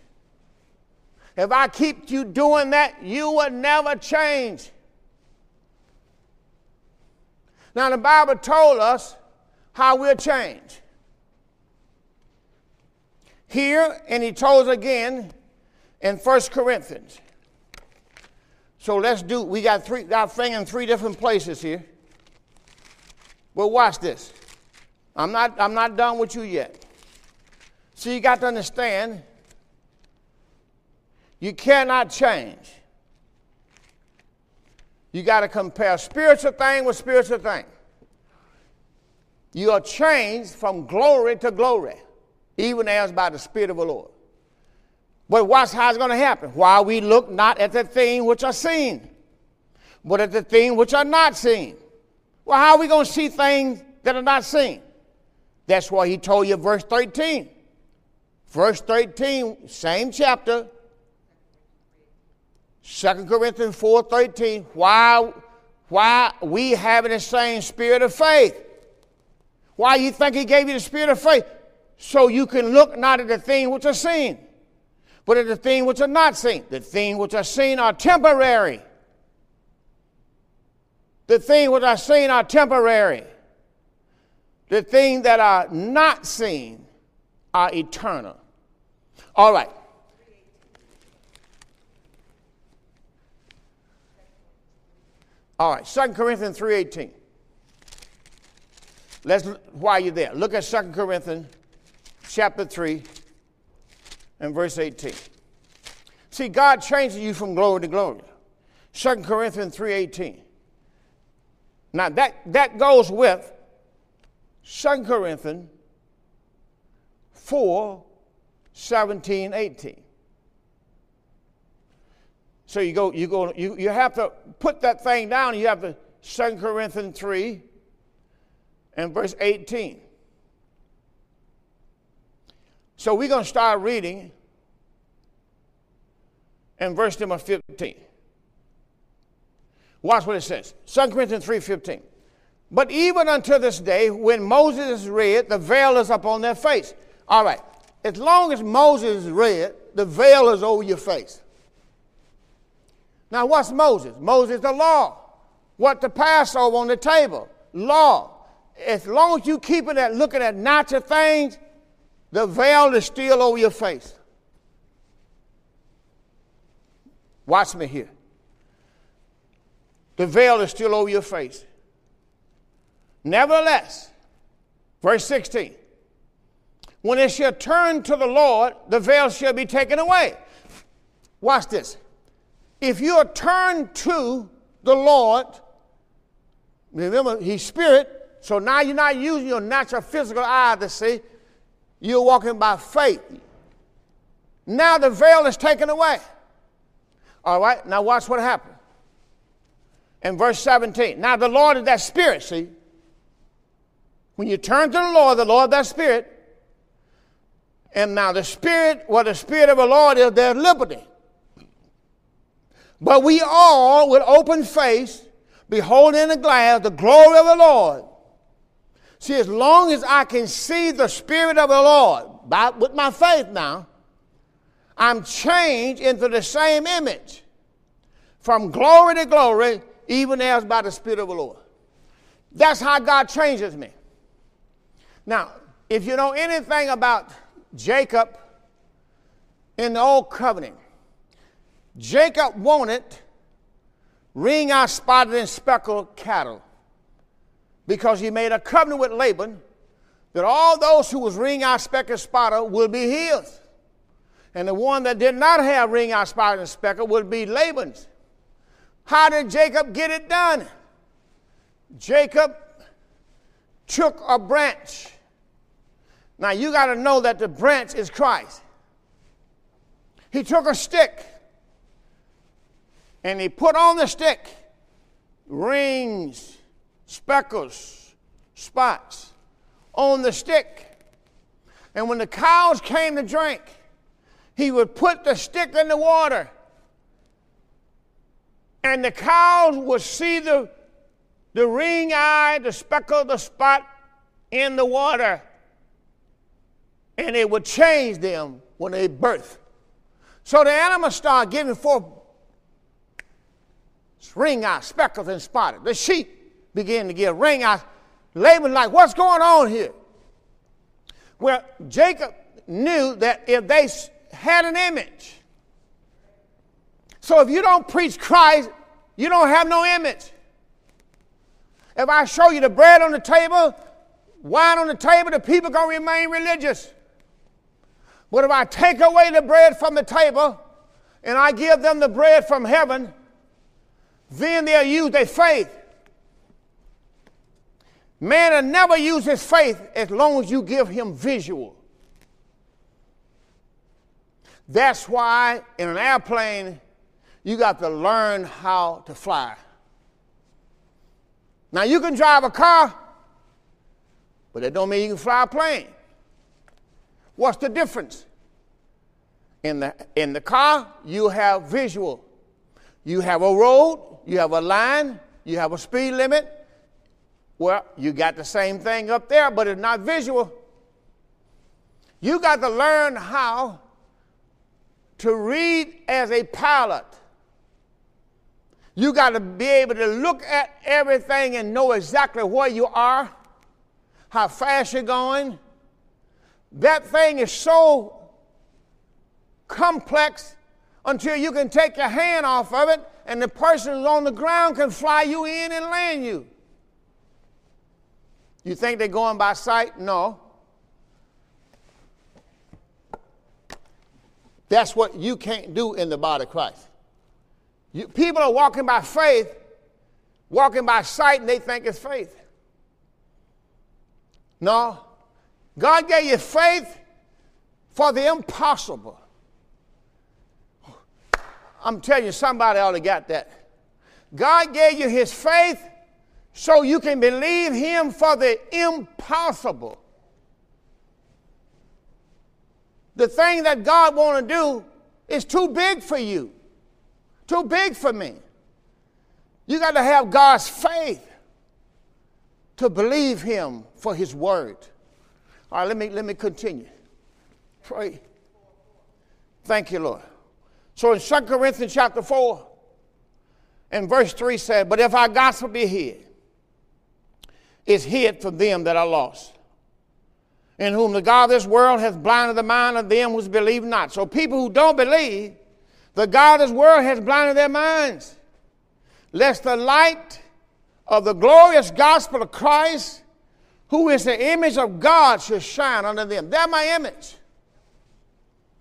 If 1.40 1.54
I 1.54 1.70
keep 1.70 2.12
you 2.12 2.26
doing 2.26 2.72
that, 2.72 3.02
you 3.02 3.32
will 3.32 3.50
never 3.50 3.96
change. 3.96 4.72
Now, 7.74 7.90
the 7.90 7.98
Bible 7.98 8.36
told 8.36 8.80
us 8.80 9.16
how 9.72 9.96
we'll 9.96 10.18
change. 10.18 10.82
Here, 13.48 14.02
and 14.10 14.22
he 14.22 14.34
told 14.34 14.68
us 14.68 14.74
again 14.74 15.32
in 16.02 16.18
First 16.18 16.52
Corinthians. 16.52 17.22
So 18.80 18.98
let's 18.98 19.22
do, 19.22 19.42
we 19.42 19.62
got 19.62 19.86
three, 19.86 20.04
got 20.04 20.34
thing 20.34 20.52
in 20.52 20.66
three 20.66 20.86
different 20.86 21.18
places 21.18 21.62
here. 21.62 21.86
Well, 23.56 23.72
watch 23.72 24.00
this. 24.00 24.34
I'm 25.16 25.32
not, 25.32 25.56
I'm 25.58 25.74
not 25.74 25.96
done 25.96 26.18
with 26.18 26.36
you 26.36 26.42
yet. 26.42 26.86
So 27.96 28.10
you 28.10 28.20
got 28.20 28.42
to 28.42 28.48
understand, 28.48 29.24
you 31.40 31.54
cannot 31.54 32.10
change. 32.10 32.74
You 35.12 35.24
got 35.24 35.42
to 35.42 35.48
compare 35.48 35.98
spiritual 35.98 36.52
thing 36.52 36.86
with 36.86 36.96
spiritual 36.96 37.40
thing. 37.40 37.66
You 39.54 39.72
are 39.72 39.82
changed 39.82 40.52
from 40.52 40.86
glory 40.86 41.36
to 41.38 41.50
glory, 41.50 41.96
even 42.58 42.88
as 42.88 43.12
by 43.12 43.30
the 43.30 43.40
Spirit 43.40 43.72
of 43.72 43.78
the 43.78 43.86
Lord. 43.86 44.12
But 45.28 45.46
watch 45.46 45.72
how 45.72 45.90
it's 45.90 45.98
going 45.98 46.12
to 46.12 46.18
happen. 46.18 46.52
While 46.52 46.86
we 46.86 47.02
look 47.02 47.30
not 47.30 47.60
at 47.60 47.72
the 47.72 47.84
thing 47.84 48.26
which 48.26 48.44
are 48.44 48.54
seen, 48.54 49.10
but 50.04 50.20
at 50.22 50.32
the 50.32 50.44
thing 50.44 50.76
which 50.76 50.94
are 50.94 51.06
not 51.06 51.36
seen. 51.36 51.78
Well, 52.46 52.58
how 52.58 52.76
are 52.76 52.80
we 52.80 52.88
going 52.88 53.06
to 53.06 53.12
see 53.12 53.30
things 53.30 53.82
that 54.04 54.16
are 54.16 54.22
not 54.22 54.44
seen? 54.44 54.82
That's 55.68 55.92
why 55.92 56.08
he 56.08 56.18
told 56.18 56.48
you, 56.48 56.58
verse 56.58 56.84
13. 56.84 57.48
Verse 58.48 58.82
13, 58.82 59.68
same 59.68 60.12
chapter. 60.12 60.68
2 62.92 63.26
Corinthians 63.26 63.80
4.13, 63.80 64.66
Why, 64.74 65.32
why 65.90 66.34
we 66.42 66.72
having 66.72 67.12
the 67.12 67.20
same 67.20 67.62
spirit 67.62 68.02
of 68.02 68.14
faith? 68.14 68.60
Why 69.76 69.96
you 69.96 70.12
think 70.12 70.36
he 70.36 70.44
gave 70.44 70.68
you 70.68 70.74
the 70.74 70.80
spirit 70.80 71.10
of 71.10 71.22
faith? 71.22 71.46
So 71.98 72.30
you 72.30 72.48
can 72.48 72.70
look 72.70 72.98
not 72.98 73.20
at 73.20 73.28
the 73.28 73.38
things 73.38 73.70
which 73.70 73.86
are 73.86 73.94
seen, 73.94 74.40
but 75.26 75.38
at 75.38 75.48
the 75.48 75.56
things 75.56 75.86
which 75.86 76.02
are 76.02 76.08
not 76.08 76.36
seen. 76.36 76.66
The 76.70 76.80
things 76.80 77.20
which 77.20 77.36
are 77.36 77.44
seen 77.44 77.78
are 77.78 77.94
temporary. 77.94 78.82
The 81.28 81.38
things 81.38 81.70
which 81.70 81.84
are 81.84 81.98
seen 81.98 82.32
are 82.32 82.44
temporary. 82.44 83.24
The 84.70 84.82
things 84.82 85.24
that 85.24 85.40
are 85.40 85.68
not 85.72 86.26
seen 86.26 86.86
are 87.54 87.70
eternal. 87.72 88.38
All 89.36 89.54
right. 89.54 89.70
All 95.60 95.74
right, 95.74 95.86
2 95.86 96.14
Corinthians 96.14 96.58
3.18. 96.58 97.12
Let's, 99.26 99.46
while 99.74 100.00
you're 100.00 100.14
there, 100.14 100.34
look 100.34 100.54
at 100.54 100.64
2 100.64 100.92
Corinthians 100.94 101.48
chapter 102.30 102.64
3 102.64 103.04
and 104.40 104.56
verse 104.56 104.78
18. 104.78 105.12
See, 106.32 106.48
God 106.48 106.78
changes 106.78 107.20
you 107.20 107.34
from 107.34 107.56
glory 107.56 107.82
to 107.82 107.88
glory. 107.90 108.22
2 108.94 109.18
Corinthians 109.18 109.76
3.18. 109.76 110.40
Now 111.92 112.08
that, 112.08 112.36
that 112.46 112.78
goes 112.78 113.12
with 113.12 113.52
2 114.64 115.04
Corinthians 115.04 115.70
4, 117.34 118.04
17, 118.72 119.54
18. 119.54 120.02
So 122.70 122.82
you 122.82 122.94
go, 122.94 123.12
you 123.12 123.26
go, 123.26 123.52
you, 123.58 123.76
you 123.80 123.90
have 123.90 124.14
to 124.14 124.32
put 124.60 124.82
that 124.82 125.04
thing 125.04 125.28
down. 125.28 125.58
You 125.58 125.66
have 125.66 125.82
to 125.82 125.96
2 126.22 126.58
Corinthians 126.58 127.18
3 127.18 127.64
and 128.94 129.12
verse 129.12 129.34
18. 129.40 130.00
So 132.96 133.16
we're 133.16 133.28
going 133.28 133.42
to 133.42 133.50
start 133.50 133.82
reading 133.82 134.32
in 136.80 136.96
verse 136.96 137.20
number 137.20 137.40
15. 137.40 137.96
Watch 140.04 140.28
what 140.28 140.36
it 140.36 140.42
says. 140.42 140.76
2 140.86 141.08
Corinthians 141.08 141.48
3:15. 141.48 142.04
But 142.70 142.92
even 142.92 143.28
unto 143.28 143.58
this 143.58 143.80
day, 143.80 144.12
when 144.12 144.44
Moses 144.44 145.02
is 145.02 145.10
read, 145.10 145.50
the 145.50 145.58
veil 145.58 145.98
is 145.98 146.12
upon 146.12 146.42
their 146.42 146.54
face. 146.54 146.94
All 147.28 147.44
right. 147.44 147.62
As 148.04 148.18
long 148.18 148.54
as 148.54 148.62
Moses 148.62 149.26
is 149.26 149.32
read, 149.32 149.74
the 149.96 150.06
veil 150.06 150.50
is 150.50 150.62
over 150.62 150.84
your 150.84 150.98
face. 150.98 151.42
Now, 153.32 153.46
what's 153.46 153.72
Moses? 153.72 154.14
Moses, 154.20 154.60
the 154.60 154.72
law. 154.72 155.18
What 155.78 156.02
the 156.02 156.10
Passover 156.10 156.78
on 156.78 156.88
the 156.88 156.98
table? 156.98 157.48
Law. 157.74 158.32
As 158.86 159.06
long 159.06 159.40
as 159.40 159.48
you 159.48 159.60
keep 159.60 159.88
it 159.88 159.98
at 159.98 160.16
looking 160.16 160.42
at 160.42 160.56
natural 160.56 161.02
things, 161.02 161.58
the 162.32 162.48
veil 162.48 162.94
is 162.96 163.06
still 163.06 163.42
over 163.42 163.58
your 163.58 163.72
face. 163.72 164.14
Watch 167.46 167.76
me 167.76 167.88
here. 167.88 168.10
The 170.18 170.28
veil 170.28 170.62
is 170.62 170.72
still 170.72 170.94
over 170.94 171.10
your 171.10 171.22
face. 171.22 171.66
Nevertheless, 173.24 174.10
verse 175.02 175.26
16, 175.26 175.74
when 177.02 177.20
it 177.20 177.32
shall 177.32 177.54
turn 177.54 178.04
to 178.04 178.16
the 178.16 178.28
Lord, 178.28 178.74
the 178.90 179.00
veil 179.00 179.30
shall 179.30 179.54
be 179.54 179.66
taken 179.66 180.00
away. 180.00 180.38
Watch 181.42 181.68
this. 181.68 181.98
If 182.82 183.02
you 183.02 183.16
are 183.18 183.26
turned 183.26 183.94
to 183.96 184.50
the 184.84 184.96
Lord, 184.96 185.48
remember, 186.92 187.40
He's 187.40 187.64
Spirit, 187.64 188.16
so 188.42 188.60
now 188.60 188.82
you're 188.82 188.96
not 188.96 189.18
using 189.18 189.48
your 189.48 189.62
natural 189.62 190.02
physical 190.02 190.44
eye 190.46 190.78
to 190.80 190.88
see, 190.88 191.20
you're 192.00 192.22
walking 192.22 192.58
by 192.58 192.78
faith. 192.78 193.22
Now 194.66 194.98
the 194.98 195.10
veil 195.10 195.46
is 195.46 195.58
taken 195.58 195.90
away. 195.90 196.20
All 197.44 197.60
right, 197.60 197.86
now 197.86 198.02
watch 198.02 198.30
what 198.30 198.40
happened. 198.40 198.76
In 200.22 200.38
verse 200.38 200.60
17, 200.60 201.20
now 201.20 201.36
the 201.36 201.48
Lord 201.48 201.78
is 201.78 201.84
that 201.84 202.02
Spirit, 202.02 202.44
see? 202.44 202.68
When 204.36 204.48
you 204.48 204.58
turn 204.58 204.92
to 204.92 204.98
the 204.98 205.12
Lord, 205.12 205.38
the 205.38 205.46
Lord 205.46 205.72
that 205.72 205.86
Spirit, 205.86 206.36
and 207.94 208.16
now 208.16 208.32
the 208.32 208.44
Spirit, 208.44 209.04
what 209.08 209.24
the 209.24 209.36
Spirit 209.36 209.70
of 209.70 209.78
the 209.78 209.86
Lord 209.86 210.18
is, 210.18 210.32
there's 210.32 210.56
liberty. 210.56 211.04
But 213.02 213.24
we 213.24 213.42
all, 213.42 214.10
with 214.10 214.24
open 214.26 214.64
face, 214.64 215.24
behold 215.70 216.16
in 216.16 216.32
a 216.32 216.38
glass 216.38 216.82
the 216.82 216.90
glory 216.90 217.38
of 217.38 217.46
the 217.46 217.56
Lord. 217.56 218.04
See, 219.20 219.36
as 219.36 219.48
long 219.48 219.92
as 219.92 220.04
I 220.04 220.24
can 220.24 220.48
see 220.48 220.92
the 220.92 221.08
Spirit 221.08 221.58
of 221.58 221.70
the 221.70 221.82
Lord 221.82 222.26
by, 222.46 222.70
with 222.70 222.94
my 222.94 223.12
faith 223.12 223.48
now, 223.50 223.88
I'm 224.98 225.24
changed 225.24 226.02
into 226.02 226.28
the 226.28 226.42
same 226.42 226.88
image 226.88 227.44
from 228.40 228.72
glory 228.72 229.16
to 229.16 229.26
glory, 229.26 229.82
even 230.08 230.42
as 230.42 230.66
by 230.66 230.82
the 230.82 230.92
Spirit 230.92 231.20
of 231.20 231.28
the 231.28 231.34
Lord. 231.34 231.58
That's 232.52 232.80
how 232.80 233.00
God 233.00 233.30
changes 233.30 233.76
me. 233.76 233.90
Now, 235.26 235.52
if 235.90 236.06
you 236.06 236.16
know 236.16 236.32
anything 236.32 236.90
about 236.90 237.32
Jacob 237.76 238.38
in 239.78 239.94
the 239.94 240.00
Old 240.00 240.30
Covenant, 240.30 240.76
Jacob 242.00 242.56
wanted 242.56 243.04
ring 244.34 244.72
eye 244.72 244.86
spotted 244.86 245.36
and 245.36 245.50
speckled 245.50 246.16
cattle 246.16 246.64
because 247.88 248.22
he 248.22 248.32
made 248.32 248.54
a 248.54 248.60
covenant 248.60 249.02
with 249.02 249.12
Laban 249.12 249.60
that 250.32 250.46
all 250.46 250.80
those 250.80 251.12
who 251.12 251.20
was 251.20 251.36
ring 251.36 251.64
eye 251.64 251.78
speckled 251.78 252.20
spotted 252.20 252.64
would 252.64 252.92
be 252.92 253.10
his. 253.10 253.60
And 254.56 254.68
the 254.68 254.74
one 254.74 255.04
that 255.04 255.20
did 255.20 255.36
not 255.36 255.60
have 255.60 255.92
ring 255.92 256.14
eye 256.14 256.24
spotted 256.24 256.62
and 256.62 256.70
speckled 256.70 257.10
would 257.10 257.30
be 257.30 257.46
Laban's. 257.46 258.08
How 259.04 259.30
did 259.30 259.50
Jacob 259.50 259.94
get 259.94 260.10
it 260.10 260.30
done? 260.30 260.66
Jacob 261.98 262.56
took 263.88 264.22
a 264.26 264.40
branch. 264.40 265.10
Now 266.38 266.52
you 266.52 266.72
got 266.72 266.86
to 266.86 266.96
know 266.96 267.20
that 267.20 267.40
the 267.40 267.48
branch 267.48 267.94
is 267.96 268.10
Christ. 268.10 268.62
He 270.32 270.44
took 270.44 270.66
a 270.68 270.76
stick 270.76 271.26
and 273.24 273.40
he 273.40 273.50
put 273.50 273.76
on 273.76 273.98
the 273.98 274.08
stick 274.08 274.56
rings, 275.50 276.58
speckles, 277.08 278.16
spots 278.54 279.34
on 279.94 280.22
the 280.22 280.32
stick. 280.32 280.86
And 281.96 282.08
when 282.08 282.20
the 282.20 282.28
cows 282.28 282.80
came 282.80 283.16
to 283.16 283.24
drink, 283.24 283.62
he 284.56 284.72
would 284.72 284.96
put 284.96 285.24
the 285.24 285.36
stick 285.36 285.76
in 285.76 285.88
the 285.88 285.98
water. 285.98 286.50
And 288.84 289.04
the 289.04 289.12
cows 289.12 289.76
would 289.76 290.02
see 290.02 290.40
the, 290.40 290.70
the 291.54 291.68
ring 291.68 292.12
eye, 292.14 292.60
the 292.62 292.72
speckle, 292.72 293.26
the 293.26 293.38
spot 293.38 293.86
in 294.52 294.76
the 294.76 294.86
water. 294.86 295.42
And 297.18 297.36
it 297.36 297.50
would 297.50 297.66
change 297.66 298.20
them 298.20 298.62
when 298.78 298.94
they 298.94 299.08
birth. 299.08 299.60
So 300.44 300.64
the 300.64 300.72
animals 300.72 301.16
start 301.16 301.50
giving 301.50 301.76
forth 301.76 302.06
ring 304.36 304.66
eyes, 304.66 304.86
speckled 304.86 305.30
and 305.30 305.42
spotted. 305.42 305.84
The 305.84 305.94
sheep 305.94 306.74
began 306.74 307.08
to 307.08 307.14
get 307.14 307.36
ring 307.36 307.64
eyes. 307.64 307.82
Laban, 308.36 308.74
like, 308.74 308.92
what's 308.92 309.14
going 309.14 309.42
on 309.42 309.70
here? 309.70 309.92
Well, 311.40 311.64
Jacob 311.88 312.36
knew 312.68 313.16
that 313.16 313.44
if 313.48 313.68
they 313.68 313.88
had 314.32 314.66
an 314.66 314.76
image, 314.76 315.36
so 317.22 317.40
if 317.42 317.50
you 317.50 317.62
don't 317.62 317.88
preach 317.88 318.20
Christ, 318.20 318.70
you 319.16 319.30
don't 319.30 319.48
have 319.48 319.68
no 319.68 319.86
image. 319.86 320.32
If 321.96 322.08
I 322.08 322.26
show 322.26 322.50
you 322.50 322.62
the 322.62 322.70
bread 322.70 323.02
on 323.02 323.12
the 323.12 323.20
table, 323.20 323.76
wine 324.42 324.80
on 324.80 324.88
the 324.88 324.96
table, 324.96 325.32
the 325.32 325.40
people 325.40 325.70
gonna 325.70 325.88
remain 325.88 326.30
religious. 326.30 326.92
But 328.32 328.46
if 328.46 328.52
I 328.52 328.64
take 328.66 329.02
away 329.02 329.32
the 329.32 329.42
bread 329.42 329.78
from 329.78 329.96
the 329.96 330.04
table 330.04 330.60
and 331.24 331.38
I 331.38 331.52
give 331.52 331.82
them 331.82 332.00
the 332.00 332.08
bread 332.08 332.48
from 332.48 332.64
heaven, 332.64 333.14
then 334.32 334.66
they'll 334.66 334.84
use 334.84 335.12
their 335.12 335.26
faith. 335.26 335.70
Man 338.20 338.52
will 338.52 338.72
never 338.72 338.98
use 338.98 339.26
his 339.26 339.44
faith 339.44 339.82
as 339.96 340.10
long 340.10 340.44
as 340.44 340.52
you 340.52 340.62
give 340.62 340.90
him 340.90 341.14
visual. 341.14 341.76
That's 344.68 345.08
why 345.10 345.62
in 345.78 345.90
an 345.90 345.98
airplane, 345.98 346.80
you 347.44 347.58
got 347.58 347.80
to 347.80 347.90
learn 347.90 348.44
how 348.44 349.04
to 349.08 349.16
fly. 349.16 349.56
Now, 351.72 351.84
you 351.84 352.00
can 352.00 352.16
drive 352.16 352.44
a 352.44 352.50
car, 352.50 352.94
but 354.54 354.62
that 354.62 354.74
don't 354.74 354.90
mean 354.90 355.04
you 355.04 355.08
can 355.10 355.18
fly 355.18 355.44
a 355.44 355.48
plane. 355.48 355.88
What's 357.36 357.58
the 357.58 357.70
difference? 357.70 358.26
In 359.64 359.80
the, 359.80 359.96
in 360.16 360.34
the 360.34 360.42
car, 360.42 360.88
you 361.06 361.30
have 361.30 361.64
visual. 361.64 362.24
You 363.10 363.22
have 363.22 363.42
a 363.42 363.52
road, 363.52 364.20
you 364.28 364.38
have 364.38 364.52
a 364.52 364.62
line, 364.62 365.20
you 365.44 365.58
have 365.58 365.74
a 365.74 365.80
speed 365.80 366.12
limit. 366.12 366.48
Well, 367.58 367.84
you 367.98 368.14
got 368.14 368.36
the 368.36 368.44
same 368.44 368.78
thing 368.78 369.10
up 369.10 369.28
there, 369.28 369.50
but 369.50 369.68
it's 369.68 369.82
not 369.82 370.02
visual. 370.02 370.54
You 372.22 372.40
got 372.40 372.62
to 372.62 372.70
learn 372.70 373.16
how 373.16 373.80
to 375.18 375.36
read 375.36 376.04
as 376.08 376.30
a 376.30 376.44
pilot. 376.44 377.08
You 378.94 379.12
got 379.12 379.32
to 379.32 379.40
be 379.40 379.66
able 379.66 379.96
to 379.96 380.06
look 380.06 380.44
at 380.44 380.78
everything 380.86 381.56
and 381.56 381.74
know 381.74 381.94
exactly 381.94 382.44
where 382.44 382.70
you 382.70 382.86
are, 382.86 383.32
how 384.30 384.48
fast 384.48 384.94
you're 384.94 385.02
going. 385.02 385.58
That 386.74 387.08
thing 387.08 387.40
is 387.40 387.52
so 387.52 388.30
complex 389.68 390.54
until 391.10 391.36
you 391.36 391.52
can 391.52 391.70
take 391.70 391.98
your 391.98 392.08
hand 392.08 392.46
off 392.46 392.74
of 392.74 392.88
it 392.90 393.02
and 393.26 393.42
the 393.42 393.48
person 393.48 393.96
who's 393.96 394.06
on 394.06 394.24
the 394.24 394.32
ground 394.32 394.76
can 394.76 394.92
fly 394.92 395.24
you 395.24 395.46
in 395.46 395.72
and 395.72 395.86
land 395.86 396.24
you. 396.24 396.46
You 398.64 398.76
think 398.76 399.00
they're 399.00 399.08
going 399.08 399.38
by 399.38 399.54
sight? 399.54 400.00
No. 400.00 400.40
That's 404.68 404.96
what 404.96 405.16
you 405.16 405.36
can't 405.36 405.74
do 405.74 405.96
in 405.96 406.10
the 406.10 406.18
body 406.18 406.44
of 406.44 406.52
Christ. 406.52 406.88
You, 407.92 408.08
people 408.08 408.44
are 408.44 408.52
walking 408.52 408.86
by 408.86 409.02
faith, 409.02 409.52
walking 410.50 410.86
by 410.86 411.02
sight, 411.02 411.40
and 411.40 411.50
they 411.50 411.58
think 411.58 411.88
it's 411.88 411.98
faith. 411.98 412.40
No. 414.62 415.00
God 415.78 416.08
gave 416.08 416.26
you 416.26 416.38
faith 416.38 417.00
for 417.94 418.12
the 418.12 418.28
impossible. 418.28 419.20
I'm 421.84 422.02
telling 422.02 422.26
you, 422.26 422.32
somebody 422.32 422.80
ought 422.80 422.92
to 422.92 423.00
got 423.00 423.28
that. 423.30 423.52
God 424.36 424.74
gave 424.74 425.00
you 425.00 425.10
his 425.10 425.34
faith 425.34 425.82
so 426.54 426.82
you 426.82 427.00
can 427.00 427.20
believe 427.20 427.74
him 427.74 428.12
for 428.12 428.36
the 428.36 428.60
impossible. 428.76 429.98
The 433.16 433.28
thing 433.28 433.64
that 433.64 433.84
God 433.84 434.16
want 434.16 434.48
to 434.48 434.54
do 434.54 434.86
is 435.28 435.46
too 435.46 435.70
big 435.70 436.02
for 436.02 436.18
you. 436.18 436.52
Too 437.48 437.64
big 437.64 437.96
for 437.96 438.14
me. 438.14 438.36
You 439.66 439.80
got 439.80 439.92
to 439.92 440.04
have 440.04 440.30
God's 440.30 440.70
faith 440.70 441.26
to 442.78 442.90
believe 442.90 443.42
him 443.42 443.84
for 443.96 444.16
his 444.16 444.34
word. 444.34 444.78
All 445.72 445.80
right, 445.80 445.88
let 445.88 445.98
me 445.98 446.10
let 446.10 446.26
me 446.26 446.34
continue. 446.34 446.88
Pray. 447.84 448.22
Thank 449.64 449.92
you, 449.92 450.00
Lord. 450.00 450.22
So 451.00 451.14
in 451.14 451.22
2 451.22 451.42
Corinthians 451.44 451.94
chapter 451.94 452.22
4, 452.22 452.68
And 453.90 454.10
verse 454.10 454.34
3 454.34 454.58
said, 454.58 454.90
But 454.90 455.00
if 455.00 455.14
our 455.14 455.30
gospel 455.30 455.70
be 455.70 455.86
hid, 455.86 456.26
it's 457.86 458.04
hid 458.04 458.42
from 458.42 458.58
them 458.58 458.84
that 458.84 458.98
are 458.98 459.08
lost, 459.08 459.54
in 460.78 460.92
whom 460.92 461.14
the 461.14 461.22
God 461.22 461.46
of 461.46 461.52
this 461.52 461.66
world 461.66 462.02
hath 462.02 462.22
blinded 462.22 462.58
the 462.58 462.64
mind 462.64 462.98
of 462.98 463.08
them 463.08 463.32
which 463.32 463.50
believe 463.50 463.86
not. 463.86 464.12
So 464.12 464.26
people 464.26 464.60
who 464.60 464.70
don't 464.70 464.98
believe, 464.98 465.54
the 466.16 466.28
God 466.28 466.60
of 466.60 466.68
this 466.68 466.76
world 466.76 467.06
has 467.06 467.22
blinded 467.22 467.56
their 467.56 467.70
minds, 467.70 468.36
lest 469.32 469.64
the 469.64 469.78
light 469.78 470.42
of 471.08 471.24
the 471.24 471.32
glorious 471.32 471.92
gospel 471.92 472.42
of 472.42 472.52
Christ, 472.52 473.24
who 473.88 474.10
is 474.10 474.26
the 474.26 474.52
image 474.52 474.78
of 474.78 475.00
God, 475.00 475.42
should 475.42 475.64
shine 475.64 476.04
unto 476.04 476.26
them. 476.26 476.50
They're 476.50 476.68
my 476.68 476.94
image. 476.98 477.38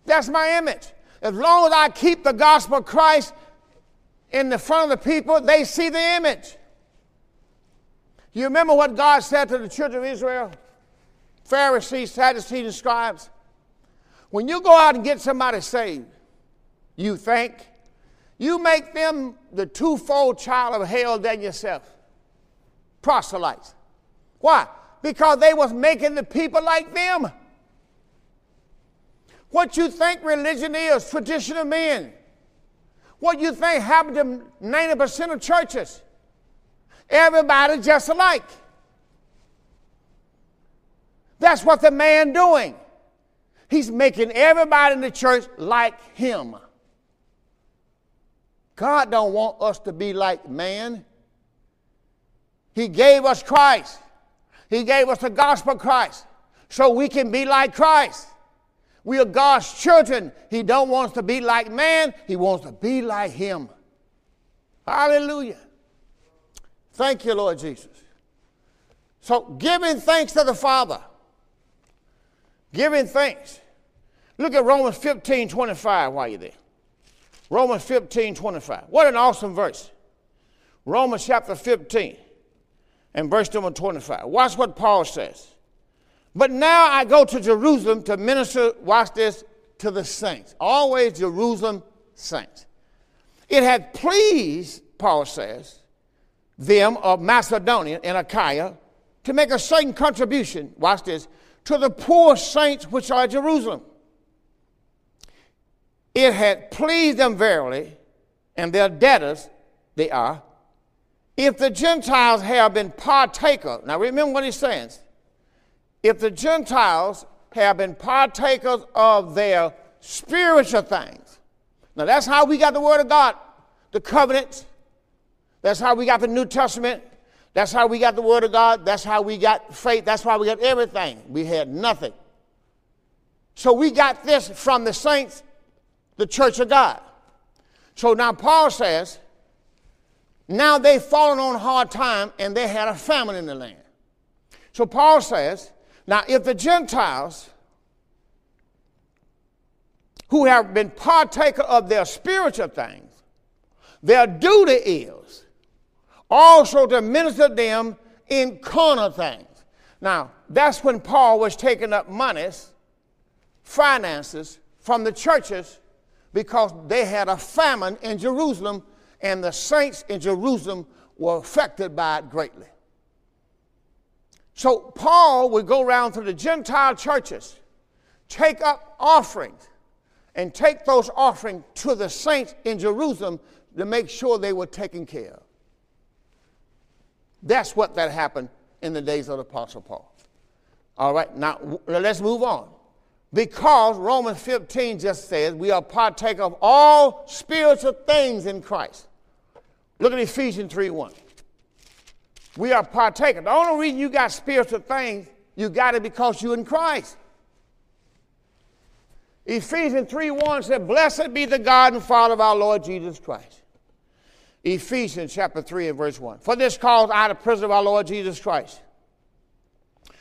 That's 0.04 0.28
my 0.28 0.58
image. 0.58 0.88
As 1.20 1.34
long 1.34 1.66
as 1.66 1.72
I 1.72 1.88
keep 1.88 2.24
the 2.24 2.32
gospel 2.32 2.78
of 2.78 2.84
Christ 2.84 3.34
in 4.30 4.48
the 4.48 4.58
front 4.58 4.92
of 4.92 4.98
the 4.98 5.10
people, 5.10 5.40
they 5.40 5.64
see 5.64 5.88
the 5.88 6.00
image. 6.16 6.56
You 8.32 8.44
remember 8.44 8.74
what 8.74 8.94
God 8.94 9.20
said 9.20 9.48
to 9.48 9.58
the 9.58 9.68
children 9.68 10.04
of 10.04 10.08
Israel? 10.08 10.52
Pharisees, 11.44 12.12
Sadducees, 12.12 12.64
and 12.66 12.74
scribes. 12.74 13.30
When 14.30 14.46
you 14.46 14.60
go 14.60 14.76
out 14.76 14.94
and 14.94 15.02
get 15.02 15.20
somebody 15.20 15.60
saved, 15.60 16.06
you 16.96 17.16
think 17.16 17.66
you 18.36 18.58
make 18.58 18.94
them 18.94 19.34
the 19.52 19.66
twofold 19.66 20.38
child 20.38 20.80
of 20.80 20.86
hell 20.86 21.18
than 21.18 21.40
yourself. 21.40 21.96
Proselytes. 23.02 23.74
Why? 24.38 24.66
Because 25.02 25.38
they 25.38 25.54
was 25.54 25.72
making 25.72 26.14
the 26.14 26.22
people 26.22 26.62
like 26.62 26.94
them. 26.94 27.30
What 29.50 29.76
you 29.76 29.88
think 29.88 30.22
religion 30.22 30.74
is, 30.74 31.08
tradition 31.08 31.56
of 31.56 31.66
men. 31.66 32.12
What 33.18 33.40
you 33.40 33.52
think 33.52 33.82
happened 33.82 34.16
to 34.16 34.66
90% 34.66 35.32
of 35.32 35.40
churches. 35.40 36.02
Everybody 37.08 37.80
just 37.80 38.08
alike. 38.08 38.44
That's 41.38 41.64
what 41.64 41.80
the 41.80 41.90
man 41.90 42.32
doing. 42.32 42.74
He's 43.70 43.90
making 43.90 44.32
everybody 44.32 44.94
in 44.94 45.00
the 45.00 45.10
church 45.10 45.44
like 45.56 46.16
him. 46.16 46.56
God 48.76 49.10
don't 49.10 49.32
want 49.32 49.60
us 49.60 49.78
to 49.80 49.92
be 49.92 50.12
like 50.12 50.48
man. 50.48 51.04
He 52.74 52.88
gave 52.88 53.24
us 53.24 53.42
Christ. 53.42 53.98
He 54.70 54.84
gave 54.84 55.08
us 55.08 55.18
the 55.18 55.30
gospel 55.30 55.72
of 55.72 55.78
Christ 55.78 56.24
so 56.68 56.90
we 56.90 57.08
can 57.08 57.30
be 57.30 57.44
like 57.44 57.74
Christ. 57.74 58.28
We 59.04 59.18
are 59.18 59.24
God's 59.24 59.72
children. 59.80 60.32
He 60.50 60.62
don't 60.62 60.88
want 60.88 61.08
us 61.08 61.14
to 61.14 61.22
be 61.22 61.40
like 61.40 61.70
man. 61.70 62.14
He 62.26 62.36
wants 62.36 62.64
to 62.66 62.72
be 62.72 63.02
like 63.02 63.32
him. 63.32 63.68
Hallelujah. 64.86 65.58
Thank 66.92 67.24
you, 67.24 67.34
Lord 67.34 67.58
Jesus. 67.58 67.88
So, 69.20 69.42
giving 69.58 70.00
thanks 70.00 70.32
to 70.32 70.44
the 70.44 70.54
Father. 70.54 71.00
Giving 72.72 73.06
thanks. 73.06 73.60
Look 74.36 74.54
at 74.54 74.64
Romans 74.64 74.96
15 74.96 75.48
25 75.48 76.12
while 76.12 76.28
you're 76.28 76.38
there. 76.38 76.50
Romans 77.50 77.82
15 77.84 78.34
25. 78.34 78.84
What 78.88 79.06
an 79.06 79.16
awesome 79.16 79.54
verse. 79.54 79.90
Romans 80.84 81.24
chapter 81.24 81.54
15 81.54 82.16
and 83.14 83.30
verse 83.30 83.52
number 83.52 83.70
25. 83.70 84.24
Watch 84.26 84.56
what 84.56 84.76
Paul 84.76 85.04
says. 85.04 85.54
But 86.34 86.50
now 86.50 86.86
I 86.86 87.04
go 87.04 87.24
to 87.24 87.40
Jerusalem 87.40 88.02
to 88.04 88.16
minister, 88.16 88.72
watch 88.80 89.12
this, 89.14 89.44
to 89.78 89.90
the 89.90 90.04
saints. 90.04 90.54
Always 90.60 91.18
Jerusalem 91.18 91.82
saints. 92.14 92.66
It 93.48 93.62
had 93.62 93.94
pleased, 93.94 94.82
Paul 94.98 95.24
says, 95.24 95.80
them 96.58 96.96
of 96.98 97.20
Macedonia 97.20 98.00
and 98.02 98.16
Achaia 98.16 98.74
to 99.24 99.32
make 99.32 99.50
a 99.50 99.58
certain 99.58 99.92
contribution, 99.92 100.72
watch 100.76 101.04
this, 101.04 101.28
to 101.64 101.78
the 101.78 101.90
poor 101.90 102.36
saints 102.36 102.90
which 102.90 103.10
are 103.10 103.24
at 103.24 103.30
Jerusalem. 103.30 103.82
It 106.14 106.32
had 106.32 106.70
pleased 106.70 107.18
them 107.18 107.36
verily, 107.36 107.96
and 108.56 108.72
their 108.72 108.88
debtors 108.88 109.48
they 109.94 110.10
are, 110.10 110.42
if 111.36 111.58
the 111.58 111.70
Gentiles 111.70 112.42
have 112.42 112.74
been 112.74 112.90
partaker. 112.90 113.80
Now 113.86 114.00
remember 114.00 114.32
what 114.32 114.44
he 114.44 114.50
says. 114.50 115.00
If 116.02 116.20
the 116.20 116.30
Gentiles 116.30 117.26
have 117.52 117.78
been 117.78 117.94
partakers 117.94 118.82
of 118.94 119.34
their 119.34 119.72
spiritual 120.00 120.82
things. 120.82 121.38
Now 121.96 122.04
that's 122.04 122.26
how 122.26 122.44
we 122.44 122.58
got 122.58 122.74
the 122.74 122.80
Word 122.80 123.00
of 123.00 123.08
God, 123.08 123.36
the 123.90 124.00
covenants, 124.00 124.64
that's 125.62 125.80
how 125.80 125.94
we 125.94 126.06
got 126.06 126.20
the 126.20 126.28
New 126.28 126.46
Testament. 126.46 127.02
That's 127.54 127.72
how 127.72 127.86
we 127.86 127.98
got 127.98 128.14
the 128.14 128.22
Word 128.22 128.44
of 128.44 128.52
God. 128.52 128.84
That's 128.84 129.02
how 129.02 129.22
we 129.22 129.38
got 129.38 129.74
faith. 129.74 130.04
That's 130.04 130.24
why 130.24 130.36
we 130.36 130.46
got 130.46 130.60
everything. 130.60 131.20
We 131.28 131.44
had 131.44 131.68
nothing. 131.68 132.12
So 133.54 133.72
we 133.72 133.90
got 133.90 134.22
this 134.22 134.48
from 134.48 134.84
the 134.84 134.92
saints, 134.92 135.42
the 136.16 136.26
church 136.26 136.60
of 136.60 136.68
God. 136.68 137.00
So 137.96 138.12
now 138.12 138.32
Paul 138.32 138.70
says, 138.70 139.18
now 140.46 140.78
they've 140.78 141.02
fallen 141.02 141.40
on 141.40 141.58
hard 141.58 141.90
time 141.90 142.32
and 142.38 142.56
they 142.56 142.68
had 142.68 142.86
a 142.86 142.94
famine 142.94 143.34
in 143.34 143.46
the 143.46 143.54
land. 143.56 143.76
So 144.72 144.86
Paul 144.86 145.20
says, 145.20 145.72
now 146.08 146.24
if 146.26 146.42
the 146.42 146.54
Gentiles 146.54 147.50
who 150.28 150.46
have 150.46 150.72
been 150.72 150.88
partaker 150.90 151.62
of 151.62 151.90
their 151.90 152.06
spiritual 152.06 152.68
things, 152.68 153.12
their 154.02 154.26
duty 154.26 154.72
is 154.72 155.44
also 156.30 156.86
to 156.86 157.02
minister 157.02 157.48
them 157.48 157.94
in 158.28 158.58
carnal 158.58 159.10
things. 159.10 159.44
Now, 160.00 160.30
that's 160.48 160.82
when 160.82 160.98
Paul 160.98 161.40
was 161.40 161.56
taking 161.56 161.92
up 161.92 162.08
monies, 162.08 162.72
finances 163.62 164.60
from 164.80 165.04
the 165.04 165.12
churches 165.12 165.78
because 166.32 166.72
they 166.86 167.04
had 167.04 167.28
a 167.28 167.36
famine 167.36 167.98
in 168.00 168.16
Jerusalem 168.16 168.82
and 169.20 169.44
the 169.44 169.50
saints 169.50 170.04
in 170.08 170.20
Jerusalem 170.20 170.86
were 171.18 171.36
affected 171.36 171.94
by 171.94 172.18
it 172.18 172.30
greatly. 172.30 172.66
So 174.58 174.80
Paul 174.80 175.50
would 175.50 175.68
go 175.68 175.82
around 175.82 176.12
to 176.14 176.20
the 176.20 176.34
Gentile 176.34 176.96
churches, 176.96 177.60
take 178.28 178.60
up 178.60 178.96
offerings, 178.98 179.68
and 180.34 180.52
take 180.52 180.84
those 180.84 181.08
offerings 181.14 181.62
to 181.76 181.94
the 181.94 182.08
saints 182.08 182.56
in 182.64 182.80
Jerusalem 182.80 183.38
to 183.76 183.84
make 183.84 184.10
sure 184.10 184.36
they 184.36 184.52
were 184.52 184.66
taken 184.66 185.06
care 185.06 185.34
of. 185.34 185.42
That's 187.44 187.76
what 187.76 187.94
that 187.94 188.10
happened 188.10 188.48
in 188.82 188.92
the 188.92 189.00
days 189.00 189.28
of 189.28 189.36
the 189.36 189.42
Apostle 189.42 189.80
Paul. 189.80 190.12
All 190.96 191.14
right, 191.14 191.32
now 191.36 191.78
let's 191.86 192.20
move 192.20 192.42
on. 192.42 192.68
Because 193.32 193.96
Romans 193.96 194.40
15 194.42 194.98
just 194.98 195.28
says 195.28 195.54
we 195.54 195.70
are 195.70 195.80
partake 195.80 196.40
of 196.40 196.56
all 196.60 197.22
spiritual 197.28 197.92
things 197.92 198.46
in 198.46 198.60
Christ. 198.60 199.06
Look 200.00 200.12
at 200.12 200.18
Ephesians 200.18 200.72
3 200.72 200.90
1. 200.90 201.12
We 202.58 202.72
are 202.72 202.84
partaker. 202.84 203.40
The 203.40 203.50
only 203.50 203.80
reason 203.80 203.98
you 203.98 204.10
got 204.10 204.32
spiritual 204.32 204.80
things, 204.80 205.28
you 205.54 205.70
got 205.70 205.94
it 205.94 206.02
because 206.02 206.42
you're 206.42 206.54
in 206.54 206.64
Christ. 206.64 207.16
Ephesians 209.46 210.10
3 210.10 210.32
1 210.32 210.62
said, 210.64 210.86
Blessed 210.86 211.32
be 211.32 211.46
the 211.46 211.58
God 211.58 211.94
and 211.94 212.02
Father 212.02 212.34
of 212.34 212.40
our 212.40 212.56
Lord 212.56 212.84
Jesus 212.84 213.18
Christ 213.18 213.58
Ephesians 214.64 215.32
chapter 215.32 215.62
3 215.62 215.88
and 215.88 215.98
verse 215.98 216.18
1. 216.18 216.38
For 216.40 216.56
this 216.56 216.76
cause 216.76 217.10
I, 217.12 217.28
the 217.28 217.34
prisoner 217.34 217.66
of 217.66 217.70
our 217.70 217.82
Lord 217.82 218.06
Jesus 218.06 218.40
Christ. 218.40 218.80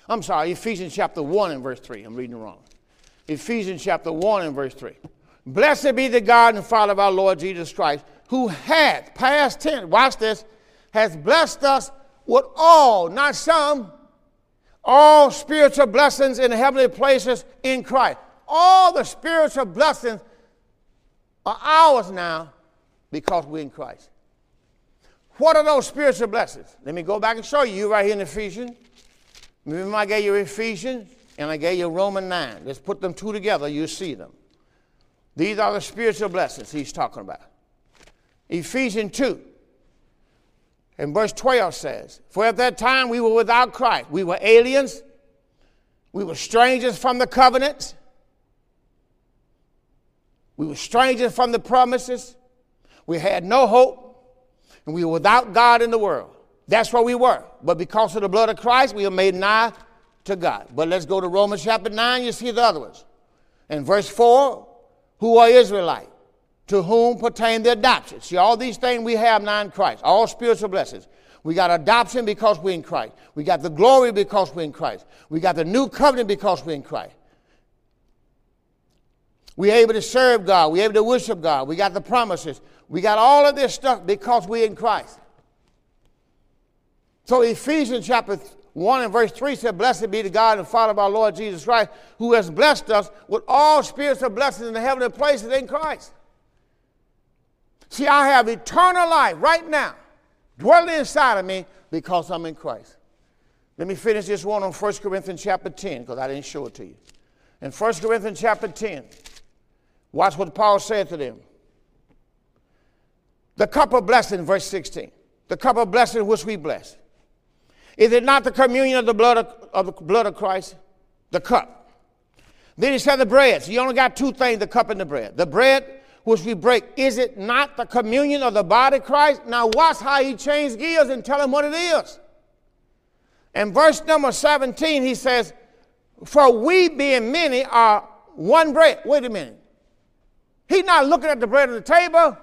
I'm 0.07 0.23
sorry, 0.23 0.51
Ephesians 0.51 0.93
chapter 0.93 1.21
1 1.21 1.51
and 1.51 1.63
verse 1.63 1.79
3. 1.79 2.03
I'm 2.03 2.15
reading 2.15 2.39
wrong. 2.39 2.59
Ephesians 3.27 3.83
chapter 3.83 4.11
1 4.11 4.45
and 4.45 4.55
verse 4.55 4.73
3. 4.73 4.93
Blessed 5.45 5.95
be 5.95 6.07
the 6.07 6.21
God 6.21 6.55
and 6.55 6.63
Father 6.63 6.91
of 6.91 6.99
our 6.99 7.11
Lord 7.11 7.39
Jesus 7.39 7.73
Christ, 7.73 8.05
who 8.29 8.47
hath, 8.47 9.13
past 9.15 9.59
tense, 9.59 9.85
watch 9.85 10.17
this, 10.17 10.45
has 10.91 11.15
blessed 11.15 11.63
us 11.63 11.91
with 12.27 12.45
all, 12.55 13.09
not 13.09 13.35
some, 13.35 13.91
all 14.83 15.31
spiritual 15.31 15.87
blessings 15.87 16.39
in 16.39 16.51
heavenly 16.51 16.87
places 16.87 17.45
in 17.63 17.83
Christ. 17.83 18.19
All 18.47 18.93
the 18.93 19.03
spiritual 19.03 19.65
blessings 19.65 20.21
are 21.45 21.59
ours 21.61 22.11
now 22.11 22.53
because 23.11 23.45
we're 23.45 23.61
in 23.61 23.69
Christ. 23.69 24.09
What 25.37 25.55
are 25.55 25.63
those 25.63 25.87
spiritual 25.87 26.27
blessings? 26.27 26.75
Let 26.83 26.95
me 26.95 27.03
go 27.03 27.19
back 27.19 27.37
and 27.37 27.45
show 27.45 27.63
you 27.63 27.91
right 27.91 28.05
here 28.05 28.13
in 28.13 28.21
Ephesians. 28.21 28.71
Remember, 29.65 29.97
I 29.97 30.05
gave 30.05 30.23
you 30.23 30.35
Ephesians 30.35 31.09
and 31.37 31.49
I 31.49 31.57
gave 31.57 31.77
you 31.77 31.89
Romans 31.89 32.27
9. 32.27 32.61
Let's 32.65 32.79
put 32.79 33.01
them 33.01 33.13
two 33.13 33.31
together, 33.31 33.67
you 33.67 33.87
see 33.87 34.13
them. 34.13 34.31
These 35.35 35.59
are 35.59 35.73
the 35.73 35.81
spiritual 35.81 36.29
blessings 36.29 36.71
he's 36.71 36.91
talking 36.91 37.21
about. 37.21 37.41
Ephesians 38.49 39.15
2 39.15 39.41
and 40.97 41.13
verse 41.13 41.31
12 41.33 41.75
says, 41.75 42.21
For 42.29 42.45
at 42.45 42.57
that 42.57 42.77
time 42.77 43.09
we 43.09 43.19
were 43.19 43.33
without 43.33 43.73
Christ. 43.73 44.09
We 44.09 44.23
were 44.23 44.39
aliens. 44.41 45.03
We 46.11 46.23
were 46.23 46.35
strangers 46.35 46.97
from 46.97 47.19
the 47.19 47.27
covenants. 47.27 47.93
We 50.55 50.65
were 50.65 50.75
strangers 50.75 51.35
from 51.35 51.51
the 51.51 51.59
promises. 51.59 52.35
We 53.05 53.19
had 53.19 53.43
no 53.43 53.67
hope 53.67 54.03
And 54.85 54.95
we 54.95 55.05
were 55.05 55.11
without 55.11 55.53
God 55.53 55.81
in 55.81 55.91
the 55.91 55.99
world. 55.99 56.35
That's 56.67 56.91
where 56.91 57.03
we 57.03 57.13
were. 57.13 57.43
But 57.61 57.77
because 57.77 58.15
of 58.15 58.21
the 58.21 58.29
blood 58.29 58.49
of 58.49 58.57
Christ, 58.57 58.95
we 58.95 59.05
are 59.05 59.11
made 59.11 59.35
nigh 59.35 59.71
to 60.23 60.35
God. 60.35 60.69
But 60.73 60.87
let's 60.87 61.05
go 61.05 61.21
to 61.21 61.27
Romans 61.27 61.63
chapter 61.63 61.89
9, 61.89 62.23
you 62.23 62.31
see 62.31 62.51
the 62.51 62.63
other 62.63 62.79
ones. 62.79 63.05
In 63.69 63.83
verse 63.83 64.09
4, 64.09 64.67
who 65.19 65.37
are 65.37 65.49
Israelite? 65.49 66.09
To 66.67 66.83
whom 66.83 67.17
pertain 67.17 67.63
the 67.63 67.71
adoption. 67.71 68.21
See, 68.21 68.37
all 68.37 68.57
these 68.57 68.77
things 68.77 69.03
we 69.03 69.13
have 69.13 69.41
now 69.41 69.61
in 69.61 69.71
Christ, 69.71 70.03
all 70.03 70.27
spiritual 70.27 70.69
blessings. 70.69 71.07
We 71.43 71.53
got 71.53 71.71
adoption 71.71 72.25
because 72.25 72.59
we're 72.59 72.73
in 72.73 72.83
Christ. 72.83 73.13
We 73.35 73.45
got 73.45 73.61
the 73.61 73.69
glory 73.69 74.11
because 74.11 74.53
we're 74.53 74.63
in 74.63 74.73
Christ. 74.73 75.05
We 75.29 75.39
got 75.39 75.55
the 75.55 75.63
new 75.63 75.87
covenant 75.87 76.27
because 76.27 76.65
we're 76.65 76.73
in 76.73 76.83
Christ. 76.83 77.15
We're 79.55 79.75
able 79.75 79.93
to 79.93 80.01
serve 80.01 80.45
God. 80.45 80.71
We're 80.71 80.83
able 80.83 80.95
to 80.95 81.03
worship 81.03 81.41
God. 81.41 81.67
We 81.67 81.75
got 81.75 81.93
the 81.93 82.01
promises. 82.01 82.61
We 82.89 83.01
got 83.01 83.17
all 83.17 83.45
of 83.45 83.55
this 83.55 83.73
stuff 83.73 84.05
because 84.05 84.47
we're 84.47 84.65
in 84.65 84.75
Christ. 84.75 85.19
So 87.25 87.41
Ephesians 87.41 88.05
chapter 88.05 88.39
1 88.73 89.03
and 89.03 89.11
verse 89.11 89.31
3 89.31 89.55
said, 89.55 89.77
Blessed 89.77 90.11
be 90.11 90.21
the 90.21 90.29
God 90.29 90.59
and 90.59 90.67
Father 90.67 90.91
of 90.91 90.99
our 90.99 91.09
Lord 91.09 91.35
Jesus 91.35 91.65
Christ, 91.65 91.89
who 92.19 92.33
has 92.33 92.49
blessed 92.49 92.91
us 92.91 93.09
with 93.27 93.43
all 93.47 93.81
spiritual 93.83 94.29
blessings 94.29 94.67
in 94.67 94.73
the 94.73 94.79
heavenly 94.79 95.09
places 95.09 95.51
in 95.51 95.67
Christ. 95.67 96.13
See, 97.89 98.07
I 98.07 98.27
have 98.27 98.47
eternal 98.47 99.09
life 99.09 99.35
right 99.39 99.67
now 99.67 99.95
dwelling 100.57 100.95
inside 100.95 101.37
of 101.39 101.45
me 101.45 101.65
because 101.91 102.29
I'm 102.29 102.45
in 102.45 102.55
Christ. 102.55 102.97
Let 103.77 103.87
me 103.87 103.95
finish 103.95 104.25
this 104.25 104.43
one 104.43 104.63
on 104.63 104.73
1 104.73 104.93
Corinthians 104.95 105.41
chapter 105.41 105.69
10 105.69 106.01
because 106.01 106.17
I 106.17 106.27
didn't 106.27 106.45
show 106.45 106.65
it 106.65 106.73
to 106.75 106.85
you. 106.85 106.95
In 107.61 107.71
1 107.71 107.93
Corinthians 107.95 108.39
chapter 108.39 108.67
10, 108.67 109.05
watch 110.11 110.37
what 110.37 110.53
Paul 110.53 110.79
said 110.79 111.09
to 111.09 111.17
them. 111.17 111.37
The 113.55 113.67
cup 113.67 113.93
of 113.93 114.05
blessing, 114.05 114.45
verse 114.45 114.65
16. 114.65 115.11
The 115.47 115.57
cup 115.57 115.77
of 115.77 115.91
blessing 115.91 116.25
which 116.25 116.45
we 116.45 116.55
bless. 116.55 116.97
Is 117.97 118.11
it 118.11 118.23
not 118.23 118.43
the 118.43 118.51
communion 118.51 118.99
of 118.99 119.05
the 119.05 119.13
blood 119.13 119.37
of, 119.37 119.69
of 119.73 119.85
the 119.87 119.91
blood 119.91 120.25
of 120.25 120.35
Christ? 120.35 120.75
The 121.31 121.41
cup. 121.41 121.91
Then 122.77 122.93
he 122.93 122.99
said 122.99 123.15
the 123.15 123.25
bread. 123.25 123.63
So 123.63 123.71
you 123.71 123.79
only 123.79 123.95
got 123.95 124.15
two 124.15 124.31
things, 124.31 124.59
the 124.59 124.67
cup 124.67 124.91
and 124.91 124.99
the 124.99 125.05
bread. 125.05 125.35
The 125.35 125.47
bread 125.47 125.96
which 126.27 126.41
we 126.41 126.53
break, 126.53 126.83
is 126.97 127.17
it 127.17 127.37
not 127.37 127.77
the 127.77 127.85
communion 127.85 128.43
of 128.43 128.53
the 128.53 128.61
body 128.61 128.97
of 128.97 129.05
Christ? 129.05 129.45
Now 129.45 129.67
watch 129.67 129.99
how 129.99 130.21
he 130.21 130.35
changed 130.35 130.77
gears 130.77 131.07
and 131.07 131.23
tell 131.23 131.41
him 131.41 131.51
what 131.51 131.63
it 131.63 131.73
is. 131.73 132.19
In 133.55 133.71
verse 133.71 134.03
number 134.03 134.33
17, 134.33 135.03
he 135.03 135.15
says, 135.15 135.53
For 136.25 136.51
we 136.51 136.89
being 136.89 137.31
many 137.31 137.63
are 137.63 138.01
one 138.35 138.73
bread. 138.73 139.03
Wait 139.05 139.23
a 139.23 139.29
minute. 139.29 139.57
He's 140.67 140.83
not 140.83 141.07
looking 141.07 141.29
at 141.29 141.39
the 141.39 141.47
bread 141.47 141.69
on 141.69 141.75
the 141.75 141.81
table. 141.81 142.37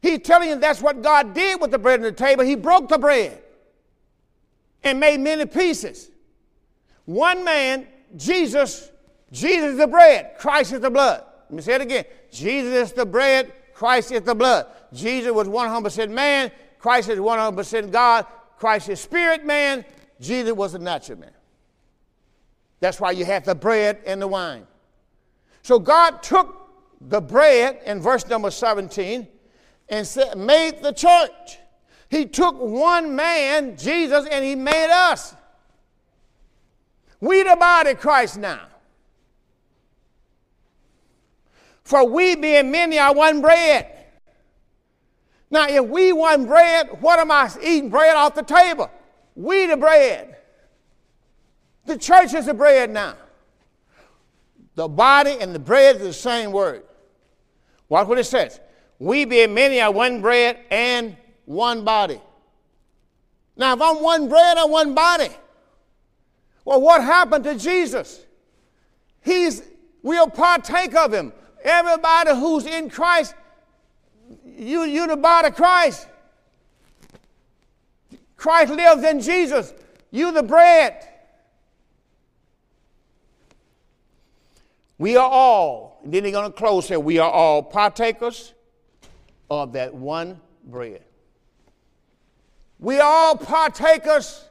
He's 0.00 0.20
telling 0.20 0.50
you 0.50 0.54
that's 0.54 0.80
what 0.80 1.02
God 1.02 1.34
did 1.34 1.60
with 1.60 1.72
the 1.72 1.80
bread 1.80 1.98
on 1.98 2.04
the 2.04 2.12
table. 2.12 2.44
He 2.44 2.54
broke 2.54 2.88
the 2.88 2.98
bread 2.98 3.42
and 4.84 5.00
made 5.00 5.18
many 5.18 5.46
pieces. 5.46 6.12
One 7.06 7.42
man, 7.42 7.88
Jesus, 8.16 8.88
Jesus 9.32 9.72
is 9.72 9.78
the 9.78 9.88
bread, 9.88 10.36
Christ 10.38 10.72
is 10.72 10.78
the 10.78 10.90
blood. 10.90 11.24
Let 11.50 11.56
me 11.56 11.60
say 11.60 11.74
it 11.74 11.80
again. 11.80 12.04
Jesus 12.32 12.90
is 12.90 12.92
the 12.92 13.06
bread, 13.06 13.52
Christ 13.74 14.10
is 14.10 14.22
the 14.22 14.34
blood. 14.34 14.66
Jesus 14.92 15.30
was 15.30 15.46
100% 15.46 16.10
man, 16.10 16.50
Christ 16.78 17.10
is 17.10 17.18
100% 17.18 17.92
God, 17.92 18.26
Christ 18.56 18.88
is 18.88 19.00
spirit 19.00 19.44
man, 19.44 19.84
Jesus 20.20 20.52
was 20.52 20.74
a 20.74 20.78
natural 20.78 21.18
man. 21.18 21.32
That's 22.80 23.00
why 23.00 23.12
you 23.12 23.24
have 23.24 23.44
the 23.44 23.54
bread 23.54 24.00
and 24.06 24.20
the 24.20 24.26
wine. 24.26 24.66
So 25.62 25.78
God 25.78 26.22
took 26.22 26.58
the 27.00 27.20
bread 27.20 27.80
in 27.86 28.00
verse 28.00 28.26
number 28.26 28.50
17 28.50 29.28
and 29.88 30.06
said, 30.06 30.36
made 30.36 30.82
the 30.82 30.92
church. 30.92 31.58
He 32.08 32.26
took 32.26 32.58
one 32.58 33.14
man, 33.14 33.76
Jesus, 33.76 34.26
and 34.30 34.44
he 34.44 34.54
made 34.54 34.90
us. 34.90 35.34
We 37.20 37.42
the 37.42 37.56
body 37.56 37.94
Christ 37.94 38.38
now. 38.38 38.66
For 41.84 42.06
we 42.08 42.36
being 42.36 42.70
many 42.70 42.98
are 42.98 43.14
one 43.14 43.40
bread. 43.40 43.88
Now, 45.50 45.68
if 45.68 45.84
we 45.84 46.12
one 46.12 46.46
bread, 46.46 47.02
what 47.02 47.18
am 47.18 47.30
I 47.30 47.50
eating 47.62 47.90
bread 47.90 48.16
off 48.16 48.34
the 48.34 48.42
table? 48.42 48.90
We 49.34 49.66
the 49.66 49.76
bread. 49.76 50.36
The 51.84 51.98
church 51.98 52.32
is 52.34 52.46
the 52.46 52.54
bread 52.54 52.90
now. 52.90 53.16
The 54.74 54.88
body 54.88 55.36
and 55.40 55.54
the 55.54 55.58
bread 55.58 55.96
is 55.96 56.02
the 56.02 56.12
same 56.12 56.52
word. 56.52 56.84
Watch 57.88 58.08
what 58.08 58.18
it 58.18 58.24
says. 58.24 58.60
We 58.98 59.24
being 59.24 59.52
many 59.52 59.80
are 59.80 59.90
one 59.90 60.22
bread 60.22 60.60
and 60.70 61.16
one 61.44 61.84
body. 61.84 62.20
Now, 63.56 63.74
if 63.74 63.82
I'm 63.82 64.02
one 64.02 64.28
bread 64.28 64.56
and 64.56 64.70
one 64.70 64.94
body, 64.94 65.28
well, 66.64 66.80
what 66.80 67.02
happened 67.02 67.44
to 67.44 67.56
Jesus? 67.56 68.24
He's, 69.20 69.62
we'll 70.02 70.30
partake 70.30 70.94
of 70.94 71.12
him. 71.12 71.32
Everybody 71.62 72.30
who's 72.30 72.66
in 72.66 72.90
Christ, 72.90 73.34
you, 74.44 74.82
you 74.84 75.06
the 75.06 75.16
body 75.16 75.48
of 75.48 75.54
Christ. 75.54 76.08
Christ 78.36 78.72
lives 78.72 79.04
in 79.04 79.20
Jesus. 79.20 79.72
You 80.10 80.32
the 80.32 80.42
bread. 80.42 81.08
We 84.98 85.16
are 85.16 85.28
all, 85.28 86.00
and 86.04 86.12
then 86.12 86.24
he's 86.24 86.32
going 86.32 86.50
to 86.50 86.56
close 86.56 86.86
here, 86.86 87.00
we 87.00 87.18
are 87.18 87.30
all 87.30 87.62
partakers 87.62 88.52
of 89.50 89.72
that 89.72 89.94
one 89.94 90.40
bread. 90.64 91.02
We 92.78 93.00
all 93.00 93.36
partakers 93.36 94.44